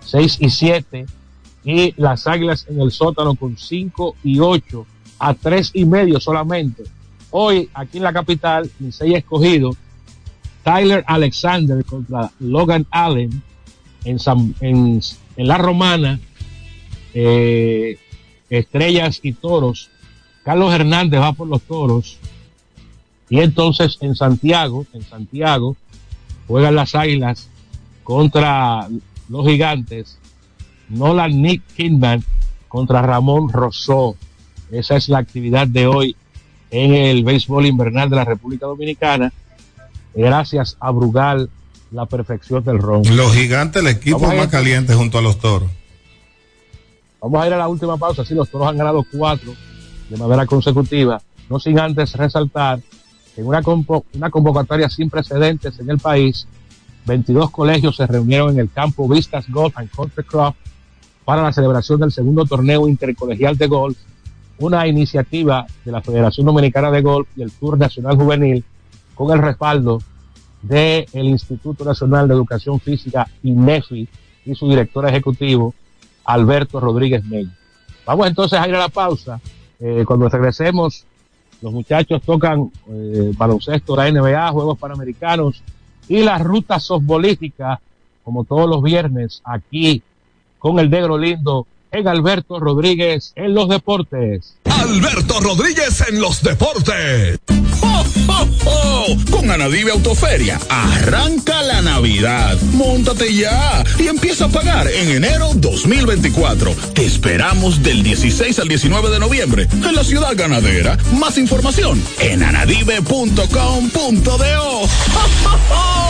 6 0.00 0.36
y 0.40 0.50
7, 0.50 1.06
y 1.64 1.94
las 1.96 2.26
Águilas 2.26 2.66
en 2.68 2.80
el 2.80 2.90
sótano 2.90 3.34
con 3.34 3.56
5 3.56 4.16
y 4.24 4.38
8, 4.38 4.86
a 5.18 5.34
3 5.34 5.70
y 5.74 5.84
medio 5.86 6.20
solamente. 6.20 6.84
Hoy, 7.30 7.70
aquí 7.72 7.98
en 7.98 8.04
la 8.04 8.12
capital, 8.12 8.70
Licey 8.80 9.14
escogido, 9.14 9.74
Tyler 10.62 11.04
Alexander 11.06 11.84
contra 11.84 12.30
Logan 12.40 12.86
Allen 12.90 13.42
en, 14.04 14.18
San- 14.18 14.54
en, 14.60 15.00
La 15.36 15.56
Romana, 15.58 16.20
eh, 17.14 17.98
Estrellas 18.48 19.20
y 19.22 19.32
Toros. 19.32 19.90
Carlos 20.44 20.72
Hernández 20.72 21.20
va 21.20 21.32
por 21.32 21.48
los 21.48 21.62
Toros. 21.62 22.18
Y 23.28 23.40
entonces 23.40 23.98
en 24.00 24.14
Santiago, 24.16 24.86
en 24.92 25.02
Santiago, 25.02 25.76
juegan 26.48 26.74
las 26.74 26.94
Águilas 26.94 27.48
contra 28.02 28.88
los 29.28 29.46
Gigantes. 29.46 30.18
Nolan 30.88 31.40
Nick 31.40 31.62
Kidman 31.76 32.24
contra 32.68 33.02
Ramón 33.02 33.48
Rosó. 33.52 34.16
Esa 34.72 34.96
es 34.96 35.08
la 35.08 35.18
actividad 35.18 35.66
de 35.68 35.86
hoy 35.86 36.16
en 36.70 36.94
el 36.94 37.24
béisbol 37.24 37.66
invernal 37.66 38.10
de 38.10 38.16
la 38.16 38.24
República 38.24 38.66
Dominicana. 38.66 39.32
Gracias 40.14 40.76
a 40.80 40.90
Brugal, 40.90 41.48
la 41.92 42.06
perfección 42.06 42.62
del 42.64 42.78
ron. 42.78 43.02
Los 43.16 43.32
gigantes, 43.34 43.82
el 43.82 43.88
equipo 43.88 44.18
ir- 44.32 44.36
más 44.38 44.48
caliente 44.48 44.94
junto 44.94 45.18
a 45.18 45.22
los 45.22 45.38
toros. 45.38 45.70
Vamos 47.20 47.42
a 47.42 47.46
ir 47.46 47.52
a 47.54 47.58
la 47.58 47.68
última 47.68 47.96
pausa. 47.96 48.24
Sí, 48.24 48.34
los 48.34 48.48
toros 48.48 48.68
han 48.68 48.76
ganado 48.78 49.04
cuatro 49.12 49.52
de 50.08 50.16
manera 50.16 50.46
consecutiva. 50.46 51.20
No 51.48 51.58
sin 51.60 51.78
antes 51.78 52.14
resaltar 52.14 52.80
que 53.34 53.40
en 53.40 53.46
una, 53.46 53.62
convo- 53.62 54.04
una 54.14 54.30
convocatoria 54.30 54.88
sin 54.88 55.10
precedentes 55.10 55.78
en 55.78 55.90
el 55.90 55.98
país, 55.98 56.46
22 57.06 57.50
colegios 57.50 57.96
se 57.96 58.06
reunieron 58.06 58.50
en 58.50 58.60
el 58.60 58.70
campo 58.70 59.08
Vistas 59.08 59.48
Golf 59.50 59.76
and 59.76 59.90
Country 59.90 60.24
Club 60.24 60.54
para 61.24 61.42
la 61.42 61.52
celebración 61.52 62.00
del 62.00 62.12
segundo 62.12 62.44
torneo 62.46 62.88
intercolegial 62.88 63.56
de 63.56 63.66
golf, 63.66 63.96
una 64.58 64.86
iniciativa 64.86 65.66
de 65.84 65.92
la 65.92 66.02
Federación 66.02 66.46
Dominicana 66.46 66.90
de 66.90 67.02
Golf 67.02 67.28
y 67.36 67.42
el 67.42 67.50
Tour 67.52 67.78
Nacional 67.78 68.16
Juvenil 68.16 68.64
con 69.20 69.36
el 69.36 69.44
respaldo 69.44 70.00
del 70.62 71.06
Instituto 71.12 71.84
Nacional 71.84 72.26
de 72.26 72.32
Educación 72.32 72.80
Física, 72.80 73.28
INEFI, 73.42 74.08
y 74.46 74.54
su 74.54 74.66
director 74.66 75.06
ejecutivo, 75.06 75.74
Alberto 76.24 76.80
Rodríguez 76.80 77.22
Mella. 77.26 77.54
Vamos 78.06 78.28
entonces 78.28 78.58
a 78.58 78.66
ir 78.66 78.74
a 78.74 78.78
la 78.78 78.88
pausa. 78.88 79.38
Eh, 79.78 80.04
cuando 80.06 80.26
regresemos, 80.30 81.04
los 81.60 81.70
muchachos 81.70 82.22
tocan 82.22 82.72
eh, 82.88 83.32
baloncesto, 83.36 83.94
la 83.94 84.10
NBA, 84.10 84.52
Juegos 84.52 84.78
Panamericanos 84.78 85.62
y 86.08 86.22
la 86.22 86.38
ruta 86.38 86.80
softbolística, 86.80 87.78
como 88.24 88.44
todos 88.44 88.70
los 88.70 88.82
viernes, 88.82 89.42
aquí 89.44 90.02
con 90.58 90.78
el 90.78 90.88
negro 90.88 91.18
lindo 91.18 91.66
en 91.92 92.08
Alberto 92.08 92.60
Rodríguez 92.60 93.32
en 93.36 93.54
los 93.54 93.68
deportes. 93.68 94.56
Alberto 94.64 95.40
Rodríguez 95.40 96.04
en 96.08 96.20
los 96.20 96.42
deportes. 96.42 97.38
¡Jo, 97.80 98.04
jo, 98.26 98.48
jo! 98.64 99.16
Con 99.30 99.50
Anadive 99.50 99.90
Autoferia, 99.92 100.60
arranca 100.68 101.62
la 101.62 101.82
Navidad. 101.82 102.58
Móntate 102.72 103.34
ya 103.34 103.84
y 103.98 104.08
empieza 104.08 104.46
a 104.46 104.48
pagar 104.48 104.88
en 104.88 105.10
enero 105.10 105.50
2024. 105.54 106.74
Te 106.94 107.04
esperamos 107.04 107.82
del 107.82 108.02
16 108.02 108.58
al 108.58 108.68
19 108.68 109.10
de 109.10 109.18
noviembre 109.18 109.68
en 109.70 109.94
la 109.94 110.04
ciudad 110.04 110.34
ganadera. 110.36 110.98
Más 111.18 111.38
información 111.38 112.02
en 112.18 112.42
anadive.com.do. 112.42 113.46
¡Jo, 113.48 114.88
jo, 115.44 115.58
jo! 115.68 116.00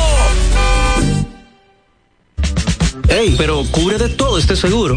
Ey, 3.08 3.34
pero 3.36 3.64
cubre 3.72 3.98
de 3.98 4.08
todo 4.08 4.38
este 4.38 4.54
seguro. 4.54 4.96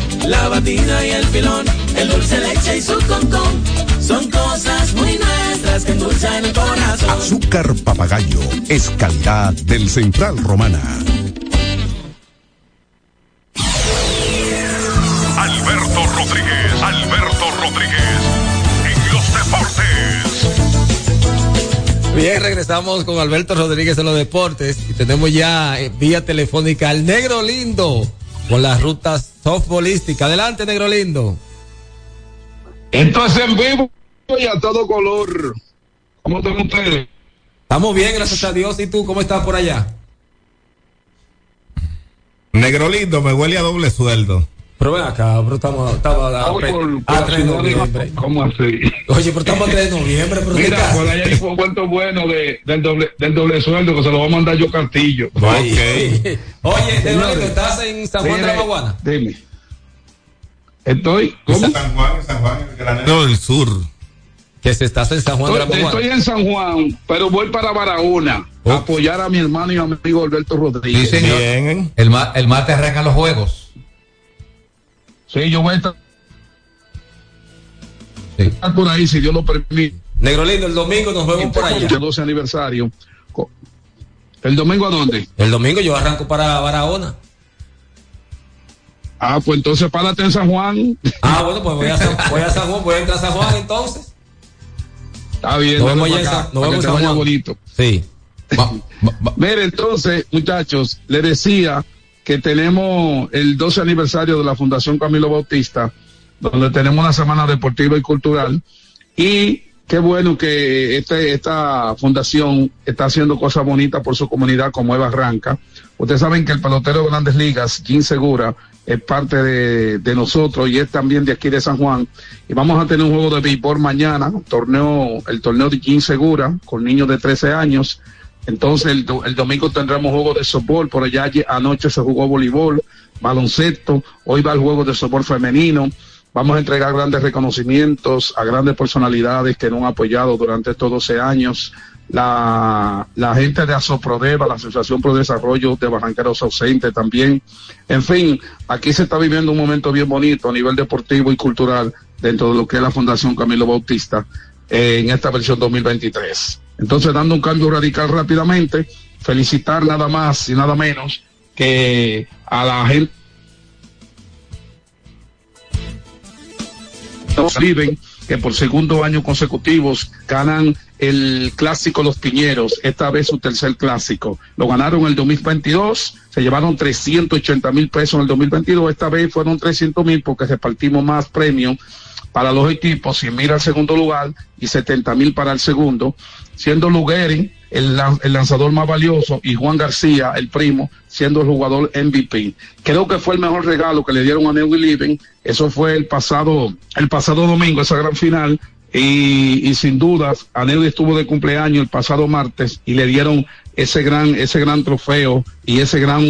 la 0.27 0.49
batina 0.49 1.05
y 1.05 1.11
el 1.11 1.25
filón, 1.25 1.65
el 1.95 2.09
dulce 2.09 2.39
leche 2.39 2.77
y 2.77 2.81
su 2.81 2.97
concón. 3.07 3.63
Son 3.99 4.29
cosas 4.29 4.93
muy 4.93 5.17
nuestras 5.17 5.85
que 5.85 5.91
endulzan 5.93 6.45
el 6.45 6.53
corazón. 6.53 7.09
Azúcar 7.09 7.73
papagayo 7.83 8.39
es 8.69 8.89
calidad 8.91 9.53
del 9.53 9.89
Central 9.89 10.37
Romana. 10.37 10.81
Alberto 15.37 16.05
Rodríguez, 16.15 16.81
Alberto 16.81 17.51
Rodríguez, 17.61 18.21
en 18.85 19.13
los 19.13 19.33
deportes. 19.33 19.81
Bien, 22.15 22.41
regresamos 22.41 23.03
con 23.05 23.19
Alberto 23.19 23.55
Rodríguez 23.55 23.97
en 23.97 24.05
los 24.05 24.15
deportes 24.15 24.77
y 24.89 24.93
tenemos 24.93 25.31
ya 25.31 25.79
eh, 25.79 25.91
vía 25.97 26.25
telefónica 26.25 26.89
al 26.89 27.05
negro 27.05 27.41
lindo 27.41 28.05
con 28.51 28.61
las 28.61 28.81
rutas 28.81 29.31
softballísticas. 29.41 30.27
Adelante, 30.27 30.65
negro 30.65 30.85
lindo. 30.89 31.37
Entonces 32.91 33.45
en 33.45 33.55
vivo 33.55 33.89
y 34.37 34.45
a 34.45 34.59
todo 34.59 34.85
color. 34.87 35.55
¿Cómo 36.21 36.39
están 36.39 36.59
ustedes? 36.59 37.07
Estamos 37.61 37.95
bien, 37.95 38.13
gracias 38.13 38.43
a 38.43 38.51
Dios. 38.51 38.77
¿Y 38.81 38.87
tú 38.87 39.05
cómo 39.05 39.21
estás 39.21 39.45
por 39.45 39.55
allá? 39.55 39.95
Negro 42.51 42.89
lindo, 42.89 43.21
me 43.21 43.31
huele 43.31 43.57
a 43.57 43.61
doble 43.61 43.89
sueldo. 43.89 44.45
Pero 44.81 44.93
ven 44.93 45.03
acá, 45.03 45.39
pero 45.43 45.55
estamos, 45.57 45.93
estamos 45.93 46.33
a, 46.33 46.41
a 46.41 46.47
por 46.47 46.63
3 47.27 47.37
de 47.37 47.43
noviembre. 47.45 48.11
¿Cómo 48.15 48.41
así? 48.41 48.81
Oye, 49.09 49.31
pero 49.31 49.39
estamos 49.41 49.67
a 49.67 49.71
3 49.71 49.91
de 49.91 49.99
noviembre, 49.99 50.39
pero 50.43 50.55
¿qué 50.55 50.63
Mira, 50.63 50.91
por 50.93 51.07
allá 51.07 51.23
hay 51.23 51.39
un 51.39 51.55
cuento 51.55 51.87
bueno 51.87 52.27
de, 52.27 52.61
del, 52.65 52.81
doble, 52.81 53.11
del 53.19 53.35
doble 53.35 53.61
sueldo 53.61 53.93
que 53.93 54.01
se 54.01 54.09
lo 54.09 54.21
va 54.21 54.25
a 54.25 54.29
mandar 54.29 54.55
yo 54.57 54.71
Castillo. 54.71 55.29
Oye, 55.35 56.39
Oye, 56.63 57.01
Señores, 57.03 57.37
¿estás 57.43 57.83
en 57.83 58.07
San 58.07 58.25
Juan 58.25 58.41
de 58.41 58.47
la 58.47 58.53
Maguana? 58.55 58.95
Dime. 59.03 59.37
Estoy, 60.83 61.35
¿cómo? 61.45 61.59
San 61.69 61.93
Juan, 61.93 62.11
San 62.25 62.41
Juan, 62.41 62.57
el 62.71 62.75
granero 62.75 63.25
del 63.27 63.37
sur. 63.37 63.67
Que 64.63 64.73
se 64.73 64.85
estás 64.85 65.11
en 65.11 65.21
San 65.21 65.37
Juan 65.37 65.53
de 65.53 65.59
la 65.59 65.65
Estoy, 65.65 65.83
Maguana. 65.83 65.99
estoy 65.99 66.17
en 66.17 66.23
San 66.23 66.43
Juan, 66.51 66.99
pero 67.07 67.29
voy 67.29 67.49
para 67.51 67.71
Barahona 67.71 68.47
a 68.65 68.73
apoyar 68.77 69.21
a 69.21 69.29
mi 69.29 69.37
hermano 69.37 69.71
y 69.73 69.77
amigo 69.77 70.23
Alberto 70.23 70.57
Rodríguez. 70.57 71.07
Sí, 71.11 71.19
señor. 71.19 71.39
El, 71.95 72.09
ma- 72.09 72.31
el 72.33 72.47
martes 72.47 72.75
arrancan 72.75 73.05
los 73.05 73.13
juegos. 73.13 73.60
Sí, 75.33 75.49
yo 75.49 75.61
voy 75.61 75.73
a 75.73 75.77
estar 75.77 75.95
estar 78.37 78.73
por 78.73 78.87
ahí 78.89 79.05
si 79.07 79.19
Dios 79.19 79.33
lo 79.33 79.45
permite. 79.45 79.95
Negro 80.19 80.43
lindo, 80.45 80.67
el 80.67 80.73
domingo 80.73 81.11
nos 81.11 81.27
vemos 81.27 81.53
por 81.53 81.63
allá. 81.63 81.87
El 81.87 81.99
12 81.99 82.21
aniversario. 82.21 82.91
¿El 84.43 84.55
domingo 84.55 84.87
a 84.87 84.89
dónde? 84.89 85.27
El 85.37 85.51
domingo 85.51 85.81
yo 85.81 85.95
arranco 85.95 86.27
para 86.27 86.59
Barahona. 86.59 87.15
Ah, 89.19 89.39
pues 89.39 89.57
entonces 89.57 89.87
párate 89.91 90.23
en 90.23 90.31
San 90.31 90.49
Juan. 90.49 90.97
Ah, 91.21 91.43
bueno, 91.43 91.61
pues 91.61 91.75
voy 91.75 91.87
a 91.87 91.97
San, 91.97 92.17
voy 92.31 92.41
a 92.41 92.49
San 92.49 92.67
Juan, 92.71 92.83
voy 92.83 92.95
a 92.95 92.99
entrar 92.99 93.17
a 93.19 93.21
San 93.21 93.31
Juan 93.33 93.55
entonces. 93.55 94.13
Está 95.33 95.57
bien, 95.57 95.77
Nos 95.79 95.87
vemos 95.89 96.09
en 96.09 96.25
San- 96.25 96.49
nos 96.53 96.63
vemos 96.69 96.83
San 96.85 96.97
Juan. 96.97 97.15
bonito. 97.15 97.57
Sí. 97.77 98.03
Mire, 99.35 99.63
entonces, 99.65 100.25
muchachos, 100.31 100.99
le 101.07 101.21
decía 101.21 101.85
que 102.31 102.37
tenemos 102.37 103.27
el 103.33 103.57
12 103.57 103.81
aniversario 103.81 104.37
de 104.37 104.45
la 104.45 104.55
Fundación 104.55 104.97
Camilo 104.97 105.29
Bautista, 105.29 105.91
donde 106.39 106.69
tenemos 106.69 107.03
una 107.03 107.11
semana 107.11 107.45
deportiva 107.45 107.97
y 107.97 108.01
cultural. 108.01 108.61
Y 109.17 109.63
qué 109.85 109.99
bueno 109.99 110.37
que 110.37 110.95
este, 110.95 111.33
esta 111.33 111.93
fundación 111.97 112.71
está 112.85 113.03
haciendo 113.03 113.37
cosas 113.37 113.65
bonitas 113.65 114.01
por 114.01 114.15
su 114.15 114.29
comunidad 114.29 114.71
como 114.71 114.95
Eva 114.95 115.07
Arranca. 115.07 115.59
Ustedes 115.97 116.21
saben 116.21 116.45
que 116.45 116.53
el 116.53 116.61
pelotero 116.61 117.03
de 117.03 117.09
grandes 117.09 117.35
ligas, 117.35 117.83
Jim 117.85 118.01
Segura, 118.01 118.55
es 118.85 119.01
parte 119.01 119.35
de, 119.43 120.15
nosotros 120.15 120.69
y 120.69 120.79
es 120.79 120.89
también 120.89 121.25
de 121.25 121.33
aquí 121.33 121.49
de 121.49 121.59
San 121.59 121.75
Juan. 121.75 122.07
Y 122.47 122.53
vamos 122.53 122.81
a 122.81 122.87
tener 122.87 123.05
un 123.05 123.11
juego 123.11 123.35
de 123.35 123.41
béisbol 123.41 123.77
mañana, 123.77 124.31
torneo, 124.47 125.21
el 125.27 125.41
torneo 125.41 125.69
de 125.69 125.81
Jim 125.81 125.99
Segura, 125.99 126.57
con 126.63 126.85
niños 126.85 127.09
de 127.09 127.17
13 127.17 127.51
años 127.51 127.99
Entonces 128.47 128.91
el, 128.91 129.05
do- 129.05 129.23
el 129.25 129.35
domingo 129.35 129.69
tendremos 129.71 130.11
juego 130.11 130.33
de 130.33 130.43
softball, 130.43 130.89
por 130.89 131.03
allá 131.03 131.31
anoche 131.47 131.89
se 131.89 132.01
jugó 132.01 132.27
voleibol, 132.27 132.81
baloncesto, 133.21 134.03
hoy 134.25 134.41
va 134.41 134.53
el 134.53 134.59
juego 134.59 134.83
de 134.83 134.93
softball 134.95 135.23
femenino. 135.23 135.89
Vamos 136.33 136.55
a 136.55 136.59
entregar 136.59 136.93
grandes 136.93 137.21
reconocimientos 137.21 138.33
a 138.37 138.45
grandes 138.45 138.75
personalidades 138.75 139.57
que 139.57 139.69
nos 139.69 139.79
han 139.79 139.87
apoyado 139.87 140.37
durante 140.37 140.71
estos 140.71 140.89
12 140.89 141.19
años. 141.19 141.73
La, 142.07 143.07
la 143.15 143.35
gente 143.35 143.65
de 143.65 143.73
Asoprodeva, 143.73 144.47
la 144.47 144.55
Asociación 144.55 145.01
Pro 145.01 145.13
Desarrollo 145.13 145.77
de 145.79 145.87
Barranqueros 145.87 146.41
Ausentes 146.41 146.93
también. 146.93 147.41
En 147.87 148.01
fin, 148.01 148.39
aquí 148.67 148.91
se 148.93 149.03
está 149.03 149.17
viviendo 149.17 149.51
un 149.51 149.57
momento 149.57 149.91
bien 149.91 150.07
bonito 150.09 150.49
a 150.49 150.53
nivel 150.53 150.75
deportivo 150.75 151.31
y 151.31 151.37
cultural 151.37 151.93
dentro 152.21 152.49
de 152.49 152.55
lo 152.55 152.67
que 152.67 152.77
es 152.77 152.81
la 152.81 152.91
Fundación 152.91 153.35
Camilo 153.35 153.65
Bautista 153.67 154.25
en 154.69 155.09
esta 155.09 155.31
versión 155.31 155.59
2023. 155.59 156.60
Entonces, 156.81 157.13
dando 157.13 157.35
un 157.35 157.41
cambio 157.41 157.69
radical 157.69 158.09
rápidamente, 158.09 158.87
felicitar 159.19 159.85
nada 159.85 160.07
más 160.07 160.49
y 160.49 160.55
nada 160.55 160.75
menos 160.75 161.23
que 161.55 162.27
a 162.45 162.65
la 162.65 162.87
gente 162.87 163.11
que 168.27 168.37
por 168.37 168.53
segundo 168.53 169.03
año 169.03 169.23
consecutivos 169.23 170.11
ganan 170.27 170.75
el 170.99 171.51
clásico 171.55 172.03
Los 172.03 172.17
Piñeros, 172.17 172.79
esta 172.83 173.09
vez 173.09 173.27
su 173.27 173.39
tercer 173.39 173.75
clásico. 173.77 174.39
Lo 174.57 174.67
ganaron 174.67 175.05
el 175.05 175.15
2022, 175.15 176.15
se 176.29 176.41
llevaron 176.41 176.75
380 176.75 177.71
mil 177.71 177.89
pesos 177.89 178.15
en 178.15 178.21
el 178.21 178.27
2022, 178.27 178.91
esta 178.91 179.09
vez 179.09 179.33
fueron 179.33 179.57
300 179.57 180.05
mil 180.05 180.21
porque 180.23 180.45
repartimos 180.45 181.03
más 181.03 181.29
premios 181.29 181.77
para 182.31 182.51
los 182.51 182.71
equipos, 182.71 183.17
100 183.17 183.35
mil 183.35 183.51
al 183.51 183.61
segundo 183.61 183.95
lugar 183.95 184.33
y 184.57 184.67
70 184.67 185.15
mil 185.15 185.33
para 185.33 185.51
el 185.51 185.59
segundo, 185.59 186.15
siendo 186.61 186.91
Lugueren 186.91 187.51
el, 187.71 187.99
el 188.21 188.33
lanzador 188.33 188.71
más 188.71 188.87
valioso 188.87 189.39
y 189.43 189.55
Juan 189.55 189.77
García, 189.77 190.33
el 190.35 190.47
primo, 190.47 190.91
siendo 191.07 191.41
el 191.41 191.47
jugador 191.47 191.91
MVP. 191.95 192.53
Creo 192.83 193.07
que 193.07 193.17
fue 193.17 193.33
el 193.33 193.41
mejor 193.41 193.65
regalo 193.65 194.05
que 194.05 194.13
le 194.13 194.21
dieron 194.21 194.45
a 194.45 194.53
New 194.53 194.75
Living, 194.75 195.17
eso 195.43 195.71
fue 195.71 195.95
el 195.95 196.05
pasado, 196.05 196.71
el 196.97 197.09
pasado 197.09 197.47
domingo, 197.47 197.81
esa 197.81 197.97
gran 197.97 198.15
final, 198.15 198.59
y, 198.93 199.67
y 199.67 199.73
sin 199.73 199.97
dudas, 199.97 200.49
Anel 200.53 200.83
estuvo 200.85 201.17
de 201.17 201.25
cumpleaños 201.25 201.81
el 201.81 201.87
pasado 201.87 202.27
martes 202.27 202.79
y 202.85 202.93
le 202.93 203.07
dieron 203.07 203.47
ese 203.81 204.03
gran, 204.03 204.35
ese 204.35 204.59
gran 204.59 204.83
trofeo 204.83 205.43
y 205.65 205.79
ese 205.79 205.99
gran 205.99 206.23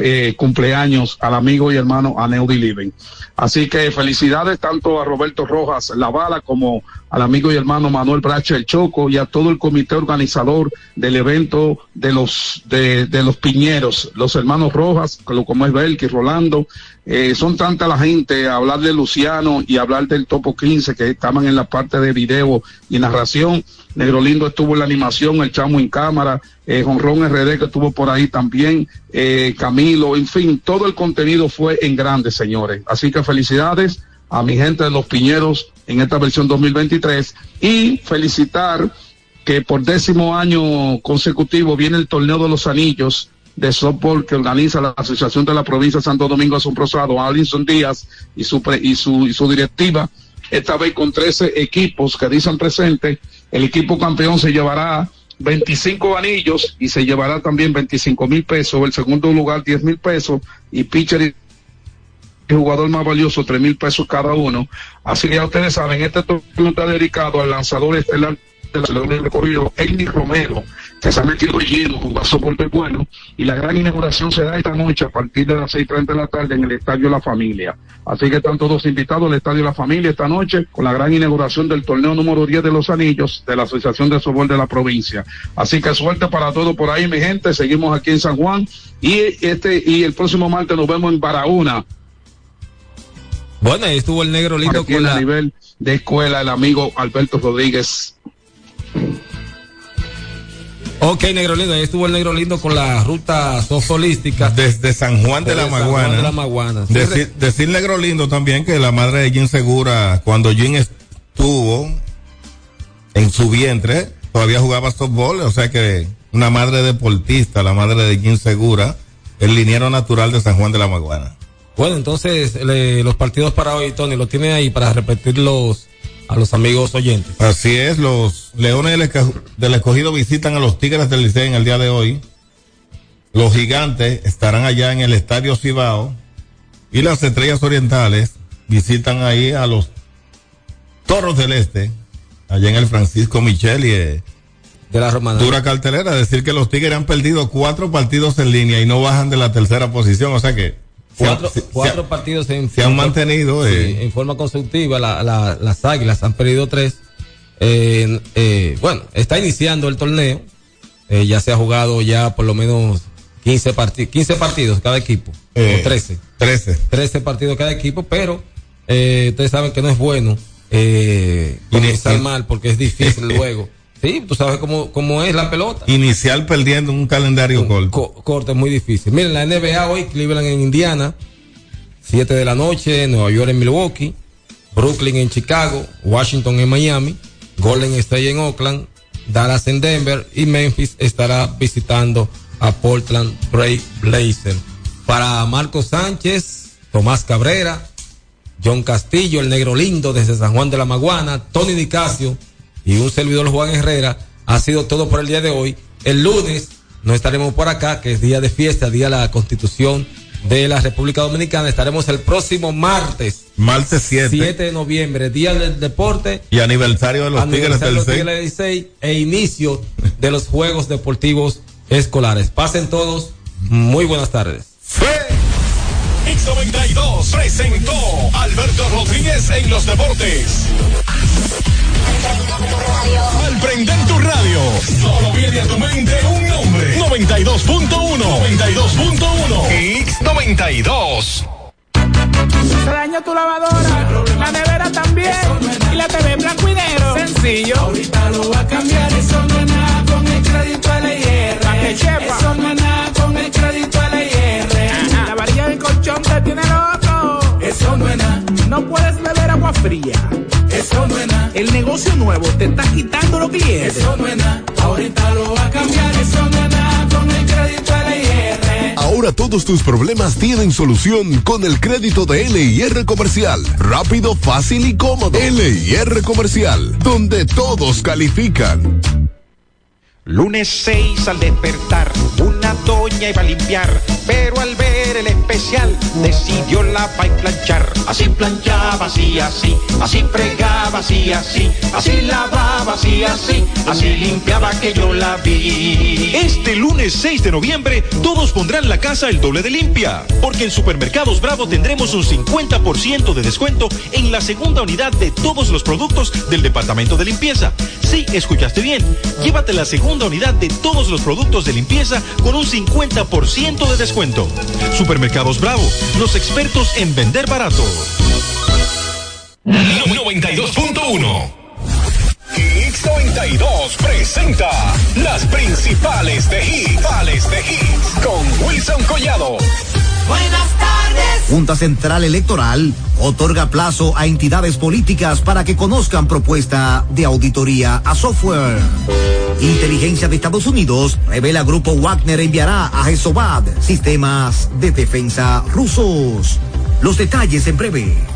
eh, 0.00 0.34
cumpleaños 0.36 1.16
al 1.20 1.34
amigo 1.34 1.72
y 1.72 1.76
hermano 1.76 2.16
Aneudi 2.18 2.58
Living. 2.58 2.90
Así 3.36 3.68
que 3.68 3.90
felicidades 3.90 4.58
tanto 4.58 5.00
a 5.00 5.04
Roberto 5.04 5.44
Rojas 5.44 5.92
La 5.94 6.08
Bala 6.08 6.40
como 6.40 6.82
al 7.10 7.22
amigo 7.22 7.52
y 7.52 7.56
hermano 7.56 7.90
Manuel 7.90 8.20
Brache 8.20 8.56
El 8.56 8.64
Choco 8.64 9.10
y 9.10 9.18
a 9.18 9.26
todo 9.26 9.50
el 9.50 9.58
comité 9.58 9.94
organizador 9.94 10.70
del 10.94 11.16
evento 11.16 11.78
de 11.94 12.12
los 12.12 12.62
de, 12.64 13.08
los 13.22 13.36
Piñeros, 13.36 14.10
los 14.14 14.34
hermanos 14.36 14.72
Rojas, 14.72 15.18
como 15.24 15.66
es 15.66 15.72
Belki, 15.72 16.06
Rolando, 16.06 16.66
eh, 17.04 17.34
son 17.34 17.56
tanta 17.56 17.86
la 17.86 17.98
gente, 17.98 18.48
hablar 18.48 18.80
de 18.80 18.92
Luciano 18.92 19.62
y 19.66 19.76
hablar 19.76 20.08
del 20.08 20.26
Topo 20.26 20.56
15 20.56 20.94
que 20.94 21.10
estaban 21.10 21.46
en 21.46 21.56
la 21.56 21.64
parte 21.64 22.00
de 22.00 22.12
video 22.12 22.62
y 22.88 22.98
narración. 22.98 23.64
Negro 23.96 24.20
Lindo 24.20 24.46
estuvo 24.46 24.74
en 24.74 24.78
la 24.80 24.84
animación, 24.84 25.42
el 25.42 25.50
Chamo 25.50 25.80
en 25.80 25.88
cámara, 25.88 26.40
eh, 26.66 26.82
Jonrón 26.84 27.28
RD 27.28 27.58
que 27.58 27.64
estuvo 27.64 27.90
por 27.90 28.08
ahí 28.10 28.28
también, 28.28 28.86
eh, 29.12 29.54
Camilo, 29.58 30.14
en 30.16 30.26
fin, 30.26 30.60
todo 30.62 30.86
el 30.86 30.94
contenido 30.94 31.48
fue 31.48 31.78
en 31.82 31.96
grande, 31.96 32.30
señores. 32.30 32.82
Así 32.86 33.10
que 33.10 33.24
felicidades 33.24 34.02
a 34.30 34.42
mi 34.42 34.56
gente 34.56 34.84
de 34.84 34.90
los 34.90 35.06
Piñeros 35.06 35.72
en 35.86 36.00
esta 36.00 36.18
versión 36.18 36.46
2023 36.46 37.34
y 37.60 37.98
felicitar 38.04 38.92
que 39.44 39.62
por 39.62 39.82
décimo 39.82 40.36
año 40.36 41.00
consecutivo 41.00 41.76
viene 41.76 41.96
el 41.96 42.08
torneo 42.08 42.38
de 42.38 42.48
los 42.48 42.66
anillos 42.66 43.30
de 43.54 43.72
softball 43.72 44.26
que 44.26 44.34
organiza 44.34 44.80
la 44.80 44.90
Asociación 44.90 45.44
de 45.46 45.54
la 45.54 45.62
Provincia 45.64 45.98
de 46.00 46.04
Santo 46.04 46.28
Domingo 46.28 46.56
Azul 46.56 46.76
Rosado, 46.76 47.18
Alinson 47.18 47.64
Díaz 47.64 48.06
y 48.36 48.44
su, 48.44 48.60
pre- 48.60 48.80
y 48.82 48.94
su, 48.96 49.26
y 49.26 49.32
su 49.32 49.48
directiva, 49.48 50.10
esta 50.50 50.76
vez 50.76 50.92
con 50.92 51.10
13 51.12 51.54
equipos 51.56 52.16
que 52.16 52.28
dicen 52.28 52.58
presente, 52.58 53.18
el 53.50 53.64
equipo 53.64 53.98
campeón 53.98 54.38
se 54.38 54.52
llevará 54.52 55.08
25 55.38 56.16
anillos 56.16 56.76
y 56.78 56.88
se 56.88 57.04
llevará 57.04 57.40
también 57.40 57.72
25 57.72 58.26
mil 58.26 58.44
pesos, 58.44 58.82
el 58.84 58.92
segundo 58.92 59.32
lugar 59.32 59.62
10 59.64 59.84
mil 59.84 59.98
pesos. 59.98 60.40
Y 60.70 60.84
pitcher 60.84 61.22
y 61.22 61.34
jugador 62.54 62.88
más 62.88 63.04
valioso, 63.04 63.44
tres 63.44 63.60
mil 63.60 63.76
pesos 63.76 64.06
cada 64.06 64.34
uno. 64.34 64.68
Así 65.04 65.28
que 65.28 65.36
ya 65.36 65.44
ustedes 65.44 65.74
saben, 65.74 66.02
este 66.02 66.22
torneo 66.22 66.68
está 66.68 66.86
dedicado 66.86 67.40
al 67.40 67.50
lanzador 67.50 67.96
estelar 67.96 68.36
de 68.72 68.80
la 68.80 68.86
selección 68.86 69.08
de 69.08 69.18
recorrido, 69.18 69.72
Amy 69.78 70.04
Romero, 70.04 70.62
que 71.00 71.12
se 71.12 71.20
ha 71.20 71.24
metido 71.24 71.58
lleno 71.58 72.00
con 72.00 72.24
soporte 72.24 72.66
bueno, 72.66 73.06
y 73.36 73.44
la 73.44 73.54
gran 73.54 73.76
inauguración 73.76 74.32
se 74.32 74.42
da 74.42 74.56
esta 74.56 74.74
noche 74.74 75.04
a 75.04 75.08
partir 75.08 75.46
de 75.46 75.54
las 75.54 75.74
6.30 75.74 76.06
de 76.06 76.14
la 76.14 76.26
tarde 76.26 76.54
en 76.54 76.64
el 76.64 76.72
Estadio 76.72 77.08
La 77.10 77.20
Familia. 77.20 77.76
Así 78.04 78.30
que 78.30 78.36
están 78.36 78.56
todos 78.56 78.86
invitados 78.86 79.28
al 79.28 79.36
Estadio 79.36 79.64
La 79.64 79.74
Familia 79.74 80.10
esta 80.10 80.28
noche 80.28 80.66
con 80.70 80.84
la 80.84 80.92
gran 80.92 81.12
inauguración 81.12 81.68
del 81.68 81.84
torneo 81.84 82.14
número 82.14 82.46
10 82.46 82.62
de 82.62 82.72
los 82.72 82.88
Anillos 82.88 83.44
de 83.46 83.56
la 83.56 83.64
Asociación 83.64 84.08
de 84.08 84.20
Softball 84.20 84.48
de 84.48 84.56
la 84.56 84.66
provincia. 84.66 85.24
Así 85.54 85.80
que 85.80 85.94
suerte 85.94 86.28
para 86.28 86.52
todo 86.52 86.74
por 86.74 86.90
ahí, 86.90 87.08
mi 87.08 87.18
gente. 87.18 87.52
Seguimos 87.52 87.96
aquí 87.96 88.10
en 88.10 88.20
San 88.20 88.36
Juan 88.36 88.66
y 89.00 89.44
este 89.44 89.82
y 89.84 90.04
el 90.04 90.12
próximo 90.12 90.48
martes 90.48 90.76
nos 90.76 90.86
vemos 90.86 91.12
en 91.12 91.20
Barahona. 91.20 91.84
Bueno, 93.60 93.86
ahí 93.86 93.98
estuvo 93.98 94.22
el 94.22 94.30
negro 94.30 94.58
lindo 94.58 94.80
Aquí 94.80 94.94
con 94.94 95.02
en 95.02 95.10
a 95.10 95.14
la, 95.14 95.20
nivel 95.20 95.54
de 95.78 95.94
escuela 95.94 96.40
el 96.40 96.48
amigo 96.48 96.92
Alberto 96.96 97.38
Rodríguez. 97.38 98.16
Ok, 101.08 101.22
negro 101.34 101.54
lindo, 101.54 101.72
ahí 101.72 101.82
estuvo 101.82 102.06
el 102.06 102.12
negro 102.12 102.32
lindo 102.32 102.60
con 102.60 102.74
la 102.74 103.04
ruta 103.04 103.62
softbolística. 103.62 104.50
Desde 104.50 104.92
San 104.92 105.22
Juan 105.22 105.44
de 105.44 105.54
la 105.54 105.64
Desde 105.64 105.76
San 105.78 105.88
Juan 105.88 106.02
Maguana. 106.02 106.16
de 106.16 106.22
la 106.22 106.32
Maguana. 106.32 106.86
Decir, 106.88 107.32
decir 107.38 107.68
negro 107.68 107.96
lindo 107.96 108.28
también 108.28 108.64
que 108.64 108.78
la 108.80 108.90
madre 108.90 109.20
de 109.20 109.30
Jim 109.30 109.46
Segura, 109.46 110.20
cuando 110.24 110.50
Jim 110.52 110.74
estuvo 110.74 111.88
en 113.14 113.30
su 113.30 113.48
vientre, 113.50 114.08
todavía 114.32 114.58
jugaba 114.58 114.90
softball, 114.90 115.40
o 115.42 115.50
sea 115.52 115.70
que 115.70 116.08
una 116.32 116.50
madre 116.50 116.82
deportista, 116.82 117.62
la 117.62 117.72
madre 117.72 118.02
de 118.02 118.18
Jim 118.18 118.36
Segura, 118.36 118.96
el 119.38 119.54
liniero 119.54 119.90
natural 119.90 120.32
de 120.32 120.40
San 120.40 120.56
Juan 120.56 120.72
de 120.72 120.78
la 120.78 120.88
Maguana. 120.88 121.36
Bueno, 121.76 121.94
entonces 121.96 122.56
le- 122.64 123.04
los 123.04 123.14
partidos 123.14 123.52
para 123.52 123.76
hoy, 123.76 123.92
Tony, 123.92 124.16
lo 124.16 124.26
tiene 124.26 124.52
ahí 124.52 124.70
para 124.70 124.92
repetirlos 124.92 125.86
a 126.28 126.36
los 126.36 126.54
amigos 126.54 126.94
oyentes. 126.94 127.40
Así 127.40 127.76
es, 127.76 127.98
los 127.98 128.52
Leones 128.56 128.98
del, 129.56 129.74
Escogido 129.74 130.12
visitan 130.12 130.54
a 130.54 130.60
los 130.60 130.78
Tigres 130.78 131.10
del 131.10 131.22
Liceo 131.22 131.44
en 131.44 131.54
el 131.54 131.64
día 131.64 131.78
de 131.78 131.88
hoy. 131.88 132.20
Los 133.32 133.54
Gigantes 133.54 134.24
estarán 134.24 134.64
allá 134.64 134.92
en 134.92 135.00
el 135.00 135.12
Estadio 135.12 135.56
Cibao. 135.56 136.14
Y 136.92 137.02
las 137.02 137.22
Estrellas 137.22 137.62
Orientales 137.62 138.32
visitan 138.68 139.22
ahí 139.22 139.52
a 139.52 139.66
los 139.66 139.90
Toros 141.04 141.36
del 141.36 141.52
Este, 141.52 141.90
allá 142.48 142.70
en 142.70 142.76
el 142.76 142.86
Francisco 142.86 143.40
Michel 143.40 143.84
y 143.84 143.90
eh, 143.90 144.22
de 144.90 145.00
la 145.00 145.10
Romana. 145.10 145.38
Dura 145.40 145.62
cartelera, 145.62 146.12
decir 146.12 146.42
que 146.42 146.52
los 146.52 146.68
Tigres 146.68 146.94
han 146.94 147.04
perdido 147.06 147.50
cuatro 147.50 147.90
partidos 147.90 148.38
en 148.38 148.52
línea 148.52 148.80
y 148.80 148.86
no 148.86 149.02
bajan 149.02 149.30
de 149.30 149.36
la 149.36 149.52
tercera 149.52 149.92
posición, 149.92 150.32
o 150.32 150.40
sea 150.40 150.54
que 150.54 150.85
Cuatro, 151.18 151.50
se- 151.50 151.62
cuatro 151.62 152.02
se- 152.02 152.08
partidos 152.08 152.50
en, 152.50 152.68
se 152.70 152.82
han 152.84 152.94
mantenido, 152.96 153.66
eh. 153.66 154.02
en 154.04 154.12
forma 154.12 154.36
consecutiva. 154.36 154.98
La- 154.98 155.22
la- 155.22 155.56
las 155.60 155.84
águilas 155.84 156.22
han 156.22 156.34
perdido 156.34 156.66
tres. 156.66 156.98
Eh, 157.60 158.20
eh, 158.34 158.76
bueno, 158.80 159.02
está 159.14 159.38
iniciando 159.38 159.88
el 159.88 159.96
torneo. 159.96 160.42
Eh, 161.08 161.26
ya 161.26 161.40
se 161.40 161.52
ha 161.52 161.56
jugado 161.56 162.02
ya 162.02 162.34
por 162.34 162.44
lo 162.44 162.52
menos 162.54 163.02
15, 163.44 163.72
parti 163.72 164.06
15 164.08 164.34
partidos 164.34 164.80
cada 164.80 164.96
equipo. 164.98 165.32
Eh, 165.54 165.78
o 165.80 165.82
13. 165.84 166.18
13. 166.38 166.76
13 166.90 167.20
partidos 167.20 167.56
cada 167.56 167.70
equipo, 167.72 168.02
pero 168.02 168.42
eh, 168.88 169.28
ustedes 169.30 169.50
saben 169.52 169.72
que 169.72 169.80
no 169.82 169.88
es 169.88 169.96
bueno 169.98 170.36
eh, 170.70 171.58
comenzar 171.70 172.18
mal 172.20 172.46
porque 172.46 172.70
es 172.70 172.78
difícil 172.78 173.28
luego. 173.36 173.68
Sí, 174.02 174.22
tú 174.26 174.34
sabes 174.34 174.58
cómo, 174.58 174.92
cómo 174.92 175.22
es 175.22 175.34
la 175.34 175.50
pelota. 175.50 175.84
inicial 175.90 176.46
perdiendo 176.46 176.92
un 176.92 177.06
calendario 177.06 177.66
corto. 177.66 177.90
Co- 177.90 178.14
corto 178.22 178.52
es 178.52 178.58
muy 178.58 178.70
difícil. 178.70 179.12
Miren, 179.12 179.32
la 179.34 179.46
NBA 179.46 179.88
hoy, 179.88 180.04
Cleveland 180.04 180.46
en 180.46 180.60
Indiana, 180.60 181.14
7 182.02 182.34
de 182.34 182.44
la 182.44 182.54
noche, 182.54 183.06
Nueva 183.08 183.30
York 183.30 183.50
en 183.50 183.58
Milwaukee, 183.58 184.14
Brooklyn 184.74 185.16
en 185.16 185.30
Chicago, 185.30 185.84
Washington 186.04 186.60
en 186.60 186.68
Miami, 186.68 187.16
Golden 187.58 187.94
State 187.94 188.30
en 188.30 188.38
Oakland, 188.38 188.86
Dallas 189.28 189.66
en 189.66 189.80
Denver 189.80 190.28
y 190.34 190.46
Memphis 190.46 190.94
estará 190.98 191.46
visitando 191.58 192.28
a 192.60 192.70
Portland 192.72 193.34
Trail 193.50 193.80
Blazer. 194.02 194.54
Para 195.06 195.44
Marco 195.46 195.82
Sánchez, 195.82 196.72
Tomás 196.92 197.24
Cabrera, 197.24 197.88
John 198.62 198.82
Castillo, 198.82 199.40
el 199.40 199.48
negro 199.48 199.74
lindo 199.74 200.12
desde 200.12 200.36
San 200.36 200.52
Juan 200.52 200.70
de 200.70 200.76
la 200.78 200.84
Maguana, 200.84 201.42
Tony 201.50 201.74
Nicasio 201.74 202.36
y 202.86 202.96
un 202.96 203.10
servidor 203.10 203.48
Juan 203.50 203.74
Herrera. 203.74 204.16
Ha 204.46 204.58
sido 204.60 204.86
todo 204.86 205.10
por 205.10 205.20
el 205.20 205.26
día 205.26 205.42
de 205.42 205.50
hoy. 205.50 205.76
El 206.04 206.22
lunes 206.22 206.68
no 207.02 207.12
estaremos 207.12 207.52
por 207.52 207.68
acá, 207.68 208.00
que 208.00 208.12
es 208.12 208.22
día 208.22 208.40
de 208.40 208.48
fiesta, 208.48 208.88
día 208.88 209.10
de 209.10 209.16
la 209.16 209.30
Constitución 209.30 210.06
de 210.48 210.68
la 210.68 210.80
República 210.80 211.22
Dominicana. 211.22 211.68
Estaremos 211.68 212.08
el 212.08 212.20
próximo 212.20 212.72
martes. 212.72 213.46
Martes 213.56 214.04
7. 214.08 214.28
7 214.30 214.62
de 214.62 214.72
noviembre, 214.72 215.30
Día 215.30 215.52
del 215.52 215.80
Deporte. 215.80 216.42
Y 216.50 216.60
aniversario 216.60 217.24
de 217.24 217.30
los 217.30 217.44
Tigres 217.44 217.82
aniversario 217.82 217.94
del 217.94 217.94
de 217.94 217.98
los 217.98 218.04
6. 218.06 218.16
Tigres 218.16 218.36
del 218.36 218.44
Licey 218.44 218.90
e 219.00 219.14
inicio 219.14 219.82
de 220.20 220.30
los 220.30 220.46
Juegos 220.46 220.88
Deportivos 220.88 221.60
Escolares. 221.90 222.50
Pasen 222.50 222.88
todos. 222.88 223.30
Muy 223.68 224.04
buenas 224.04 224.30
tardes. 224.30 224.66
X92 226.26 227.30
presentó 227.32 227.92
Alberto 228.34 228.88
Rodríguez 228.90 229.50
en 229.50 229.70
los 229.70 229.86
deportes. 229.86 230.66
Al 233.44 233.60
prender 233.60 234.06
tu 234.06 234.18
radio, 234.18 234.60
solo 235.00 235.32
viene 235.32 235.60
a 235.60 235.66
tu 235.66 235.78
mente 235.78 236.14
un 236.26 236.48
nombre. 236.48 236.98
92.1. 236.98 238.18
92.1. 238.18 239.68
X92. 239.70 241.46
Se 242.84 242.90
dañó 242.90 243.20
tu 243.22 243.34
lavadora, 243.34 244.08
la 244.38 244.52
nevera 244.52 244.90
también, 244.92 245.34
y 245.92 245.96
la 245.96 246.06
TV 246.08 246.36
blanco 246.36 246.68
y 246.68 246.74
negro. 246.74 247.14
Sencillo. 247.14 247.76
Ahorita 247.78 248.30
lo 248.30 248.50
va 248.50 248.60
a 248.60 248.66
cambiar, 248.66 249.12
eso 249.12 249.42
no 249.42 249.60
es 249.60 249.66
nada 249.66 250.04
con 250.12 250.26
el 250.26 250.42
crédito 250.42 250.88
LIR. 251.00 251.60
¿Pa' 251.60 251.72
qué, 251.72 251.94
chepa? 251.96 252.38
Eso 252.38 252.54
no 252.54 252.70
es 252.70 252.80
nada 252.80 253.12
con 253.20 253.36
el 253.36 253.50
crédito 253.50 253.98
LIR. 254.12 255.26
La 255.26 255.34
varilla 255.34 255.68
del 255.68 255.78
colchón 255.78 256.22
te 256.22 256.40
tiene 256.42 256.62
loco. 256.64 256.95
No 258.76 258.86
puedes 258.88 259.16
beber 259.22 259.50
agua 259.50 259.72
fría. 259.72 260.12
Eso 260.70 261.08
no 261.08 261.18
es 261.18 261.26
nada. 261.28 261.50
El 261.54 261.72
negocio 261.72 262.14
nuevo 262.16 262.46
te 262.58 262.66
está 262.66 262.82
quitando 262.92 263.38
los 263.38 263.48
clientes. 263.48 263.96
Eso 263.96 264.14
no 264.18 264.26
es 264.26 264.36
nada. 264.36 264.62
Ahorita 264.82 265.34
lo 265.34 265.54
va 265.54 265.64
a 265.64 265.70
cambiar, 265.70 266.14
eso 266.16 266.42
no 266.42 266.58
es 266.58 266.70
nada 266.70 267.08
con 267.08 267.30
el 267.30 267.46
crédito 267.46 267.94
LIR. 268.06 268.98
Ahora 268.98 269.32
todos 269.32 269.64
tus 269.64 269.82
problemas 269.82 270.34
tienen 270.34 270.72
solución 270.72 271.40
con 271.40 271.64
el 271.64 271.80
crédito 271.80 272.26
de 272.26 272.50
LIR 272.50 273.06
Comercial. 273.06 273.64
Rápido, 273.78 274.34
fácil 274.34 274.86
y 274.86 274.94
cómodo. 274.94 275.38
LIR 275.38 276.20
Comercial, 276.20 276.98
donde 276.98 277.46
todos 277.46 278.02
califican. 278.02 279.25
Lunes 280.28 280.66
6 280.82 281.28
al 281.28 281.38
despertar, 281.38 282.12
una 282.40 282.74
doña 282.84 283.30
iba 283.30 283.42
a 283.42 283.44
limpiar, 283.44 284.02
pero 284.26 284.58
al 284.58 284.74
ver 284.74 285.18
el 285.18 285.28
especial 285.28 285.96
decidió 286.20 286.82
la 286.82 287.06
va 287.16 287.28
planchar. 287.40 287.92
Así 288.08 288.28
planchaba, 288.30 289.06
así, 289.06 289.38
así, 289.38 289.76
así 290.00 290.24
fregaba, 290.32 290.98
así, 290.98 291.32
así, 291.32 291.70
así 291.94 292.22
lavaba, 292.22 292.94
así, 292.94 293.22
así, 293.22 293.64
así 293.86 294.16
limpiaba 294.16 294.72
que 294.80 294.92
yo 294.92 295.14
la 295.14 295.36
vi. 295.36 296.32
Este 296.34 296.74
lunes 296.74 297.12
6 297.12 297.44
de 297.44 297.52
noviembre, 297.52 298.02
todos 298.20 298.50
pondrán 298.50 298.88
la 298.88 298.98
casa 298.98 299.28
el 299.28 299.40
doble 299.40 299.62
de 299.62 299.70
limpia, 299.70 300.24
porque 300.40 300.64
en 300.64 300.72
Supermercados 300.72 301.40
Bravo 301.40 301.68
tendremos 301.68 302.14
un 302.14 302.24
50% 302.24 303.32
de 303.32 303.42
descuento 303.42 303.88
en 304.10 304.32
la 304.32 304.40
segunda 304.40 304.82
unidad 304.82 305.12
de 305.12 305.30
todos 305.30 305.68
los 305.68 305.84
productos 305.84 306.50
del 306.50 306.62
departamento 306.62 307.16
de 307.16 307.26
limpieza. 307.26 307.72
Sí, 308.02 308.26
escuchaste 308.32 308.80
bien, 308.80 309.04
llévate 309.42 309.72
la 309.72 309.84
segunda 309.84 310.15
unidad 310.24 310.54
de 310.54 310.68
todos 310.68 311.08
los 311.08 311.20
productos 311.20 311.66
de 311.66 311.74
limpieza 311.74 312.22
con 312.42 312.54
un 312.54 312.64
50% 312.64 313.88
de 313.90 313.96
descuento. 313.96 314.48
Supermercados 314.96 315.60
Bravo, 315.60 315.86
los 316.18 316.34
expertos 316.34 316.96
en 316.96 317.14
vender 317.14 317.46
barato. 317.46 317.84
92.1. 319.64 321.50
X92 322.56 323.96
presenta 323.98 324.70
las 325.16 325.44
principales 325.46 326.48
de 326.48 326.64
hits, 326.64 326.86
Principales 326.86 327.50
de 327.50 327.60
hits 327.60 328.24
con 328.24 328.66
Wilson 328.66 329.02
Collado. 329.04 329.58
Buenas 330.26 330.68
tardes. 330.78 330.95
Junta 331.48 331.76
Central 331.76 332.24
Electoral 332.24 332.92
otorga 333.20 333.70
plazo 333.70 334.16
a 334.16 334.26
entidades 334.26 334.76
políticas 334.76 335.40
para 335.40 335.64
que 335.64 335.76
conozcan 335.76 336.26
propuesta 336.26 337.04
de 337.10 337.24
auditoría 337.24 338.02
a 338.04 338.14
software. 338.14 338.78
Inteligencia 339.60 340.28
de 340.28 340.36
Estados 340.36 340.66
Unidos 340.66 341.18
revela 341.28 341.62
Grupo 341.62 341.96
Wagner 341.96 342.40
enviará 342.40 342.90
a 342.92 343.10
Hesovad 343.10 343.62
sistemas 343.80 344.68
de 344.80 344.90
defensa 344.90 345.64
rusos. 345.72 346.58
Los 347.00 347.16
detalles 347.16 347.66
en 347.66 347.76
breve. 347.76 348.35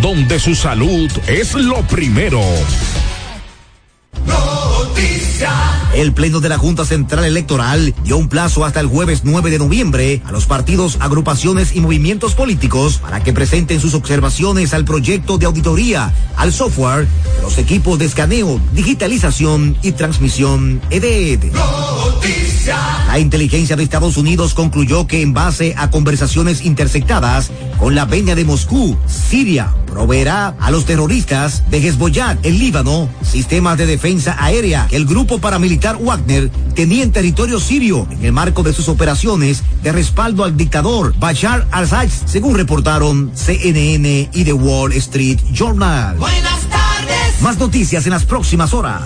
donde 0.00 0.40
su 0.40 0.54
salud 0.54 1.10
es 1.28 1.54
lo 1.54 1.82
primero. 1.82 2.42
El 5.96 6.12
Pleno 6.12 6.40
de 6.40 6.50
la 6.50 6.58
Junta 6.58 6.84
Central 6.84 7.24
Electoral 7.24 7.94
dio 8.04 8.18
un 8.18 8.28
plazo 8.28 8.66
hasta 8.66 8.80
el 8.80 8.86
jueves 8.86 9.22
9 9.24 9.50
de 9.50 9.58
noviembre 9.58 10.20
a 10.26 10.30
los 10.30 10.44
partidos, 10.44 10.98
agrupaciones 11.00 11.74
y 11.74 11.80
movimientos 11.80 12.34
políticos 12.34 12.98
para 12.98 13.22
que 13.22 13.32
presenten 13.32 13.80
sus 13.80 13.94
observaciones 13.94 14.74
al 14.74 14.84
proyecto 14.84 15.38
de 15.38 15.46
auditoría, 15.46 16.12
al 16.36 16.52
software, 16.52 17.08
los 17.40 17.56
equipos 17.56 17.98
de 17.98 18.04
escaneo, 18.04 18.60
digitalización 18.74 19.78
y 19.80 19.92
transmisión 19.92 20.82
EDED. 20.90 21.52
La 23.06 23.18
inteligencia 23.18 23.76
de 23.76 23.82
Estados 23.82 24.18
Unidos 24.18 24.52
concluyó 24.52 25.06
que 25.06 25.22
en 25.22 25.32
base 25.32 25.74
a 25.78 25.90
conversaciones 25.90 26.64
interceptadas 26.64 27.50
con 27.78 27.94
la 27.94 28.04
venia 28.04 28.34
de 28.34 28.44
Moscú, 28.44 28.98
Siria 29.06 29.72
proveerá 29.86 30.54
a 30.60 30.70
los 30.70 30.84
terroristas 30.84 31.70
de 31.70 31.78
Hezbollah 31.78 32.36
en 32.42 32.58
Líbano 32.58 33.08
sistemas 33.22 33.78
de 33.78 33.86
defensa 34.16 34.42
aérea 34.42 34.86
que 34.88 34.96
el 34.96 35.04
grupo 35.04 35.38
paramilitar 35.38 35.98
Wagner 35.98 36.50
tenía 36.74 37.02
en 37.02 37.12
territorio 37.12 37.60
sirio 37.60 38.06
en 38.10 38.24
el 38.24 38.32
marco 38.32 38.62
de 38.62 38.72
sus 38.72 38.88
operaciones 38.88 39.62
de 39.82 39.92
respaldo 39.92 40.44
al 40.44 40.56
dictador 40.56 41.14
Bashar 41.18 41.66
al-Assad, 41.70 42.08
según 42.24 42.54
reportaron 42.54 43.30
CNN 43.34 44.30
y 44.32 44.44
The 44.44 44.54
Wall 44.54 44.92
Street 44.92 45.38
Journal. 45.52 46.16
Buenas 46.16 46.60
tardes. 46.62 47.42
Más 47.42 47.58
noticias 47.58 48.06
en 48.06 48.12
las 48.12 48.24
próximas 48.24 48.72
horas. 48.72 49.02